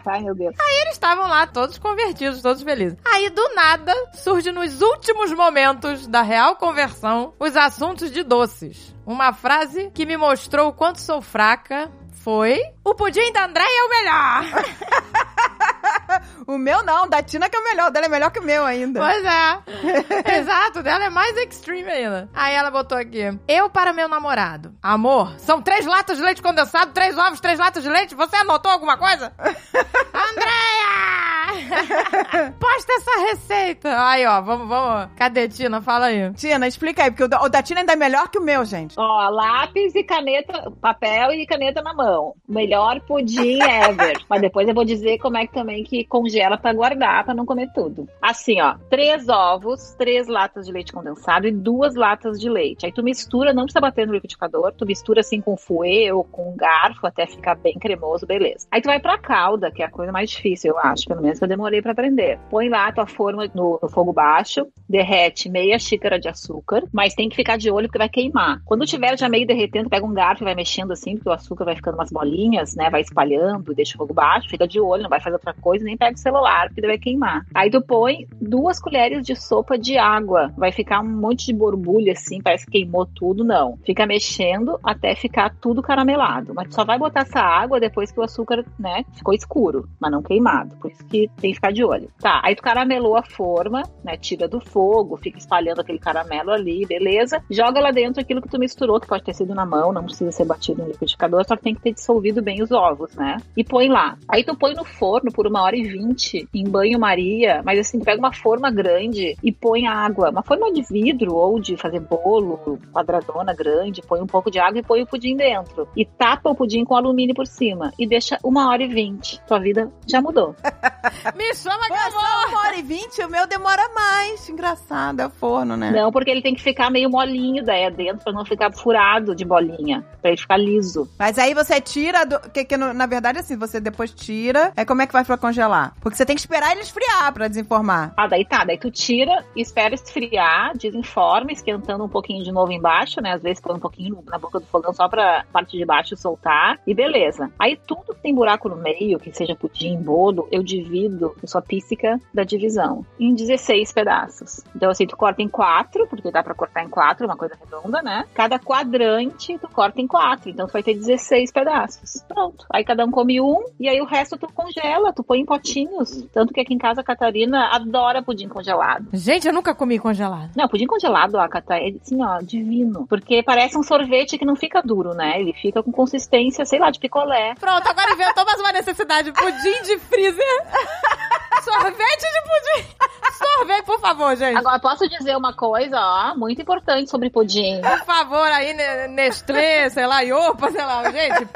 [0.05, 0.55] Ai, meu Deus.
[0.82, 2.97] Eles estavam lá, todos convertidos, todos felizes.
[3.05, 8.95] Aí, do nada, surge nos últimos momentos da real conversão os assuntos de doces.
[9.05, 11.91] Uma frase que me mostrou o quanto sou fraca
[12.24, 14.64] foi: O pudim da Andréia é o melhor!
[16.47, 18.43] O meu não, da Tina que é o melhor, o dela é melhor que o
[18.43, 18.99] meu ainda.
[18.99, 19.59] Pois é.
[20.39, 22.30] Exato, dela é mais extreme ainda.
[22.34, 24.74] Aí ela botou aqui: Eu para meu namorado.
[24.82, 28.16] Amor, são três latas de leite condensado, três ovos, três latas de leite.
[28.16, 29.34] Você anotou alguma coisa?
[29.39, 31.41] Andréia!
[32.59, 34.09] Posta essa receita.
[34.09, 35.09] Aí, ó, vamos, vamos.
[35.15, 35.82] Cadê, Tina?
[35.82, 36.32] Fala aí.
[36.34, 38.63] Tina, explica aí, porque o da, o da Tina ainda é melhor que o meu,
[38.65, 38.95] gente.
[38.97, 42.36] Ó, lápis e caneta, papel e caneta na mão.
[42.47, 44.19] Melhor pudim ever.
[44.30, 47.45] Mas depois eu vou dizer como é que também que congela pra guardar, pra não
[47.45, 48.07] comer tudo.
[48.22, 52.86] Assim, ó, três ovos, três latas de leite condensado e duas latas de leite.
[52.86, 56.51] Aí tu mistura, não precisa bater no liquidificador, tu mistura assim com fouet ou com
[56.51, 58.67] um garfo até ficar bem cremoso, beleza.
[58.72, 61.39] Aí tu vai pra calda, que é a coisa mais difícil, eu acho, pelo menos
[61.39, 62.39] que eu demorei pra aprender.
[62.49, 67.14] Põe lá a tua forma no, no fogo baixo, derrete meia xícara de açúcar, mas
[67.14, 68.62] tem que ficar de olho porque vai queimar.
[68.66, 71.66] Quando tiver já meio derretendo, pega um garfo e vai mexendo assim, porque o açúcar
[71.66, 72.89] vai ficando umas bolinhas, né?
[72.89, 75.95] Vai espalhando, deixa o fogo baixo, fica de olho, não vai fazer outra coisa, nem
[75.95, 77.45] pega o celular, porque vai queimar.
[77.53, 82.14] Aí tu põe duas colheres de sopa de água, vai ficar um monte de borbulha
[82.14, 83.78] assim, parece que queimou tudo, não.
[83.86, 88.20] Fica mexendo até ficar tudo caramelado, mas tu só vai botar essa água depois que
[88.20, 91.84] o açúcar, né, ficou escuro, mas não queimado, por isso que tem que ficar de
[91.84, 92.10] olho.
[92.20, 96.86] Tá, aí tu caramelou a forma, né, tira do fogo, fica espalhando aquele caramelo ali,
[96.86, 97.43] beleza?
[97.49, 100.32] Joga lá dentro aquilo que tu misturou, que pode ter sido na mão, não precisa
[100.32, 103.38] ser batido no liquidificador, só que tem que ter dissolvido bem os ovos, né?
[103.56, 104.18] E põe lá.
[104.28, 108.20] Aí tu põe no forno por uma hora e vinte, em banho-maria, mas assim, pega
[108.20, 113.54] uma forma grande e põe água, uma forma de vidro ou de fazer bolo, quadradona
[113.54, 115.88] grande, põe um pouco de água e põe o pudim dentro.
[115.95, 119.41] E tapa o pudim com alumínio por cima e deixa uma hora e vinte.
[119.47, 120.56] Tua vida já mudou.
[121.42, 122.50] Me chama que Pô, eu vou!
[122.50, 124.48] uma hora e vinte, o meu demora mais.
[124.48, 125.89] Engraçado, é o forno, né?
[125.89, 129.44] Não, porque ele tem que ficar meio molinho daí dentro pra não ficar furado de
[129.44, 131.10] bolinha, pra ele ficar liso.
[131.18, 135.02] Mas aí você tira, do, que, que na verdade assim, você depois tira, é como
[135.02, 135.96] é que vai pra congelar?
[136.00, 138.14] Porque você tem que esperar ele esfriar pra desenformar.
[138.16, 143.20] Ah, daí tá, daí tu tira, espera esfriar, desenforma, esquentando um pouquinho de novo embaixo,
[143.20, 143.34] né?
[143.34, 146.80] Às vezes põe um pouquinho na boca do fogão só pra parte de baixo soltar,
[146.86, 147.52] e beleza.
[147.58, 151.59] Aí tudo que tem buraco no meio, que seja pudim, bolo, eu divido, eu sou
[151.59, 154.61] a píssica da divisão, em 16 pedaços.
[154.76, 158.01] Então assim, tu corta em quatro, porque dá pra cortar em quatro, uma coisa redonda,
[158.01, 158.26] né?
[158.34, 162.24] Cada quadrante tu corta em quatro, então tu vai ter 16 pedaços.
[162.28, 162.65] Pronto.
[162.72, 166.24] Aí cada um come um, e aí o resto tu congela, tu põe em potinhos.
[166.34, 169.07] Tanto que aqui em casa a Catarina adora pudim congelado.
[169.13, 170.51] Gente, eu nunca comi congelado.
[170.55, 173.05] Não, pudim congelado, a Cata, é assim, ó, divino.
[173.07, 175.39] Porque parece um sorvete que não fica duro, né?
[175.39, 177.53] Ele fica com consistência, sei lá, de picolé.
[177.59, 179.32] Pronto, agora inventou mais uma necessidade.
[179.32, 180.41] Pudim de freezer.
[181.64, 182.88] Sorvete de pudim.
[183.58, 184.58] Sorvete, por favor, gente.
[184.58, 187.82] Agora, posso dizer uma coisa, ó, muito importante sobre pudim.
[187.82, 191.47] Por favor, aí, Ne- Nestlé, sei lá, Iopa, sei lá, gente.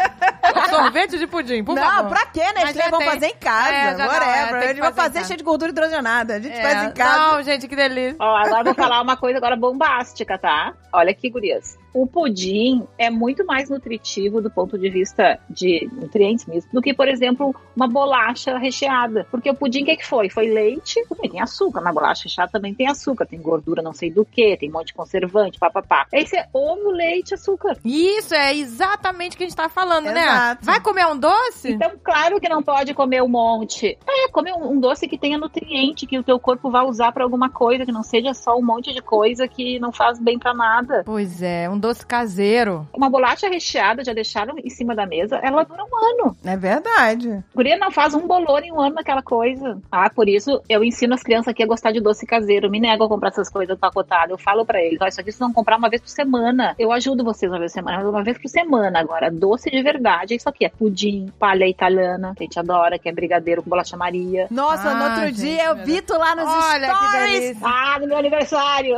[0.70, 2.10] Sorvete de pudim, por não, favor.
[2.10, 2.44] pra quê,
[2.90, 3.10] vão tem.
[3.12, 3.70] fazer em casa.
[3.70, 4.50] É, já dá, é, whatever.
[4.52, 6.36] tem que Eles vão fazer fazer cheio de gordura hidrogenada.
[6.36, 7.18] A gente É, faz em casa.
[7.36, 8.16] Não, gente, que delícia.
[8.20, 10.74] Ó, agora eu vou falar uma coisa agora bombástica, tá?
[10.94, 11.78] Olha aqui, gurias.
[11.96, 16.94] O pudim é muito mais nutritivo do ponto de vista de nutrientes mesmo, do que,
[16.94, 19.26] por exemplo, uma bolacha recheada.
[19.32, 20.30] Porque o pudim, o que, é que foi?
[20.30, 24.12] Foi leite, também tem açúcar, mas bolacha recheada também tem açúcar, tem gordura não sei
[24.12, 26.06] do que, tem um monte de conservante, papapá.
[26.12, 27.78] Esse é ovo, leite, açúcar.
[27.86, 30.22] Isso, é exatamente o que a gente tá falando, né?
[30.22, 30.66] Exato.
[30.66, 31.72] Vai comer um doce?
[31.72, 33.98] Então, claro que não pode comer um monte.
[34.06, 37.24] É, comer um, um doce que tenha nutriente, que o teu corpo vai usar pra
[37.24, 40.54] alguma coisa, que não seja só um monte de coisa que não faz bem pra
[40.54, 41.04] nada.
[41.06, 42.88] Pois é, um doce caseiro.
[42.94, 46.38] Uma bolacha recheada, já deixaram em cima da mesa, ela dura um ano.
[46.44, 47.44] É verdade.
[47.56, 49.78] Guria não faz um bolor em um ano naquela coisa.
[49.92, 52.68] Ah, por isso eu ensino as crianças aqui a gostar de doce caseiro.
[52.68, 54.32] Eu me nego a comprar essas coisas empacotadas.
[54.32, 56.76] Eu falo pra eles, ó, isso aqui vocês vão comprar uma vez por semana.
[56.80, 59.00] Eu ajudo vocês uma vez por semana, mas uma vez por semana.
[59.00, 62.98] Agora, doce de verdade, é isso aqui é pudim, palha italiana, que a gente adora,
[62.98, 64.48] que é brigadeiro com bolacha Maria.
[64.50, 67.58] Nossa, no Ah, outro gente, dia eu vi tu lá nos Olha stories.
[67.64, 68.96] Ah, no meu aniversário!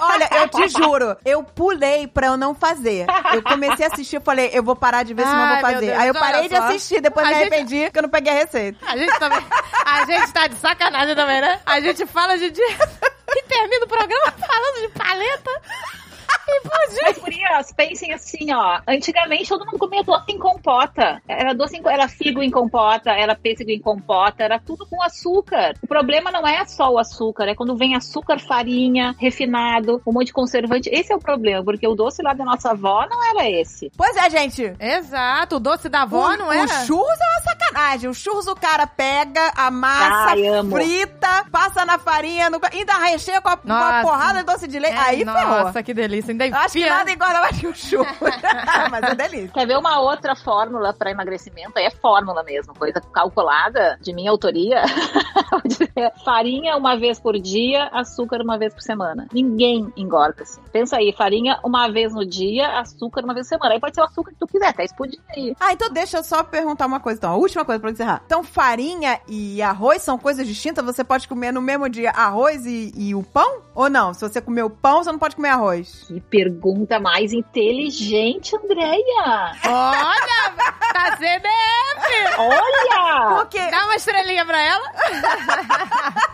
[0.00, 3.06] Olha, eu te juro, eu pulei pra eu não fazer.
[3.34, 5.70] Eu comecei a assistir, eu falei, eu vou parar de ver, senão eu Ai, vou
[5.70, 5.86] fazer.
[5.86, 6.62] Deus, Aí eu parei de só.
[6.64, 8.78] assistir, depois A me gente- arrependi que eu não peguei a receita.
[8.86, 9.44] A gente também.
[9.86, 11.60] A gente tá de sacanagem também, né?
[11.66, 12.68] A gente fala de dia
[13.36, 15.50] e termina o programa falando de paleta.
[17.02, 18.80] Mas, gurias, pensem assim, ó.
[18.86, 21.22] Antigamente todo mundo comia doce em compota.
[21.26, 25.74] Era doce em, era figo em compota, era pêssego em compota, era tudo com açúcar.
[25.82, 30.26] O problema não é só o açúcar, é quando vem açúcar, farinha, refinado, um monte
[30.26, 30.88] de conservante.
[30.92, 33.90] Esse é o problema, porque o doce lá da nossa avó não era esse.
[33.96, 34.74] Pois é, gente.
[34.78, 36.66] Exato, o doce da avó o, não o era?
[36.84, 38.10] churros é uma sacanagem.
[38.10, 42.60] O churros o cara pega, amassa, Ai, frita, passa na farinha, no...
[42.72, 44.02] ainda recheia com a, com a Nossa.
[44.02, 44.96] porrada de doce de leite.
[44.96, 45.64] É, Aí ferrou.
[45.64, 46.21] Nossa, que delícia.
[46.30, 48.06] Ainda Acho que nada engorda mais que o churros.
[48.90, 49.48] Mas é delícia.
[49.48, 51.78] Quer ver uma outra fórmula para emagrecimento?
[51.78, 54.82] Aí é fórmula mesmo, coisa calculada de minha autoria.
[55.50, 55.90] Vou dizer,
[56.24, 59.26] farinha uma vez por dia, açúcar uma vez por semana.
[59.32, 60.61] Ninguém engorda assim.
[60.72, 63.74] Pensa aí, farinha uma vez no dia, açúcar uma vez por semana.
[63.74, 65.54] Aí pode ser o açúcar que tu quiser, até explodir aí.
[65.60, 67.32] Ah, então deixa eu só perguntar uma coisa, então.
[67.32, 68.22] A última coisa pra encerrar.
[68.24, 70.84] Então, farinha e arroz são coisas distintas?
[70.84, 73.62] Você pode comer no mesmo dia arroz e, e o pão?
[73.74, 74.14] Ou não?
[74.14, 76.04] Se você comer o pão, você não pode comer arroz.
[76.08, 79.52] Que pergunta mais inteligente, Andréia!
[79.66, 80.52] Olha,
[80.92, 82.38] tá CDF!
[82.38, 83.36] Olha!
[83.36, 83.70] Por quê?
[83.70, 84.92] Dá uma estrelinha pra ela.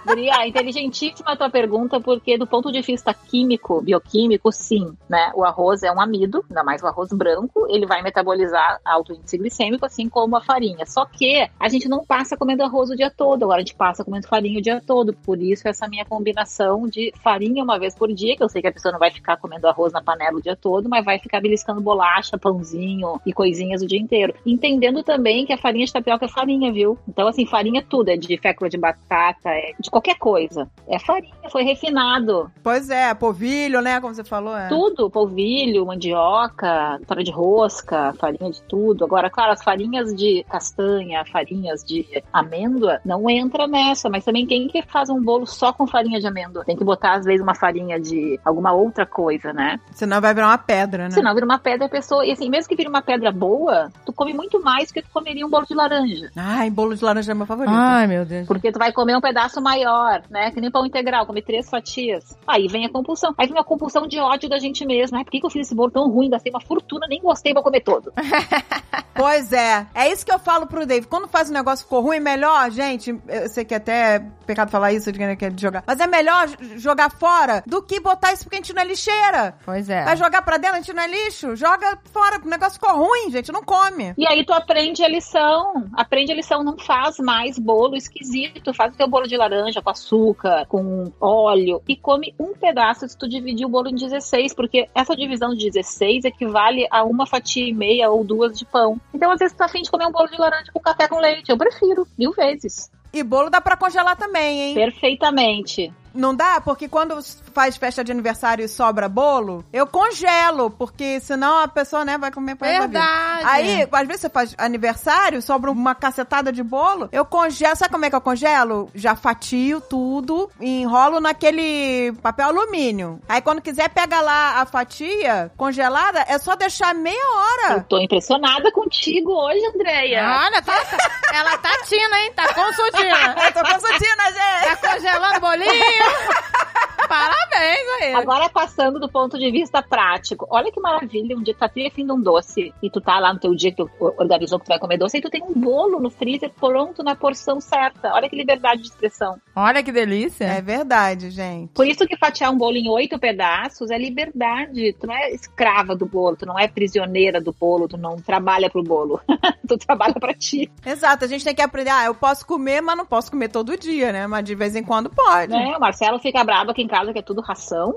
[0.07, 5.33] Guria, inteligentíssima a tua pergunta, porque do ponto de vista químico, bioquímico, sim, né?
[5.35, 9.39] O arroz é um amido, ainda mais o arroz branco, ele vai metabolizar alto índice
[9.39, 10.85] glicêmico, assim como a farinha.
[10.87, 14.05] Só que a gente não passa comendo arroz o dia todo, agora a gente passa
[14.05, 15.13] comendo farinha o dia todo.
[15.13, 18.69] Por isso, essa minha combinação de farinha uma vez por dia, que eu sei que
[18.69, 21.41] a pessoa não vai ficar comendo arroz na panela o dia todo, mas vai ficar
[21.41, 24.35] beliscando bolacha, pãozinho e coisinhas o dia inteiro.
[24.45, 26.99] Entendendo também que a farinha de tapioca é farinha, viu?
[27.09, 30.69] Então, assim, farinha é tudo, é de fécula de batata, é de qualquer coisa.
[30.87, 32.51] É farinha, foi refinado.
[32.63, 34.01] Pois é, polvilho, né?
[34.01, 34.57] Como você falou.
[34.57, 34.69] É.
[34.69, 39.05] Tudo, polvilho, mandioca, farinha de rosca, farinha de tudo.
[39.05, 44.69] Agora, claro, as farinhas de castanha, farinhas de amêndoa, não entra nessa, mas também quem
[44.69, 46.65] que faz um bolo só com farinha de amêndoa?
[46.65, 49.79] Tem que botar, às vezes, uma farinha de alguma outra coisa, né?
[49.93, 51.11] Senão vai virar uma pedra, né?
[51.11, 52.27] Senão vira uma pedra a pessoa.
[52.27, 55.09] E assim, mesmo que vire uma pedra boa, tu come muito mais do que tu
[55.13, 56.31] comeria um bolo de laranja.
[56.37, 57.75] Ai, bolo de laranja é meu favorito.
[57.75, 58.47] Ai, meu Deus.
[58.47, 60.51] Porque tu vai comer um pedaço maior, né?
[60.51, 62.37] Que nem pão integral, comer três fatias.
[62.47, 63.35] Aí vem a compulsão.
[63.39, 65.17] Aí vem a compulsão de ódio da gente mesmo.
[65.17, 66.31] Ai, por que, que eu fiz esse bolo tão ruim?
[66.31, 68.13] Gastei uma fortuna, nem gostei, vou comer todo.
[69.19, 69.85] Pois é.
[69.97, 71.09] É isso que eu falo pro Dave.
[71.09, 73.19] Quando faz um negócio ficou ruim, melhor, gente.
[73.27, 75.83] Eu sei que até é pecado falar isso de quem quer jogar.
[75.85, 79.57] Mas é melhor jogar fora do que botar isso porque a gente não é lixeira.
[79.65, 80.05] Pois é.
[80.05, 81.57] Vai jogar pra dentro, a gente não é lixo.
[81.57, 82.41] Joga fora.
[82.45, 83.51] O negócio ficou ruim, gente.
[83.51, 84.15] Não come.
[84.17, 85.85] E aí tu aprende a lição.
[85.95, 88.73] Aprende a lição, não faz mais bolo esquisito.
[88.73, 93.19] Faz o teu bolo de laranja com açúcar, com óleo e come um pedaço se
[93.19, 97.69] tu dividir o bolo em 16, porque essa divisão de 16 equivale a uma fatia
[97.69, 99.01] e meia ou duas de pão.
[99.13, 101.51] Então, às vezes, tá afim de comer um bolo de laranja com café com leite.
[101.51, 102.91] Eu prefiro, mil vezes.
[103.13, 104.75] E bolo dá pra congelar também, hein?
[104.75, 105.93] Perfeitamente.
[106.15, 106.61] Não dá?
[106.61, 107.19] Porque quando
[107.59, 112.31] faz festa de aniversário e sobra bolo, eu congelo, porque senão a pessoa, né, vai
[112.31, 113.43] comer pra Verdade.
[113.45, 117.75] Aí, às vezes você faz aniversário, sobra uma cacetada de bolo, eu congelo.
[117.75, 118.89] Sabe como é que eu congelo?
[118.95, 123.21] Já fatio tudo, e enrolo naquele papel alumínio.
[123.29, 127.39] Aí quando quiser, pega lá a fatia congelada, é só deixar meia Eu
[127.73, 127.81] hora.
[127.89, 130.23] tô impressionada contigo hoje, Andréia.
[130.47, 132.33] Olha, tá, tá- ela tá tina, hein?
[132.37, 133.35] Tá consultina.
[133.47, 134.77] Eu tô consultina, gente!
[134.81, 135.69] Tá congelando bolinho.
[137.09, 138.15] Parabéns aí.
[138.15, 142.05] Agora, passando do ponto de vista prático, olha que maravilha, um dia tu tá fim
[142.05, 144.69] de um doce e tu tá lá no teu dia que tu organizou que tu
[144.69, 148.13] vai comer doce e tu tem um bolo no freezer pronto na porção certa.
[148.13, 149.37] Olha que liberdade de expressão.
[149.55, 150.45] Olha que delícia.
[150.45, 151.73] É verdade, gente.
[151.73, 154.95] Por isso que fatiar um bolo em oito pedaços é liberdade.
[154.99, 158.71] Tu não é escrava do bolo, tu não é prisioneira do bolo, tu não trabalha
[158.71, 159.21] pro bolo.
[159.67, 160.71] tu trabalha pra ti.
[160.85, 161.91] Exato, a gente tem que aprender.
[161.91, 164.27] Ah, eu posso comer, mas não posso comer todo dia, né?
[164.27, 165.53] Mas de vez em quando pode.
[165.53, 165.77] Né?
[165.77, 167.95] O Marcelo fica bravo aqui em casa que é tudo ração.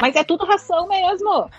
[0.00, 1.50] mas é tudo ração mesmo.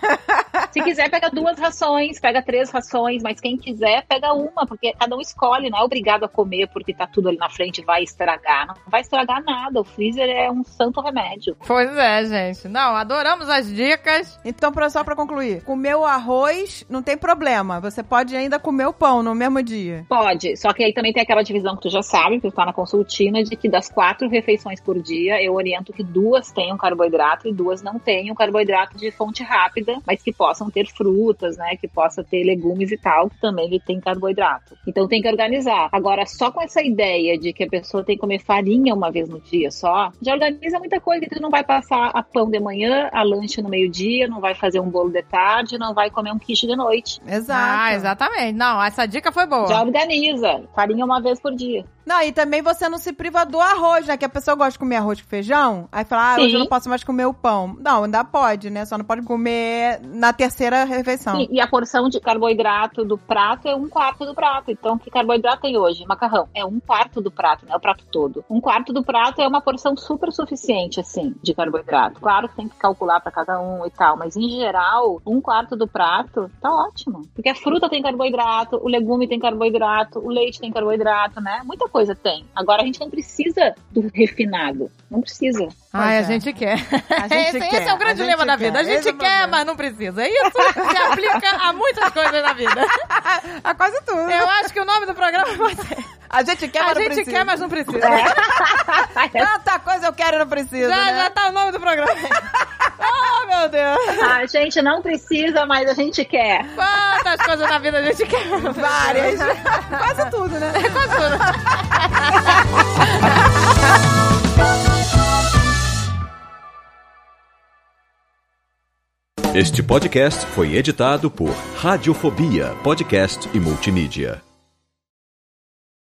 [0.70, 5.16] Se quiser, pega duas rações, pega três rações, mas quem quiser, pega uma, porque cada
[5.16, 8.02] um escolhe, não é obrigado a comer porque tá tudo ali na frente e vai
[8.02, 8.66] estragar.
[8.68, 9.80] Não vai estragar nada.
[9.80, 11.56] O freezer é um santo remédio.
[11.66, 12.68] Pois é, gente.
[12.68, 14.38] Não, adoramos as dicas.
[14.44, 17.80] Então, só pra concluir, comer o arroz não tem problema.
[17.80, 20.04] Você pode ainda comer o pão no mesmo dia.
[20.08, 22.66] Pode, só que aí também tem aquela divisão que tu já sabe, que tu tá
[22.66, 27.48] na consultina, de que das quatro refeições por dia, eu oriento que duas tenham carboidrato
[27.48, 31.88] e duas não tenham carboidrato de fonte rápida, mas que possam ter frutas, né, que
[31.88, 34.76] possa ter legumes e tal, que também ele tem carboidrato.
[34.86, 35.88] Então tem que organizar.
[35.92, 39.28] Agora, só com essa ideia de que a pessoa tem que comer farinha uma vez
[39.28, 42.60] no dia só, já organiza muita coisa, que tu não vai passar a pão de
[42.60, 46.32] manhã, a lanche no meio-dia, não vai fazer um bolo de tarde, não vai comer
[46.32, 47.20] um quiche de noite.
[47.26, 47.78] Exato.
[47.78, 48.52] Ah, exatamente.
[48.52, 49.66] Não, essa dica foi boa.
[49.66, 50.64] Já organiza.
[50.74, 51.84] Farinha uma vez por dia.
[52.06, 54.16] Não, e também você não se priva do arroz, né?
[54.16, 55.88] Que a pessoa gosta de comer arroz com feijão.
[55.90, 56.54] Aí fala, ah, hoje Sim.
[56.54, 57.76] eu não posso mais comer o pão.
[57.80, 58.84] Não, ainda pode, né?
[58.84, 61.36] Só não pode comer na terceira refeição.
[61.36, 64.70] Sim, e a porção de carboidrato do prato é um quarto do prato.
[64.70, 66.06] Então, que carboidrato tem hoje?
[66.06, 66.48] Macarrão.
[66.54, 68.44] É um quarto do prato, não é o prato todo.
[68.48, 72.20] Um quarto do prato é uma porção super suficiente, assim, de carboidrato.
[72.20, 75.74] Claro que tem que calcular para cada um e tal, mas em geral, um quarto
[75.74, 77.22] do prato tá ótimo.
[77.34, 81.62] Porque a fruta tem carboidrato, o legume tem carboidrato, o leite tem carboidrato, né?
[81.64, 82.44] Muita coisa tem.
[82.54, 84.90] Agora a gente não precisa do refinado.
[85.10, 85.68] Não precisa.
[85.92, 86.24] Ai, a é.
[86.24, 86.74] gente quer.
[86.74, 88.78] A gente esse, quer, esse é o a grande lema da vida.
[88.78, 89.48] A Esse gente é o quer, problema.
[89.48, 90.28] mas não precisa.
[90.28, 92.86] Isso se aplica a muitas coisas na vida.
[93.64, 94.30] A quase tudo.
[94.30, 96.04] Eu acho que o nome do programa pode ser
[96.36, 97.30] A gente quer, A mas não gente precisa.
[97.30, 97.98] quer, mas não precisa.
[99.32, 101.16] Tanta coisa eu quero e não preciso, Já, né?
[101.22, 102.12] já tá o nome do programa.
[103.00, 104.22] oh, meu Deus.
[104.22, 106.66] A gente não precisa, mas a gente quer.
[106.74, 108.44] Quantas coisas na vida a gente quer.
[108.74, 109.40] Várias.
[109.88, 110.72] quase tudo, né?
[110.92, 111.38] Quase tudo.
[119.54, 124.45] Este podcast foi editado por Radiofobia, podcast e multimídia.